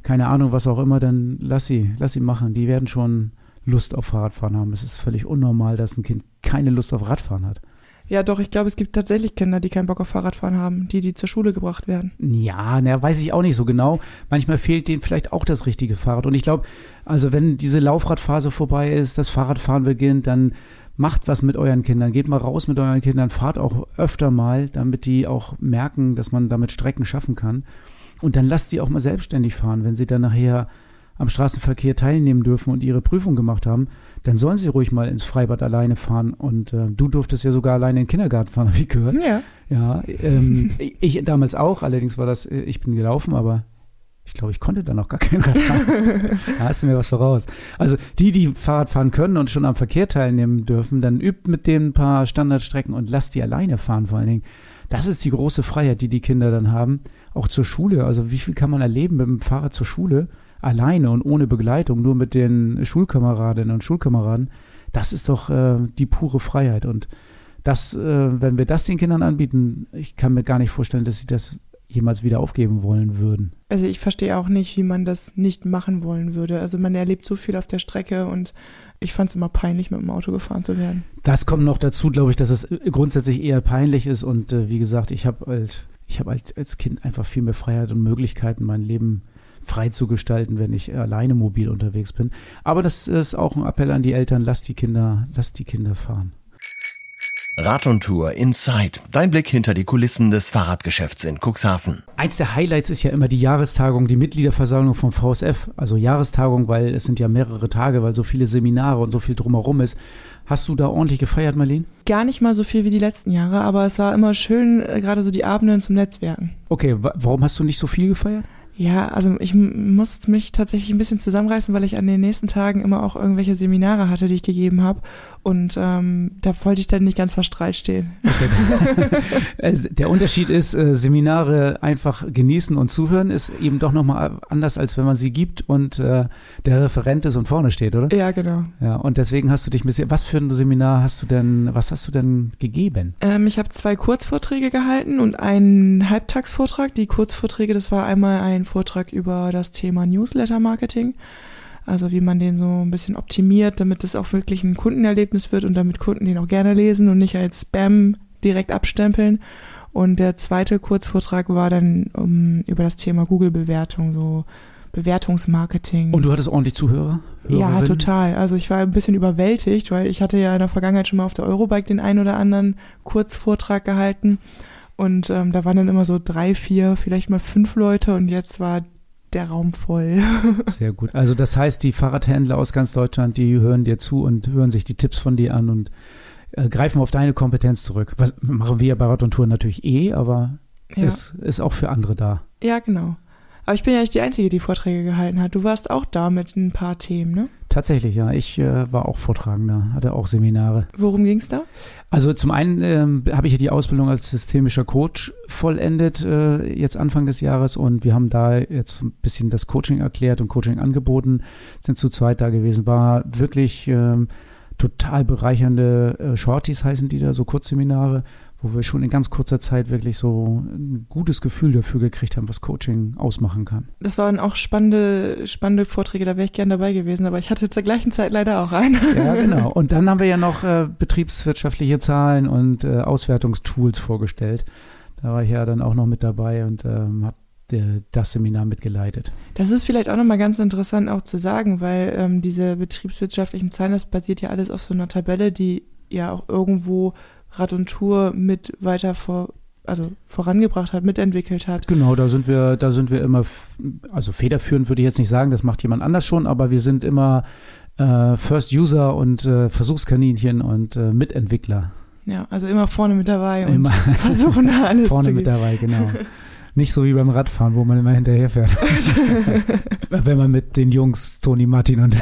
keine 0.03 0.27
Ahnung, 0.27 0.53
was 0.53 0.66
auch 0.66 0.79
immer, 0.79 1.01
dann 1.01 1.38
lass 1.40 1.66
sie, 1.66 1.92
lass 1.98 2.12
sie 2.12 2.20
machen. 2.20 2.55
Die 2.55 2.68
werden 2.68 2.88
schon 2.88 3.33
Lust 3.64 3.94
auf 3.94 4.07
Fahrradfahren 4.07 4.57
haben. 4.57 4.72
Es 4.72 4.83
ist 4.83 4.98
völlig 4.98 5.25
unnormal, 5.25 5.77
dass 5.77 5.96
ein 5.96 6.03
Kind 6.03 6.25
keine 6.42 6.70
Lust 6.70 6.92
auf 6.92 7.09
Radfahren 7.09 7.46
hat. 7.46 7.62
Ja, 8.09 8.23
doch, 8.23 8.38
ich 8.41 8.51
glaube, 8.51 8.69
es 8.69 8.77
gibt 8.77 8.95
tatsächlich 8.95 9.35
Kinder, 9.35 9.61
die 9.61 9.69
keinen 9.69 9.87
Bock 9.87 10.01
auf 10.01 10.09
Fahrradfahren 10.09 10.57
haben, 10.57 10.88
die, 10.88 11.00
die 11.00 11.15
zur 11.15 11.29
Schule 11.29 11.53
gebracht 11.53 11.88
werden. 11.88 12.13
Ja, 12.19 12.81
na, 12.81 13.00
weiß 13.00 13.21
ich 13.21 13.33
auch 13.33 13.42
nicht 13.42 13.57
so 13.57 13.65
genau. 13.65 14.00
Manchmal 14.29 14.59
fehlt 14.59 14.88
denen 14.88 15.03
vielleicht 15.03 15.33
auch 15.33 15.44
das 15.44 15.67
richtige 15.67 15.96
Fahrrad. 15.96 16.27
Und 16.27 16.35
ich 16.35 16.42
glaube, 16.42 16.65
also 17.05 17.33
wenn 17.33 17.57
diese 17.57 17.79
Laufradphase 17.79 18.50
vorbei 18.50 18.92
ist, 18.92 19.19
das 19.19 19.29
Fahrradfahren 19.29 19.85
beginnt, 19.85 20.27
dann 20.27 20.53
macht 20.96 21.29
was 21.29 21.42
mit 21.42 21.57
euren 21.57 21.83
Kindern. 21.83 22.13
Geht 22.13 22.29
mal 22.29 22.37
raus 22.37 22.69
mit 22.69 22.79
euren 22.79 23.00
Kindern, 23.00 23.31
fahrt 23.31 23.59
auch 23.59 23.88
öfter 23.96 24.31
mal, 24.31 24.69
damit 24.69 25.07
die 25.07 25.27
auch 25.27 25.55
merken, 25.59 26.15
dass 26.15 26.33
man 26.33 26.48
damit 26.48 26.71
Strecken 26.71 27.05
schaffen 27.05 27.35
kann. 27.35 27.65
Und 28.21 28.37
dann 28.37 28.46
lasst 28.46 28.71
sie 28.71 28.81
auch 28.81 28.88
mal 28.88 29.00
selbstständig 29.00 29.55
fahren, 29.55 29.85
wenn 29.85 29.96
sie 29.96 30.07
dann 30.07 30.21
nachher 30.21 30.69
am 31.19 31.29
Straßenverkehr 31.29 31.96
teilnehmen 31.96 32.42
dürfen 32.42 32.73
und 32.73 32.83
ihre 32.83 33.00
Prüfung 33.00 33.37
gemacht 33.37 33.67
haben, 33.67 33.88
dann 34.23 34.37
sollen 34.37 34.56
sie 34.56 34.69
ruhig 34.69 34.92
mal 34.92 35.08
ins 35.08 35.25
Freibad 35.25 35.63
alleine 35.63 35.96
fahren. 35.96 36.35
Und 36.35 36.73
äh, 36.73 36.87
du 36.90 37.08
durftest 37.08 37.44
ja 37.44 37.52
sogar 37.52 37.75
alleine 37.75 38.00
in 38.00 38.04
den 38.04 38.10
Kindergarten 38.10 38.50
fahren, 38.50 38.69
habe 38.73 38.79
ich 38.79 38.88
gehört. 38.88 39.15
Ja. 39.15 39.42
Ja, 39.69 40.02
ähm, 40.06 40.73
ich 40.79 41.23
damals 41.25 41.54
auch, 41.54 41.83
allerdings 41.83 42.19
war 42.19 42.27
das, 42.27 42.46
äh, 42.46 42.60
ich 42.63 42.81
bin 42.81 42.94
gelaufen, 42.94 43.35
aber 43.35 43.65
ich 44.25 44.35
glaube, 44.35 44.52
ich 44.52 44.60
konnte 44.60 44.85
da 44.85 44.94
noch 44.94 45.08
gar 45.08 45.19
kein 45.19 45.40
Rad 45.40 45.58
fahren. 45.58 46.38
da 46.58 46.65
hast 46.65 46.83
du 46.83 46.87
mir 46.87 46.96
was 46.96 47.08
voraus. 47.08 47.46
Also 47.79 47.96
die, 48.19 48.31
die 48.31 48.48
Fahrrad 48.54 48.90
fahren 48.90 49.10
können 49.10 49.37
und 49.37 49.50
schon 49.50 49.65
am 49.65 49.75
Verkehr 49.75 50.08
teilnehmen 50.08 50.65
dürfen, 50.65 51.00
dann 51.00 51.21
übt 51.21 51.50
mit 51.50 51.67
denen 51.67 51.88
ein 51.88 51.92
paar 51.92 52.27
Standardstrecken 52.27 52.94
und 52.94 53.10
lasst 53.10 53.35
die 53.35 53.42
alleine 53.42 53.79
fahren 53.79 54.06
vor 54.06 54.19
allen 54.19 54.29
Dingen. 54.29 54.42
Das 54.88 55.06
ist 55.06 55.25
die 55.25 55.31
große 55.31 55.63
Freiheit, 55.63 56.02
die 56.02 56.08
die 56.08 56.21
Kinder 56.21 56.50
dann 56.50 56.71
haben. 56.71 57.00
Auch 57.35 57.48
zur 57.48 57.65
Schule. 57.65 58.04
Also 58.04 58.31
wie 58.31 58.38
viel 58.38 58.54
kann 58.54 58.71
man 58.71 58.83
erleben 58.83 59.17
mit 59.17 59.27
dem 59.27 59.40
Fahrrad 59.40 59.75
zur 59.75 59.87
Schule? 59.87 60.29
Alleine 60.63 61.10
und 61.10 61.23
ohne 61.23 61.46
Begleitung, 61.46 62.00
nur 62.00 62.15
mit 62.15 62.35
den 62.35 62.85
Schulkameradinnen 62.85 63.75
und 63.75 63.85
Schulkameraden. 63.85 64.50
Das 64.92 65.13
ist 65.13 65.29
doch 65.29 65.50
äh, 65.50 65.77
die 65.98 66.06
pure 66.06 66.40
Freiheit. 66.40 66.87
Und 66.87 67.08
das, 67.65 67.94
äh, 67.94 68.40
wenn 68.40 68.58
wir 68.58 68.65
das 68.65 68.85
den 68.85 68.98
Kindern 68.98 69.23
anbieten, 69.23 69.87
ich 69.92 70.17
kann 70.17 70.35
mir 70.35 70.42
gar 70.42 70.58
nicht 70.58 70.71
vorstellen, 70.71 71.04
dass 71.04 71.21
sie 71.21 71.27
das 71.27 71.60
jemals 71.88 72.23
wieder 72.23 72.40
aufgeben 72.40 72.83
wollen 72.83 73.19
würden. 73.19 73.52
Also 73.69 73.87
ich 73.87 73.98
verstehe 73.98 74.37
auch 74.37 74.48
nicht, 74.48 74.77
wie 74.77 74.83
man 74.83 75.04
das 75.04 75.37
nicht 75.37 75.65
machen 75.65 76.02
wollen 76.02 76.35
würde. 76.35 76.60
Also 76.60 76.79
man 76.79 76.94
erlebt 76.94 77.25
so 77.25 77.37
viel 77.37 77.56
auf 77.56 77.67
der 77.67 77.79
Strecke 77.79 78.27
und 78.27 78.54
ich 79.00 79.13
fand 79.13 79.31
es 79.31 79.37
immer 79.37 79.48
peinlich, 79.48 79.90
mit 79.90 80.00
dem 80.00 80.10
Auto 80.10 80.33
gefahren 80.33 80.65
zu 80.65 80.79
werden. 80.79 81.04
Das 81.23 81.44
kommt 81.44 81.65
noch 81.65 81.79
dazu, 81.79 82.10
glaube 82.10 82.31
ich, 82.31 82.37
dass 82.37 82.50
es 82.50 82.69
grundsätzlich 82.90 83.42
eher 83.42 83.60
peinlich 83.60 84.06
ist 84.06 84.23
und 84.23 84.52
äh, 84.52 84.69
wie 84.69 84.79
gesagt, 84.79 85.10
ich 85.10 85.27
habe 85.27 85.46
halt, 85.46 85.87
ich 86.06 86.21
habe 86.21 86.31
halt 86.31 86.56
als 86.56 86.79
Kind 86.79 87.04
einfach 87.04 87.27
viel 87.27 87.42
mehr 87.42 87.54
Freiheit 87.54 87.92
und 87.92 88.02
Möglichkeiten, 88.02 88.65
mein 88.65 88.83
Leben 88.83 89.23
frei 89.65 89.88
zu 89.88 90.06
gestalten, 90.06 90.58
wenn 90.58 90.73
ich 90.73 90.94
alleine 90.94 91.35
mobil 91.35 91.69
unterwegs 91.69 92.13
bin. 92.13 92.31
Aber 92.65 92.83
das 92.83 93.08
ist 93.08 93.35
auch 93.35 93.56
ein 93.56 93.67
Appell 93.67 93.90
an 93.90 94.02
die 94.02 94.13
Eltern, 94.13 94.42
lasst 94.42 94.69
die 94.69 94.75
Kinder, 94.75 95.29
lasst 95.35 95.58
die 95.58 95.65
Kinder 95.65 95.94
fahren. 95.94 96.33
Rad 97.58 97.87
und 97.87 98.02
Tour 98.02 98.33
Inside. 98.33 99.00
Dein 99.10 99.31
Blick 99.31 99.46
hinter 99.46 99.75
die 99.75 99.85
Kulissen 99.85 100.31
des 100.31 100.48
Fahrradgeschäfts 100.48 101.25
in 101.25 101.38
Cuxhaven. 101.38 102.02
Eins 102.17 102.38
der 102.38 102.54
Highlights 102.54 102.88
ist 102.88 103.02
ja 103.02 103.10
immer 103.10 103.29
die 103.29 103.38
Jahrestagung, 103.38 104.08
die 104.08 104.17
Mitgliederversammlung 104.17 104.94
vom 104.94 105.13
VSF. 105.13 105.69
Also 105.77 105.98
Jahrestagung, 105.98 106.69
weil 106.69 106.94
es 106.94 107.04
sind 107.04 107.21
ja 107.21 107.29
mehrere 107.29 107.69
Tage, 107.69 108.02
weil 108.02 108.15
so 108.15 108.23
viele 108.23 108.46
Seminare 108.46 109.02
und 109.02 109.10
so 109.10 109.19
viel 109.19 109.35
drumherum 109.35 109.83
ist. 109.83 109.98
Hast 110.46 110.67
du 110.69 110.75
da 110.75 110.88
ordentlich 110.88 111.19
gefeiert, 111.19 111.54
Marlene? 111.54 111.85
Gar 112.06 112.25
nicht 112.25 112.40
mal 112.40 112.54
so 112.54 112.65
viel 112.65 112.85
wie 112.85 112.90
die 112.90 112.98
letzten 112.98 113.31
Jahre, 113.31 113.60
aber 113.60 113.85
es 113.85 113.98
war 113.98 114.15
immer 114.15 114.33
schön, 114.33 114.81
äh, 114.81 115.02
gerade 115.02 115.23
so 115.23 115.31
die 115.31 115.44
Abende 115.44 115.79
zum 115.81 115.94
Netzwerken. 115.94 116.54
Okay, 116.71 116.96
warum 116.98 117.44
hast 117.44 117.58
du 117.58 117.65
nicht 117.65 117.79
so 117.79 117.87
viel 117.87 118.08
gefeiert? 118.08 118.46
Ja, 118.75 119.08
also 119.08 119.37
ich 119.38 119.54
muss 119.54 120.27
mich 120.29 120.50
tatsächlich 120.50 120.90
ein 120.90 120.98
bisschen 120.98 121.18
zusammenreißen, 121.18 121.75
weil 121.75 121.85
ich 121.85 121.96
an 121.98 122.06
den 122.06 122.20
nächsten 122.20 122.46
Tagen 122.46 122.81
immer 122.81 123.02
auch 123.02 123.16
irgendwelche 123.16 123.54
Seminare 123.54 124.08
hatte, 124.08 124.29
die 124.29 124.35
ich 124.35 124.42
gegeben 124.42 124.83
habe. 124.83 125.02
Und 125.43 125.75
ähm, 125.77 126.33
da 126.40 126.55
wollte 126.63 126.81
ich 126.81 126.87
dann 126.87 127.03
nicht 127.03 127.17
ganz 127.17 127.33
verstrahlt 127.33 127.75
stehen. 127.75 128.13
Okay. 128.23 129.73
der 129.90 130.09
Unterschied 130.09 130.49
ist, 130.49 130.73
äh, 130.75 130.95
Seminare 130.95 131.83
einfach 131.83 132.25
genießen 132.33 132.77
und 132.77 132.93
zuhören 132.93 133.31
ist 133.31 133.51
eben 133.61 133.81
doch 133.81 133.90
nochmal 133.90 134.38
anders, 134.49 134.79
als 134.79 134.97
wenn 134.97 135.05
man 135.05 135.17
sie 135.17 135.33
gibt 135.33 135.69
und 135.69 135.99
äh, 135.99 136.27
der 136.65 136.83
Referent 136.83 137.25
ist 137.25 137.35
und 137.35 137.49
vorne 137.49 137.73
steht, 137.73 137.97
oder? 137.97 138.17
Ja, 138.17 138.31
genau. 138.31 138.65
Ja, 138.81 138.97
und 138.97 139.17
deswegen 139.17 139.51
hast 139.51 139.67
du 139.67 139.71
dich 139.71 139.85
ein 139.85 139.88
bisschen, 139.88 140.11
was 140.11 140.23
für 140.23 140.38
ein 140.38 140.49
Seminar 140.51 141.03
hast 141.03 141.21
du 141.23 141.27
denn, 141.27 141.71
was 141.73 141.90
hast 141.90 142.07
du 142.07 142.13
denn 142.13 142.53
gegeben? 142.61 143.15
Ähm, 143.21 143.49
ich 143.49 143.59
habe 143.59 143.69
zwei 143.71 143.97
Kurzvorträge 143.97 144.71
gehalten 144.71 145.19
und 145.19 145.40
einen 145.40 146.09
Halbtagsvortrag. 146.09 146.95
Die 146.95 147.07
Kurzvorträge, 147.07 147.75
das 147.75 147.90
war 147.90 148.07
einmal 148.07 148.43
ein 148.43 148.65
Vortrag 148.65 149.13
über 149.13 149.51
das 149.51 149.73
Thema 149.73 150.07
Newsletter-Marketing. 150.07 151.15
Also 151.85 152.13
wie 152.13 152.21
man 152.21 152.39
den 152.39 152.59
so 152.59 152.83
ein 152.85 152.91
bisschen 152.91 153.17
optimiert, 153.17 153.81
damit 153.81 154.05
es 154.05 154.15
auch 154.15 154.33
wirklich 154.33 154.63
ein 154.63 154.77
Kundenerlebnis 154.77 155.51
wird 155.53 155.65
und 155.65 155.75
damit 155.75 155.99
Kunden 155.99 156.25
den 156.25 156.39
auch 156.39 156.49
gerne 156.49 156.75
lesen 156.75 157.09
und 157.09 157.19
nicht 157.19 157.37
als 157.37 157.63
Spam 157.63 158.17
direkt 158.45 158.71
abstempeln. 158.71 159.41
Und 159.93 160.17
der 160.17 160.37
zweite 160.37 160.79
Kurzvortrag 160.79 161.49
war 161.49 161.71
dann 161.71 162.07
um, 162.15 162.63
über 162.67 162.83
das 162.83 162.97
Thema 162.97 163.27
Google-Bewertung, 163.27 164.13
so 164.13 164.45
Bewertungsmarketing. 164.93 166.13
Und 166.13 166.25
du 166.25 166.33
hattest 166.33 166.49
ordentlich 166.49 166.75
Zuhörer? 166.75 167.21
Ja, 167.49 167.83
total. 167.83 168.37
Also 168.37 168.55
ich 168.55 168.71
war 168.71 168.79
ein 168.79 168.91
bisschen 168.91 169.15
überwältigt, 169.15 169.91
weil 169.91 170.07
ich 170.07 170.23
hatte 170.23 170.39
ja 170.39 170.53
in 170.53 170.61
der 170.61 170.69
Vergangenheit 170.69 171.09
schon 171.09 171.17
mal 171.17 171.25
auf 171.25 171.35
der 171.35 171.47
Eurobike 171.47 171.89
den 171.89 172.01
einen 172.01 172.21
oder 172.21 172.37
anderen 172.37 172.77
Kurzvortrag 173.03 173.85
gehalten. 173.85 174.39
Und 174.97 175.31
ähm, 175.31 175.53
da 175.53 175.65
waren 175.65 175.77
dann 175.77 175.89
immer 175.89 176.05
so 176.05 176.21
drei, 176.23 176.55
vier, 176.55 176.97
vielleicht 176.97 177.31
mal 177.31 177.39
fünf 177.39 177.75
Leute 177.75 178.15
und 178.15 178.29
jetzt 178.29 178.61
war 178.61 178.83
der 179.35 179.49
Raum 179.49 179.73
voll. 179.73 180.23
Sehr 180.67 180.93
gut. 180.93 181.15
Also 181.15 181.35
das 181.35 181.57
heißt, 181.57 181.83
die 181.83 181.93
Fahrradhändler 181.93 182.59
aus 182.59 182.73
ganz 182.73 182.93
Deutschland, 182.93 183.37
die 183.37 183.59
hören 183.59 183.85
dir 183.85 183.99
zu 183.99 184.23
und 184.23 184.49
hören 184.49 184.71
sich 184.71 184.85
die 184.85 184.95
Tipps 184.95 185.19
von 185.19 185.37
dir 185.37 185.55
an 185.55 185.71
und 185.71 185.91
äh, 186.53 186.69
greifen 186.69 187.01
auf 187.01 187.11
deine 187.11 187.33
Kompetenz 187.33 187.83
zurück. 187.83 188.15
Was 188.19 188.35
machen 188.41 188.81
wir 188.81 188.97
bei 188.97 189.07
Rad 189.07 189.23
und 189.23 189.33
Tour 189.33 189.47
natürlich 189.47 189.85
eh, 189.85 190.13
aber 190.13 190.59
ja. 190.95 191.05
das 191.05 191.31
ist 191.41 191.61
auch 191.61 191.73
für 191.73 191.89
andere 191.89 192.15
da. 192.15 192.43
Ja, 192.63 192.79
genau. 192.79 193.17
Aber 193.65 193.75
ich 193.75 193.85
bin 193.85 193.94
ja 193.94 194.00
nicht 194.00 194.15
die 194.15 194.21
Einzige, 194.21 194.48
die 194.48 194.58
Vorträge 194.58 195.04
gehalten 195.04 195.40
hat. 195.40 195.54
Du 195.54 195.63
warst 195.63 195.90
auch 195.90 196.04
da 196.04 196.31
mit 196.31 196.56
ein 196.56 196.73
paar 196.73 196.98
Themen, 196.98 197.33
ne? 197.33 197.48
Tatsächlich, 197.69 198.17
ja. 198.17 198.33
Ich 198.33 198.58
äh, 198.58 198.92
war 198.92 199.06
auch 199.06 199.17
Vortragender, 199.17 199.92
hatte 199.94 200.13
auch 200.13 200.27
Seminare. 200.27 200.88
Worum 200.96 201.25
ging 201.25 201.38
es 201.38 201.48
da? 201.48 201.63
Also 202.10 202.33
zum 202.33 202.50
einen 202.50 202.83
ähm, 202.83 203.25
habe 203.33 203.46
ich 203.46 203.52
ja 203.52 203.58
die 203.58 203.71
Ausbildung 203.71 204.08
als 204.08 204.31
systemischer 204.31 204.85
Coach 204.85 205.33
vollendet, 205.46 206.25
äh, 206.25 206.73
jetzt 206.75 206.96
Anfang 206.96 207.25
des 207.25 207.40
Jahres. 207.40 207.77
Und 207.77 208.04
wir 208.04 208.15
haben 208.15 208.31
da 208.31 208.58
jetzt 208.58 209.02
ein 209.02 209.13
bisschen 209.23 209.48
das 209.48 209.69
Coaching 209.69 210.00
erklärt 210.00 210.40
und 210.40 210.48
Coaching 210.48 210.81
angeboten, 210.81 211.42
sind 211.81 211.96
zu 211.96 212.08
zweit 212.08 212.40
da 212.40 212.50
gewesen. 212.50 212.87
War 212.87 213.25
wirklich 213.27 213.87
ähm, 213.87 214.29
total 214.77 215.25
bereichernde 215.25 216.19
äh, 216.19 216.37
Shorties 216.37 216.83
heißen 216.83 217.08
die 217.08 217.21
da, 217.21 217.33
so 217.33 217.44
Kurzseminare 217.44 218.25
wo 218.63 218.75
wir 218.75 218.83
schon 218.83 219.02
in 219.02 219.10
ganz 219.10 219.29
kurzer 219.29 219.58
Zeit 219.58 219.90
wirklich 219.90 220.17
so 220.17 220.63
ein 220.65 221.06
gutes 221.08 221.40
Gefühl 221.40 221.73
dafür 221.73 222.00
gekriegt 222.00 222.37
haben, 222.37 222.48
was 222.48 222.60
Coaching 222.60 223.15
ausmachen 223.19 223.65
kann. 223.65 223.88
Das 224.00 224.19
waren 224.19 224.38
auch 224.38 224.54
spannende, 224.54 225.46
spannende 225.46 225.85
Vorträge, 225.85 226.25
da 226.25 226.37
wäre 226.37 226.44
ich 226.44 226.52
gern 226.52 226.71
dabei 226.71 226.92
gewesen, 226.92 227.27
aber 227.27 227.38
ich 227.38 227.50
hatte 227.50 227.69
zur 227.71 227.83
gleichen 227.83 228.13
Zeit 228.13 228.31
leider 228.31 228.63
auch 228.63 228.73
einen. 228.73 228.98
Ja, 229.17 229.35
genau. 229.40 229.71
Und 229.71 229.92
dann 229.92 230.08
haben 230.08 230.21
wir 230.21 230.27
ja 230.27 230.37
noch 230.37 230.63
äh, 230.63 230.88
betriebswirtschaftliche 230.96 231.98
Zahlen 231.98 232.46
und 232.46 232.85
äh, 232.85 233.00
Auswertungstools 233.00 233.98
vorgestellt. 233.98 234.65
Da 235.21 235.33
war 235.33 235.42
ich 235.42 235.50
ja 235.50 235.65
dann 235.65 235.83
auch 235.83 235.94
noch 235.94 236.06
mit 236.06 236.23
dabei 236.23 236.65
und 236.65 236.85
ähm, 236.85 237.27
habe 237.27 237.37
das 238.10 238.33
Seminar 238.33 238.67
mitgeleitet. 238.67 239.33
Das 239.54 239.71
ist 239.71 239.85
vielleicht 239.85 240.08
auch 240.10 240.17
nochmal 240.17 240.38
ganz 240.38 240.58
interessant 240.58 241.08
auch 241.08 241.23
zu 241.23 241.38
sagen, 241.38 241.81
weil 241.81 242.15
ähm, 242.17 242.42
diese 242.42 242.77
betriebswirtschaftlichen 242.77 243.71
Zahlen, 243.71 243.92
das 243.92 244.04
basiert 244.04 244.42
ja 244.42 244.50
alles 244.50 244.71
auf 244.71 244.83
so 244.83 244.92
einer 244.92 245.08
Tabelle, 245.08 245.52
die 245.52 245.85
ja 246.10 246.31
auch 246.31 246.48
irgendwo 246.48 247.15
Rad 247.53 247.73
und 247.73 247.88
Tour 247.88 248.33
mit 248.35 248.73
weiter 248.81 249.15
vor, 249.15 249.50
also 249.85 250.13
vorangebracht 250.27 250.92
hat, 250.92 251.05
mitentwickelt 251.05 251.69
hat. 251.69 251.87
Genau, 251.87 252.15
da 252.15 252.29
sind 252.29 252.46
wir, 252.46 252.77
da 252.77 252.92
sind 252.92 253.11
wir 253.11 253.23
immer, 253.23 253.44
also 254.11 254.33
federführend 254.33 254.88
würde 254.88 255.03
ich 255.03 255.05
jetzt 255.05 255.19
nicht 255.19 255.29
sagen, 255.29 255.50
das 255.50 255.63
macht 255.63 255.83
jemand 255.83 256.03
anders 256.03 256.27
schon, 256.27 256.46
aber 256.46 256.71
wir 256.71 256.81
sind 256.81 257.05
immer 257.05 257.44
äh, 257.98 258.37
First 258.37 258.73
User 258.73 259.15
und 259.15 259.44
äh, 259.44 259.69
Versuchskaninchen 259.69 260.63
und 260.63 260.96
äh, 260.96 261.13
Mitentwickler. 261.13 261.92
Ja, 262.25 262.46
also 262.50 262.69
immer 262.69 262.87
vorne 262.87 263.15
mit 263.15 263.29
dabei 263.29 263.67
und 263.67 263.75
immer 263.75 263.90
versuchen 263.90 264.69
da 264.69 264.85
alles 264.88 265.09
vorne 265.09 265.29
zu 265.29 265.35
mit 265.35 265.46
dabei, 265.46 265.77
genau. 265.77 266.11
Nicht 266.75 266.92
so 266.92 267.04
wie 267.04 267.12
beim 267.12 267.29
Radfahren, 267.29 267.75
wo 267.75 267.85
man 267.85 267.98
immer 267.98 268.12
hinterherfährt. 268.12 268.70
Wenn 270.08 270.38
man 270.38 270.50
mit 270.50 270.77
den 270.77 270.90
Jungs 270.90 271.40
Toni 271.40 271.66
Martin 271.66 272.00
und, 272.00 272.14
ja, 272.14 272.20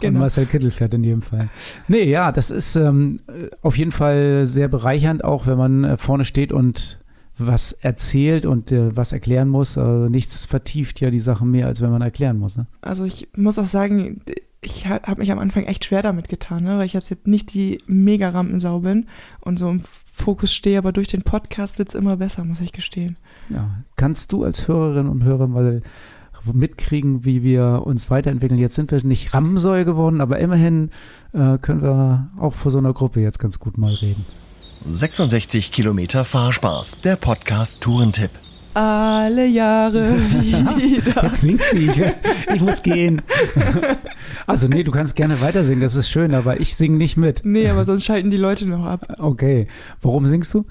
genau. 0.00 0.16
und 0.16 0.20
Marcel 0.20 0.46
Kittel 0.46 0.70
fährt 0.70 0.92
in 0.92 1.02
jedem 1.02 1.22
Fall. 1.22 1.48
Nee, 1.86 2.04
ja, 2.04 2.30
das 2.30 2.50
ist 2.50 2.76
ähm, 2.76 3.20
auf 3.62 3.78
jeden 3.78 3.92
Fall 3.92 4.44
sehr 4.44 4.68
bereichernd, 4.68 5.24
auch 5.24 5.46
wenn 5.46 5.56
man 5.56 5.84
äh, 5.84 5.96
vorne 5.96 6.26
steht 6.26 6.52
und 6.52 7.00
was 7.38 7.72
erzählt 7.72 8.44
und 8.44 8.70
äh, 8.72 8.94
was 8.94 9.12
erklären 9.12 9.48
muss. 9.48 9.78
Also 9.78 10.08
nichts 10.08 10.44
vertieft 10.44 11.00
ja 11.00 11.10
die 11.10 11.18
Sachen 11.18 11.50
mehr, 11.50 11.66
als 11.66 11.80
wenn 11.80 11.90
man 11.90 12.02
erklären 12.02 12.38
muss. 12.38 12.56
Ne? 12.56 12.66
Also 12.82 13.04
ich 13.04 13.28
muss 13.34 13.58
auch 13.58 13.66
sagen, 13.66 14.20
ich 14.60 14.86
habe 14.86 15.20
mich 15.20 15.30
am 15.30 15.38
Anfang 15.38 15.64
echt 15.64 15.84
schwer 15.84 16.02
damit 16.02 16.28
getan, 16.28 16.64
ne? 16.64 16.78
weil 16.78 16.86
ich 16.86 16.92
jetzt 16.92 17.26
nicht 17.26 17.54
die 17.54 17.80
Mega-Rampensau 17.86 18.80
bin 18.80 19.06
und 19.40 19.58
so 19.58 19.70
im 19.70 19.82
Fokus 20.18 20.52
stehe, 20.52 20.78
aber 20.78 20.92
durch 20.92 21.08
den 21.08 21.22
Podcast 21.22 21.78
wird 21.78 21.88
es 21.88 21.94
immer 21.94 22.16
besser, 22.18 22.44
muss 22.44 22.60
ich 22.60 22.72
gestehen. 22.72 23.16
Ja. 23.48 23.70
Kannst 23.96 24.32
du 24.32 24.44
als 24.44 24.68
Hörerin 24.68 25.08
und 25.08 25.24
Hörer 25.24 25.46
mal 25.46 25.82
mitkriegen, 26.52 27.24
wie 27.24 27.42
wir 27.42 27.82
uns 27.84 28.10
weiterentwickeln? 28.10 28.60
Jetzt 28.60 28.74
sind 28.74 28.90
wir 28.90 29.04
nicht 29.04 29.34
Rampensäule 29.34 29.84
geworden, 29.84 30.20
aber 30.20 30.38
immerhin 30.38 30.90
äh, 31.32 31.58
können 31.58 31.82
wir 31.82 32.30
auch 32.38 32.54
vor 32.54 32.70
so 32.70 32.78
einer 32.78 32.92
Gruppe 32.92 33.20
jetzt 33.20 33.38
ganz 33.38 33.58
gut 33.58 33.78
mal 33.78 33.92
reden. 33.92 34.24
66 34.86 35.72
Kilometer 35.72 36.24
Fahrspaß, 36.24 37.00
der 37.00 37.16
Podcast 37.16 37.80
Tourentipp. 37.80 38.30
Alle 38.74 39.46
Jahre 39.46 40.16
wieder. 40.40 41.22
Jetzt 41.24 41.40
singt 41.40 41.62
sie. 41.70 41.86
Ich, 41.88 42.00
ich 42.54 42.60
muss 42.60 42.82
gehen. 42.82 43.22
Also 44.46 44.68
nee, 44.68 44.82
du 44.82 44.92
kannst 44.92 45.16
gerne 45.16 45.40
weiter 45.40 45.64
singen, 45.64 45.80
das 45.80 45.94
ist 45.94 46.08
schön, 46.10 46.34
aber 46.34 46.60
ich 46.60 46.74
singe 46.74 46.96
nicht 46.96 47.16
mit. 47.16 47.42
Nee, 47.44 47.68
aber 47.68 47.84
sonst 47.84 48.04
schalten 48.04 48.30
die 48.30 48.36
Leute 48.36 48.66
noch 48.66 48.84
ab. 48.84 49.06
Okay. 49.18 49.66
Warum 50.00 50.26
singst 50.26 50.54
du? 50.54 50.64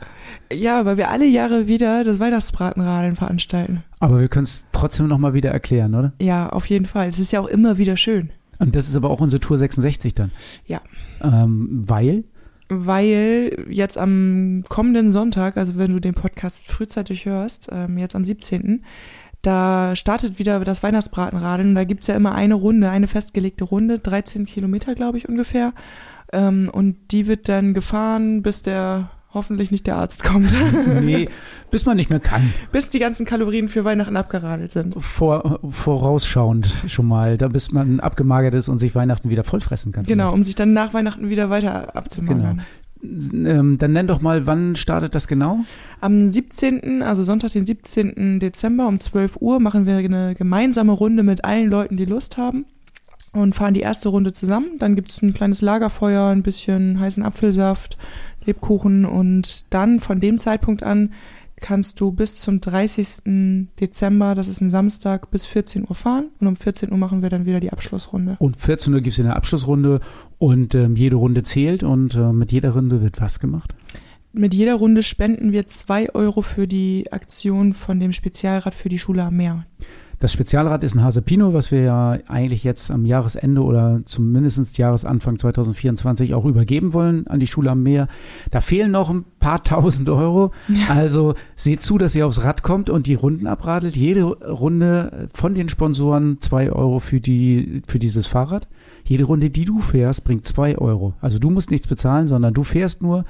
Ja, 0.52 0.86
weil 0.86 0.98
wir 0.98 1.10
alle 1.10 1.26
Jahre 1.26 1.68
wieder 1.68 2.04
das 2.04 2.20
Weihnachtsbratenradeln 2.20 3.16
veranstalten. 3.16 3.84
Aber 4.00 4.20
wir 4.20 4.28
können 4.28 4.45
es 4.45 4.66
trotzdem 4.72 5.08
noch 5.08 5.18
mal 5.18 5.34
wieder 5.34 5.52
erklären, 5.52 5.93
oder? 5.95 6.14
Ja, 6.20 6.50
auf 6.50 6.66
jeden 6.68 6.86
Fall. 6.86 7.10
Es 7.10 7.20
ist 7.20 7.32
ja 7.32 7.39
auch 7.39 7.48
immer 7.48 7.78
wieder 7.78 7.98
schön. 7.98 8.30
Und 8.60 8.76
das 8.76 8.88
ist 8.88 8.95
aber 8.95 9.10
auch 9.10 9.22
unsere 9.22 9.39
Tour 9.39 9.58
66 9.58 10.16
dann. 10.16 10.32
Ja. 10.66 10.82
Ähm, 11.22 11.84
weil? 11.88 12.24
Weil 12.70 13.65
jetzt 13.70 13.97
am 13.97 14.63
kommenden 14.68 15.11
Sonntag, 15.11 15.57
also 15.57 15.78
wenn 15.78 15.93
du 15.93 15.99
den 15.99 16.13
Podcast 16.13 16.65
frühzeitig 16.65 17.26
hörst, 17.26 17.70
ähm, 17.72 17.97
jetzt 17.97 18.15
am 18.15 18.26
17., 18.26 18.84
da 19.41 19.95
startet 19.95 20.39
wieder 20.39 20.59
das 20.59 20.84
Weihnachtsbratenradeln. 20.84 21.76
Da 21.76 21.84
gibt's 21.84 22.07
ja 22.07 22.15
immer 22.15 22.36
eine 22.36 22.55
Runde, 22.55 22.89
eine 22.89 23.07
festgelegte 23.07 23.63
Runde, 23.63 23.99
13 23.99 24.45
Kilometer, 24.45 24.95
glaube 24.95 25.18
ich, 25.18 25.30
ungefähr. 25.30 25.74
Ähm, 26.34 26.70
und 26.72 27.11
die 27.11 27.28
wird 27.28 27.47
dann 27.47 27.74
gefahren, 27.74 28.41
bis 28.41 28.63
der 28.63 29.11
hoffentlich 29.38 29.72
nicht 29.72 29.88
der 29.88 29.96
Arzt 29.96 30.24
kommt. 30.24 30.56
Nee, 31.02 31.30
bis 31.72 31.86
man 31.86 31.96
nicht 31.96 32.10
mehr 32.10 32.20
kann. 32.20 32.54
bis 32.72 32.90
die 32.90 33.00
ganzen 33.00 33.26
Kalorien 33.26 33.68
für 33.68 33.86
Weihnachten 33.86 34.18
abgeradelt 34.18 34.72
sind. 34.72 34.96
Vor, 35.00 35.60
vorausschauend 35.70 36.84
schon 36.88 37.08
mal, 37.08 37.38
da 37.38 37.48
bis 37.48 37.72
man 37.72 38.00
abgemagert 38.00 38.54
ist 38.54 38.68
und 38.68 38.78
sich 38.80 38.96
Weihnachten 38.96 39.30
wieder 39.30 39.44
vollfressen 39.44 39.92
kann. 39.92 40.06
Genau, 40.06 40.34
um 40.34 40.44
sich 40.44 40.56
dann 40.56 40.74
nach 40.74 40.94
Weihnachten 40.94 41.30
wieder 41.30 41.50
weiter 41.50 41.96
abzumagern. 41.96 42.64
Ähm, 43.04 43.78
dann 43.78 43.94
nenn 43.94 44.08
doch 44.08 44.22
mal, 44.22 44.48
wann 44.48 44.76
startet 44.76 45.16
das 45.16 45.28
genau? 45.28 45.60
Am 46.02 46.30
17., 46.30 47.02
also 47.04 47.24
Sonntag, 47.24 47.52
den 47.52 47.66
17. 47.66 48.40
Dezember 48.40 48.88
um 48.88 49.00
12 49.00 49.38
Uhr 49.40 49.60
machen 49.60 49.86
wir 49.86 49.98
eine 49.98 50.36
gemeinsame 50.36 50.92
Runde 50.92 51.24
mit 51.24 51.46
allen 51.46 51.70
Leuten, 51.70 51.98
die 51.98 52.06
Lust 52.06 52.38
haben 52.38 52.66
und 53.34 53.56
fahren 53.56 53.74
die 53.74 53.82
erste 53.82 54.10
Runde 54.10 54.34
zusammen. 54.34 54.78
Dann 54.80 54.96
gibt's 54.96 55.22
ein 55.22 55.34
kleines 55.34 55.62
Lagerfeuer, 55.62 56.28
ein 56.28 56.44
bisschen 56.44 57.00
heißen 57.00 57.24
Apfelsaft, 57.24 57.98
Lebkuchen 58.48 59.06
und 59.06 59.66
dann 59.70 60.00
von 60.00 60.20
dem 60.20 60.39
Zeitpunkt 60.39 60.84
an 60.84 61.12
kannst 61.60 62.00
du 62.00 62.12
bis 62.12 62.36
zum 62.39 62.62
30. 62.62 63.68
Dezember, 63.80 64.36
das 64.36 64.48
ist 64.48 64.62
ein 64.62 64.70
Samstag, 64.70 65.32
bis 65.32 65.45
14 65.45 65.86
Uhr 65.88 65.95
fahren 65.95 66.28
und 66.39 66.48
um 66.48 66.56
14 66.56 66.91
Uhr 66.91 66.98
machen 66.98 67.22
wir 67.22 67.30
dann 67.30 67.45
wieder 67.45 67.60
die 67.60 67.72
Abschlussrunde. 67.72 68.38
Und 68.39 68.58
14 68.58 68.93
Uhr 68.93 69.02
gibt 69.02 69.14
es 69.14 69.20
eine 69.20 69.36
Abschlussrunde 69.36 70.00
und 70.38 70.76
ähm, 70.76 70.95
jede 70.95 71.16
Runde 71.16 71.43
zählt 71.43 71.84
und 71.84 72.16
äh, 72.16 72.32
mit 72.32 72.52
jeder 72.52 72.72
Runde 72.72 73.02
wird 73.02 73.20
was 73.20 73.39
gemacht? 73.39 73.76
Mit 74.34 74.54
jeder 74.54 74.76
Runde 74.76 75.02
spenden 75.02 75.52
wir 75.52 75.68
zwei 75.68 76.14
Euro 76.14 76.41
für 76.41 76.68
die 76.68 77.12
Aktion 77.12 77.74
von 77.74 78.00
dem 78.00 78.14
Spezialrad 78.14 78.76
für 78.76 78.89
die 78.89 79.00
Schule 79.00 79.24
am 79.24 79.38
Meer. 79.38 79.66
Das 80.20 80.34
Spezialrad 80.34 80.84
ist 80.84 80.95
ein 80.95 81.03
Hasepino, 81.03 81.53
was 81.53 81.72
wir 81.72 81.82
ja 81.82 82.18
eigentlich 82.28 82.63
jetzt 82.63 82.89
am 82.89 83.05
Jahresende 83.05 83.61
oder 83.61 84.01
zumindest 84.05 84.78
Jahresanfang 84.80 85.38
2024 85.38 86.34
auch 86.34 86.45
übergeben 86.45 86.93
wollen 86.93 87.28
an 87.28 87.39
die 87.39 87.45
Schule 87.45 87.70
am 87.70 87.84
Meer. 87.84 88.07
Da 88.49 88.59
fehlen 88.59 88.91
noch 88.91 89.11
ein 89.11 89.26
paar 89.39 89.63
tausend 89.63 90.09
Euro. 90.09 90.51
Ja. 90.70 90.88
Also 90.89 91.36
seht 91.55 91.84
zu, 91.84 91.99
dass 91.99 92.15
ihr 92.15 92.26
aufs 92.26 92.43
Rad 92.43 92.63
kommt 92.63 92.89
und 92.89 93.05
die 93.05 93.13
Runden 93.13 93.45
abradelt. 93.45 93.95
Jede 93.95 94.24
Runde 94.24 95.30
von 95.34 95.53
den 95.53 95.70
Sponsoren 95.70 96.41
zwei 96.41 96.72
Euro 96.72 96.97
für, 96.97 97.20
die, 97.20 97.84
für 97.88 97.99
dieses 97.99 98.26
Fahrrad. 98.26 98.68
Jede 99.03 99.26
Runde, 99.26 99.51
die 99.51 99.65
du 99.65 99.80
fährst, 99.80 100.24
bringt 100.24 100.47
zwei 100.47 100.80
Euro. 100.80 101.13
Also 101.22 101.38
du 101.38 101.51
musst 101.51 101.70
nichts 101.70 101.88
bezahlen, 101.88 102.28
sondern 102.28 102.55
du 102.55 102.63
fährst 102.63 103.03
nur 103.03 103.24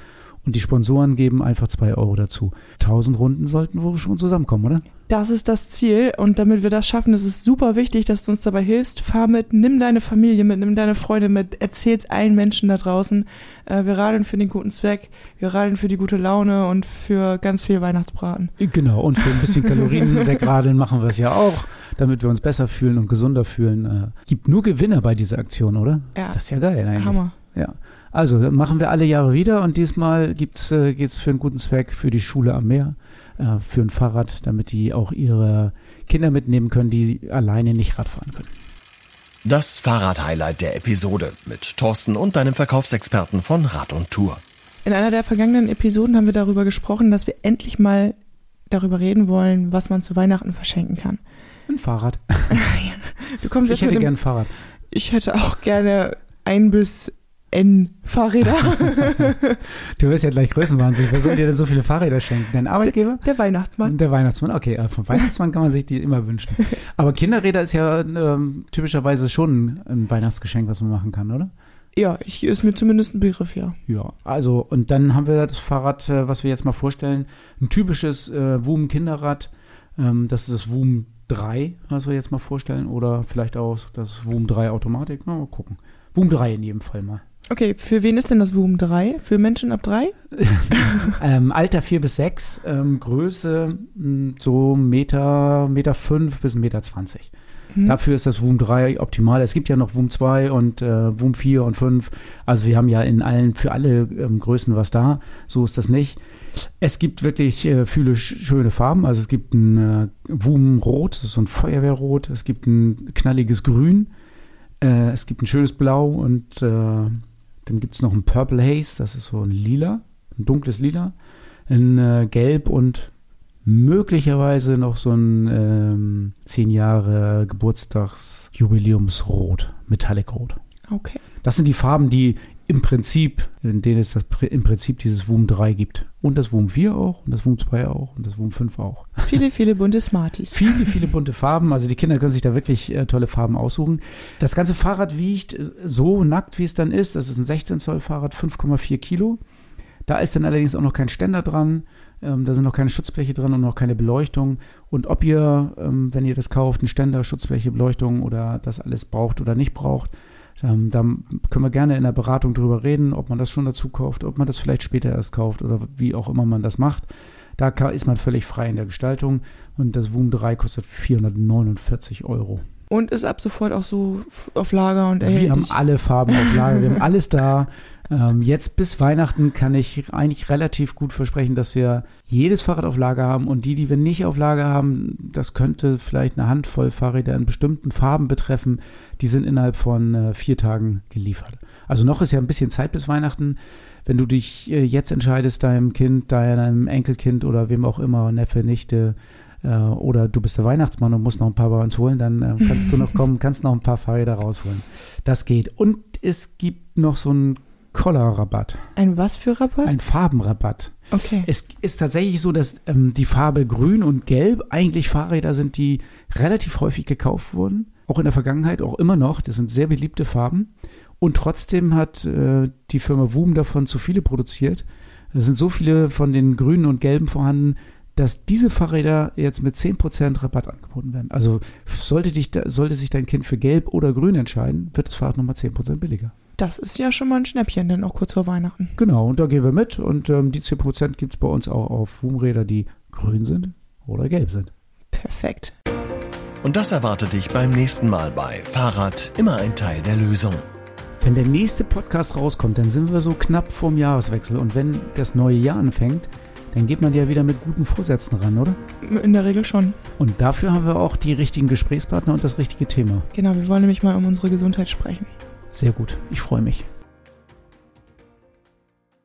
und 0.48 0.56
die 0.56 0.60
Sponsoren 0.60 1.14
geben 1.14 1.42
einfach 1.42 1.68
zwei 1.68 1.92
Euro 1.92 2.16
dazu. 2.16 2.52
Tausend 2.78 3.18
Runden 3.18 3.46
sollten 3.46 3.82
wohl 3.82 3.98
schon 3.98 4.16
zusammenkommen, 4.16 4.64
oder? 4.64 4.80
Das 5.08 5.28
ist 5.28 5.46
das 5.46 5.68
Ziel 5.68 6.12
und 6.16 6.38
damit 6.38 6.62
wir 6.62 6.70
das 6.70 6.88
schaffen, 6.88 7.12
ist 7.12 7.26
es 7.26 7.44
super 7.44 7.76
wichtig, 7.76 8.06
dass 8.06 8.24
du 8.24 8.32
uns 8.32 8.40
dabei 8.40 8.62
hilfst. 8.62 9.00
Fahr 9.00 9.26
mit, 9.26 9.52
nimm 9.52 9.78
deine 9.78 10.00
Familie 10.00 10.44
mit, 10.44 10.58
nimm 10.58 10.74
deine 10.74 10.94
Freunde 10.94 11.28
mit, 11.28 11.60
erzähl's 11.60 12.08
allen 12.08 12.34
Menschen 12.34 12.70
da 12.70 12.78
draußen. 12.78 13.26
Äh, 13.66 13.84
wir 13.84 13.98
radeln 13.98 14.24
für 14.24 14.38
den 14.38 14.48
guten 14.48 14.70
Zweck, 14.70 15.10
wir 15.38 15.52
radeln 15.52 15.76
für 15.76 15.88
die 15.88 15.98
gute 15.98 16.16
Laune 16.16 16.66
und 16.68 16.86
für 16.86 17.36
ganz 17.36 17.62
viel 17.62 17.82
Weihnachtsbraten. 17.82 18.50
Genau, 18.56 19.02
und 19.02 19.18
für 19.18 19.28
ein 19.28 19.40
bisschen 19.40 19.66
Kalorien 19.66 20.26
wegradeln 20.26 20.78
machen 20.78 21.02
wir 21.02 21.08
es 21.08 21.18
ja 21.18 21.32
auch, 21.32 21.66
damit 21.98 22.22
wir 22.22 22.30
uns 22.30 22.40
besser 22.40 22.68
fühlen 22.68 22.96
und 22.96 23.10
gesunder 23.10 23.44
fühlen. 23.44 23.84
Äh, 23.84 24.26
gibt 24.26 24.48
nur 24.48 24.62
Gewinner 24.62 25.02
bei 25.02 25.14
dieser 25.14 25.38
Aktion, 25.38 25.76
oder? 25.76 26.00
Ja. 26.16 26.28
Das 26.28 26.44
ist 26.44 26.50
ja 26.50 26.58
geil 26.58 26.88
eigentlich. 26.88 27.04
Hammer. 27.04 27.32
Ja. 27.54 27.74
Also 28.10 28.38
machen 28.38 28.80
wir 28.80 28.90
alle 28.90 29.04
Jahre 29.04 29.32
wieder 29.32 29.62
und 29.62 29.76
diesmal 29.76 30.34
gibt's, 30.34 30.70
äh, 30.72 30.94
geht's 30.94 31.18
für 31.18 31.30
einen 31.30 31.38
guten 31.38 31.58
Zweck 31.58 31.92
für 31.92 32.10
die 32.10 32.20
Schule 32.20 32.54
am 32.54 32.66
Meer, 32.66 32.94
äh, 33.38 33.58
für 33.60 33.82
ein 33.82 33.90
Fahrrad, 33.90 34.46
damit 34.46 34.72
die 34.72 34.94
auch 34.94 35.12
ihre 35.12 35.72
Kinder 36.08 36.30
mitnehmen 36.30 36.70
können, 36.70 36.90
die 36.90 37.30
alleine 37.30 37.74
nicht 37.74 37.98
Rad 37.98 38.08
fahren 38.08 38.30
können. 38.34 38.48
Das 39.44 39.78
Fahrrad-Highlight 39.78 40.60
der 40.62 40.76
Episode 40.76 41.32
mit 41.46 41.76
Thorsten 41.76 42.16
und 42.16 42.36
deinem 42.36 42.54
Verkaufsexperten 42.54 43.40
von 43.40 43.64
Rad 43.66 43.92
und 43.92 44.10
Tour. 44.10 44.36
In 44.84 44.92
einer 44.92 45.10
der 45.10 45.22
vergangenen 45.22 45.68
Episoden 45.68 46.16
haben 46.16 46.26
wir 46.26 46.32
darüber 46.32 46.64
gesprochen, 46.64 47.10
dass 47.10 47.26
wir 47.26 47.34
endlich 47.42 47.78
mal 47.78 48.14
darüber 48.70 49.00
reden 49.00 49.28
wollen, 49.28 49.70
was 49.72 49.90
man 49.90 50.02
zu 50.02 50.16
Weihnachten 50.16 50.52
verschenken 50.52 50.96
kann. 50.96 51.18
Ein 51.68 51.78
Fahrrad. 51.78 52.18
Du 53.42 53.50
kommst 53.50 53.70
Ich 53.70 53.80
jetzt 53.80 53.88
hätte 53.88 53.96
dem- 53.98 54.00
gern 54.00 54.14
ein 54.14 54.16
Fahrrad. 54.16 54.46
ich 54.90 55.12
hätte 55.12 55.34
auch 55.34 55.60
gerne 55.60 56.16
ein 56.46 56.70
bis 56.70 57.12
N 57.50 57.90
Fahrräder. 58.02 58.56
Du 59.98 60.08
wirst 60.08 60.24
ja 60.24 60.30
gleich 60.30 60.50
größenwahnsinnig. 60.50 61.12
Wer 61.12 61.20
soll 61.20 61.36
dir 61.36 61.46
denn 61.46 61.54
so 61.54 61.66
viele 61.66 61.82
Fahrräder 61.82 62.20
schenken? 62.20 62.46
Dein 62.52 62.66
Arbeitgeber? 62.66 63.18
Der 63.26 63.38
Weihnachtsmann. 63.38 63.96
Der 63.96 64.10
Weihnachtsmann, 64.10 64.50
okay, 64.50 64.74
äh, 64.74 64.88
vom 64.88 65.08
Weihnachtsmann 65.08 65.50
kann 65.50 65.62
man 65.62 65.70
sich 65.70 65.86
die 65.86 66.00
immer 66.02 66.26
wünschen. 66.26 66.50
Aber 66.96 67.12
Kinderräder 67.12 67.62
ist 67.62 67.72
ja 67.72 68.00
ähm, 68.00 68.66
typischerweise 68.70 69.28
schon 69.28 69.80
ein 69.86 70.10
Weihnachtsgeschenk, 70.10 70.68
was 70.68 70.82
man 70.82 70.90
machen 70.90 71.10
kann, 71.10 71.30
oder? 71.30 71.50
Ja, 71.96 72.18
ich 72.24 72.44
ist 72.44 72.62
mir 72.62 72.74
zumindest 72.74 73.14
ein 73.14 73.20
Begriff, 73.20 73.56
ja. 73.56 73.74
Ja, 73.86 74.12
also 74.22 74.64
und 74.68 74.90
dann 74.90 75.14
haben 75.14 75.26
wir 75.26 75.46
das 75.46 75.58
Fahrrad, 75.58 76.08
äh, 76.08 76.28
was 76.28 76.44
wir 76.44 76.50
jetzt 76.50 76.64
mal 76.64 76.72
vorstellen, 76.72 77.26
ein 77.60 77.70
typisches 77.70 78.28
äh, 78.28 78.64
Woom 78.64 78.88
Kinderrad. 78.88 79.50
Ähm, 79.98 80.28
das 80.28 80.48
ist 80.48 80.54
das 80.54 80.70
Woom 80.72 81.06
3, 81.28 81.74
was 81.88 82.06
wir 82.06 82.14
jetzt 82.14 82.30
mal 82.30 82.38
vorstellen, 82.38 82.86
oder 82.86 83.24
vielleicht 83.24 83.56
auch 83.56 83.78
das 83.92 84.24
Woom 84.26 84.46
3 84.46 84.70
Automatik. 84.70 85.22
Na, 85.26 85.34
mal 85.34 85.46
gucken. 85.46 85.78
Woom 86.14 86.30
3 86.30 86.54
in 86.54 86.62
jedem 86.62 86.80
Fall 86.80 87.02
mal. 87.02 87.22
Okay, 87.50 87.74
für 87.78 88.02
wen 88.02 88.16
ist 88.16 88.30
denn 88.30 88.38
das 88.38 88.54
Woom 88.54 88.76
3? 88.76 89.16
Für 89.20 89.38
Menschen 89.38 89.72
ab 89.72 89.82
3? 89.82 90.12
Ähm, 91.20 91.50
Alter 91.50 91.82
4 91.82 92.00
bis 92.00 92.16
6, 92.16 92.60
ähm, 92.64 93.00
Größe 93.00 93.76
mh, 93.94 94.34
so 94.38 94.76
Meter, 94.76 95.66
Meter 95.68 95.94
5 95.94 96.40
bis 96.40 96.54
Meter 96.54 96.80
20. 96.80 97.32
Hm? 97.74 97.86
Dafür 97.86 98.14
ist 98.14 98.26
das 98.26 98.40
Woom 98.40 98.58
3 98.58 99.00
optimal. 99.00 99.42
Es 99.42 99.52
gibt 99.52 99.68
ja 99.68 99.76
noch 99.76 99.94
Woom 99.94 100.10
2 100.10 100.52
und 100.52 100.82
äh, 100.82 101.20
Woom 101.20 101.34
4 101.34 101.64
und 101.64 101.76
5. 101.76 102.10
Also 102.46 102.66
wir 102.66 102.76
haben 102.76 102.88
ja 102.88 103.02
in 103.02 103.22
allen, 103.22 103.54
für 103.54 103.72
alle 103.72 104.02
ähm, 104.02 104.38
Größen 104.38 104.76
was 104.76 104.90
da. 104.90 105.20
So 105.46 105.64
ist 105.64 105.76
das 105.76 105.88
nicht. 105.88 106.20
Es 106.78 106.98
gibt 106.98 107.22
wirklich 107.22 107.66
äh, 107.66 107.84
viele 107.84 108.16
sch 108.16 108.36
schöne 108.38 108.70
Farben. 108.70 109.04
Also 109.04 109.20
es 109.20 109.28
gibt 109.28 109.54
ein 109.54 109.78
äh, 109.78 110.08
Woom 110.28 110.78
Rot, 110.78 111.12
das 111.12 111.24
ist 111.24 111.32
so 111.32 111.40
ein 111.40 111.46
Feuerwehrrot. 111.46 112.30
Es 112.30 112.44
gibt 112.44 112.66
ein 112.66 113.12
knalliges 113.14 113.62
Grün. 113.62 114.08
Äh, 114.80 115.10
es 115.10 115.26
gibt 115.26 115.42
ein 115.42 115.46
schönes 115.46 115.72
Blau 115.72 116.06
und 116.08 116.62
äh, 116.62 117.10
dann 117.68 117.80
gibt 117.80 117.94
es 117.94 118.02
noch 118.02 118.12
ein 118.12 118.22
Purple 118.22 118.62
Haze, 118.62 118.98
das 118.98 119.14
ist 119.14 119.24
so 119.26 119.42
ein 119.42 119.50
Lila, 119.50 120.02
ein 120.38 120.44
dunkles 120.44 120.78
Lila. 120.78 121.14
Ein 121.68 121.98
äh, 121.98 122.28
Gelb 122.30 122.70
und 122.70 123.10
möglicherweise 123.64 124.78
noch 124.78 124.96
so 124.96 125.10
ein 125.12 125.48
ähm, 125.48 126.32
10 126.46 126.70
Jahre 126.70 127.46
Geburtstagsjubiläumsrot, 127.46 129.74
Metallicrot. 129.86 130.54
Okay. 130.90 131.20
Das 131.42 131.56
sind 131.56 131.68
die 131.68 131.74
Farben, 131.74 132.08
die 132.08 132.36
im 132.68 132.82
Prinzip, 132.82 133.48
in 133.62 133.80
denen 133.80 133.98
es 133.98 134.12
das, 134.12 134.24
im 134.42 134.62
Prinzip 134.62 134.98
dieses 134.98 135.26
Woom 135.26 135.46
3 135.46 135.72
gibt. 135.72 136.06
Und 136.20 136.36
das 136.36 136.52
Woom 136.52 136.68
4 136.68 136.94
auch, 136.94 137.24
und 137.24 137.32
das 137.32 137.46
Woom 137.46 137.58
2 137.58 137.88
auch, 137.88 138.14
und 138.14 138.26
das 138.26 138.36
Woom 138.36 138.52
5 138.52 138.78
auch. 138.78 139.06
Viele, 139.26 139.50
viele 139.50 139.74
bunte 139.74 140.02
Smarties. 140.02 140.52
Viele, 140.52 140.84
viele 140.84 141.06
bunte 141.06 141.32
Farben. 141.32 141.72
Also 141.72 141.88
die 141.88 141.96
Kinder 141.96 142.18
können 142.18 142.30
sich 142.30 142.42
da 142.42 142.52
wirklich 142.52 142.94
äh, 142.94 143.06
tolle 143.06 143.26
Farben 143.26 143.56
aussuchen. 143.56 144.02
Das 144.38 144.54
ganze 144.54 144.74
Fahrrad 144.74 145.16
wiegt 145.16 145.54
äh, 145.54 145.70
so 145.82 146.22
nackt, 146.24 146.58
wie 146.58 146.64
es 146.64 146.74
dann 146.74 146.92
ist. 146.92 147.16
Das 147.16 147.30
ist 147.30 147.38
ein 147.38 147.44
16 147.44 147.78
Zoll 147.78 148.00
Fahrrad, 148.00 148.34
5,4 148.34 148.98
Kilo. 148.98 149.38
Da 150.04 150.18
ist 150.18 150.36
dann 150.36 150.44
allerdings 150.44 150.74
auch 150.74 150.82
noch 150.82 150.92
kein 150.92 151.08
Ständer 151.08 151.40
dran. 151.40 151.84
Ähm, 152.20 152.44
da 152.44 152.54
sind 152.54 152.64
noch 152.64 152.74
keine 152.74 152.90
Schutzbleche 152.90 153.32
dran 153.32 153.54
und 153.54 153.62
noch 153.62 153.76
keine 153.76 153.94
Beleuchtung. 153.94 154.58
Und 154.90 155.06
ob 155.06 155.24
ihr, 155.24 155.72
ähm, 155.78 156.12
wenn 156.12 156.26
ihr 156.26 156.34
das 156.34 156.50
kauft, 156.50 156.82
einen 156.82 156.88
Ständer, 156.88 157.24
Schutzbleche, 157.24 157.70
Beleuchtung 157.70 158.22
oder 158.22 158.60
das 158.62 158.78
alles 158.78 159.06
braucht 159.06 159.40
oder 159.40 159.54
nicht 159.54 159.72
braucht, 159.72 160.10
ähm, 160.62 160.90
da 160.90 161.02
können 161.02 161.64
wir 161.64 161.70
gerne 161.70 161.96
in 161.96 162.02
der 162.02 162.12
Beratung 162.12 162.54
drüber 162.54 162.82
reden, 162.82 163.12
ob 163.12 163.28
man 163.28 163.38
das 163.38 163.50
schon 163.50 163.64
dazu 163.64 163.88
kauft, 163.88 164.24
ob 164.24 164.38
man 164.38 164.46
das 164.46 164.58
vielleicht 164.58 164.82
später 164.82 165.10
erst 165.10 165.32
kauft 165.32 165.62
oder 165.62 165.80
wie 165.96 166.14
auch 166.14 166.28
immer 166.28 166.46
man 166.46 166.62
das 166.62 166.78
macht. 166.78 167.04
Da 167.56 167.68
ist 167.88 168.06
man 168.06 168.16
völlig 168.16 168.44
frei 168.46 168.68
in 168.68 168.76
der 168.76 168.86
Gestaltung 168.86 169.40
und 169.76 169.96
das 169.96 170.12
Woom 170.12 170.30
3 170.30 170.54
kostet 170.54 170.86
449 170.86 172.24
Euro. 172.24 172.60
Und 172.88 173.10
ist 173.10 173.24
ab 173.24 173.40
sofort 173.40 173.72
auch 173.72 173.82
so 173.82 174.22
auf 174.54 174.72
Lager 174.72 175.10
und 175.10 175.20
Wir 175.20 175.26
erhältlich. 175.28 175.50
haben 175.50 175.66
alle 175.70 175.98
Farben 175.98 176.34
auf 176.36 176.54
Lager, 176.54 176.80
wir 176.80 176.90
haben 176.90 177.02
alles 177.02 177.28
da. 177.28 177.68
Ähm, 178.10 178.40
jetzt 178.40 178.76
bis 178.76 179.00
Weihnachten 179.00 179.52
kann 179.52 179.74
ich 179.74 180.12
eigentlich 180.14 180.48
relativ 180.48 180.94
gut 180.94 181.12
versprechen, 181.12 181.54
dass 181.54 181.74
wir 181.74 182.04
jedes 182.24 182.62
Fahrrad 182.62 182.86
auf 182.86 182.96
Lager 182.96 183.24
haben 183.24 183.46
und 183.48 183.66
die, 183.66 183.74
die 183.74 183.90
wir 183.90 183.98
nicht 183.98 184.24
auf 184.24 184.38
Lager 184.38 184.66
haben, 184.66 185.18
das 185.20 185.52
könnte 185.52 185.98
vielleicht 185.98 186.38
eine 186.38 186.48
Handvoll 186.48 186.90
Fahrräder 186.90 187.34
in 187.34 187.44
bestimmten 187.44 187.90
Farben 187.90 188.26
betreffen, 188.28 188.80
die 189.20 189.28
sind 189.28 189.44
innerhalb 189.44 189.76
von 189.76 190.14
äh, 190.14 190.34
vier 190.34 190.56
Tagen 190.56 191.02
geliefert. 191.10 191.58
Also 191.86 192.04
noch 192.04 192.22
ist 192.22 192.32
ja 192.32 192.38
ein 192.38 192.46
bisschen 192.46 192.70
Zeit 192.70 192.92
bis 192.92 193.08
Weihnachten. 193.08 193.58
Wenn 194.06 194.16
du 194.16 194.24
dich 194.24 194.70
äh, 194.70 194.82
jetzt 194.84 195.10
entscheidest, 195.10 195.62
deinem 195.62 195.92
Kind, 195.92 196.32
deinem 196.32 196.88
Enkelkind 196.88 197.44
oder 197.44 197.68
wem 197.68 197.84
auch 197.84 197.98
immer, 197.98 198.32
Neffe, 198.32 198.60
Nichte, 198.60 199.16
äh, 199.62 199.76
oder 199.76 200.28
du 200.28 200.40
bist 200.40 200.58
der 200.58 200.64
Weihnachtsmann 200.64 201.14
und 201.14 201.22
musst 201.22 201.40
noch 201.40 201.46
ein 201.46 201.54
paar 201.54 201.70
bei 201.70 201.82
uns 201.82 201.98
holen, 201.98 202.18
dann 202.18 202.42
äh, 202.42 202.64
kannst 202.66 202.92
du 202.92 202.96
noch 202.96 203.12
kommen, 203.14 203.38
kannst 203.38 203.64
noch 203.64 203.72
ein 203.72 203.80
paar 203.80 203.96
Fahrräder 203.96 204.34
rausholen. 204.34 204.82
Das 205.24 205.44
geht. 205.44 205.68
Und 205.78 205.98
es 206.22 206.58
gibt 206.58 206.96
noch 206.96 207.16
so 207.16 207.30
einen 207.30 207.58
Collar-Rabatt. 207.92 208.78
Ein 208.94 209.16
was 209.16 209.36
für 209.36 209.60
Rabatt? 209.60 209.88
Ein 209.88 210.00
Farbenrabatt. 210.00 210.92
Okay. 211.10 211.42
Es 211.46 211.66
ist 211.80 211.98
tatsächlich 211.98 212.40
so, 212.40 212.52
dass 212.52 212.80
ähm, 212.86 213.14
die 213.14 213.24
Farbe 213.24 213.66
Grün 213.66 214.02
und 214.02 214.26
Gelb 214.26 214.62
eigentlich 214.70 215.08
Fahrräder 215.08 215.54
sind, 215.54 215.76
die 215.76 216.00
relativ 216.34 216.80
häufig 216.80 217.06
gekauft 217.06 217.54
wurden. 217.54 217.92
Auch 218.06 218.18
in 218.18 218.24
der 218.24 218.32
Vergangenheit, 218.32 218.82
auch 218.82 218.98
immer 218.98 219.16
noch. 219.16 219.40
Das 219.40 219.56
sind 219.56 219.70
sehr 219.70 219.86
beliebte 219.86 220.24
Farben. 220.24 220.74
Und 221.18 221.36
trotzdem 221.36 221.94
hat 221.94 222.24
äh, 222.24 222.70
die 222.90 223.00
Firma 223.00 223.32
Woom 223.34 223.54
davon 223.54 223.86
zu 223.86 223.98
viele 223.98 224.22
produziert. 224.22 224.84
Es 225.34 225.44
sind 225.44 225.58
so 225.58 225.68
viele 225.68 226.10
von 226.10 226.32
den 226.32 226.56
Grünen 226.56 226.86
und 226.86 227.00
Gelben 227.00 227.26
vorhanden, 227.26 227.76
dass 228.18 228.44
diese 228.44 228.68
Fahrräder 228.68 229.32
jetzt 229.36 229.62
mit 229.62 229.76
10% 229.76 230.42
Rabatt 230.42 230.66
angeboten 230.66 231.12
werden. 231.12 231.30
Also 231.30 231.60
sollte, 232.00 232.32
dich, 232.32 232.50
sollte 232.64 232.96
sich 232.96 233.10
dein 233.10 233.26
Kind 233.26 233.46
für 233.46 233.56
Gelb 233.56 233.88
oder 233.88 234.12
Grün 234.12 234.34
entscheiden, 234.34 234.90
wird 234.94 235.06
das 235.06 235.14
Fahrrad 235.14 235.36
nochmal 235.36 235.54
10% 235.54 235.96
billiger. 235.96 236.32
Das 236.56 236.80
ist 236.80 236.98
ja 236.98 237.12
schon 237.12 237.28
mal 237.28 237.36
ein 237.36 237.44
Schnäppchen, 237.44 237.88
denn 237.88 238.02
auch 238.02 238.14
kurz 238.14 238.32
vor 238.32 238.48
Weihnachten. 238.48 238.88
Genau, 238.96 239.28
und 239.28 239.38
da 239.38 239.46
gehen 239.46 239.62
wir 239.62 239.70
mit. 239.70 240.00
Und 240.00 240.28
ähm, 240.30 240.50
die 240.50 240.60
10% 240.60 241.16
gibt 241.16 241.34
es 241.34 241.38
bei 241.38 241.46
uns 241.46 241.68
auch 241.68 241.90
auf 241.90 242.24
Woom-Räder, 242.24 242.64
die 242.64 242.86
grün 243.12 243.44
sind 243.44 243.74
oder 244.08 244.28
gelb 244.28 244.50
sind. 244.50 244.72
Perfekt. 245.12 245.72
Und 246.64 246.74
das 246.74 246.90
erwartet 246.90 247.32
dich 247.32 247.48
beim 247.50 247.70
nächsten 247.70 248.08
Mal 248.08 248.32
bei 248.32 248.58
Fahrrad 248.64 249.30
immer 249.38 249.56
ein 249.58 249.76
Teil 249.76 250.02
der 250.02 250.16
Lösung. 250.16 250.54
Wenn 251.22 251.36
der 251.36 251.46
nächste 251.46 251.84
Podcast 251.84 252.34
rauskommt, 252.34 252.78
dann 252.78 252.90
sind 252.90 253.12
wir 253.12 253.20
so 253.20 253.34
knapp 253.34 253.70
vorm 253.70 253.96
Jahreswechsel. 253.96 254.56
Und 254.56 254.74
wenn 254.74 255.00
das 255.14 255.36
neue 255.36 255.56
Jahr 255.56 255.76
anfängt, 255.76 256.28
dann 256.74 256.86
geht 256.86 257.00
man 257.00 257.14
ja 257.14 257.28
wieder 257.28 257.42
mit 257.42 257.62
guten 257.64 257.84
Vorsätzen 257.84 258.38
ran, 258.38 258.58
oder? 258.58 258.74
In 259.22 259.32
der 259.32 259.44
Regel 259.44 259.64
schon. 259.64 259.94
Und 260.18 260.40
dafür 260.40 260.72
haben 260.72 260.86
wir 260.86 260.96
auch 260.96 261.16
die 261.16 261.32
richtigen 261.32 261.66
Gesprächspartner 261.66 262.34
und 262.34 262.44
das 262.44 262.58
richtige 262.58 262.86
Thema. 262.86 263.22
Genau, 263.34 263.54
wir 263.54 263.68
wollen 263.68 263.82
nämlich 263.82 264.02
mal 264.02 264.16
um 264.16 264.26
unsere 264.26 264.50
Gesundheit 264.50 264.88
sprechen. 264.88 265.26
Sehr 265.70 265.92
gut, 265.92 266.16
ich 266.30 266.40
freue 266.40 266.62
mich. 266.62 266.84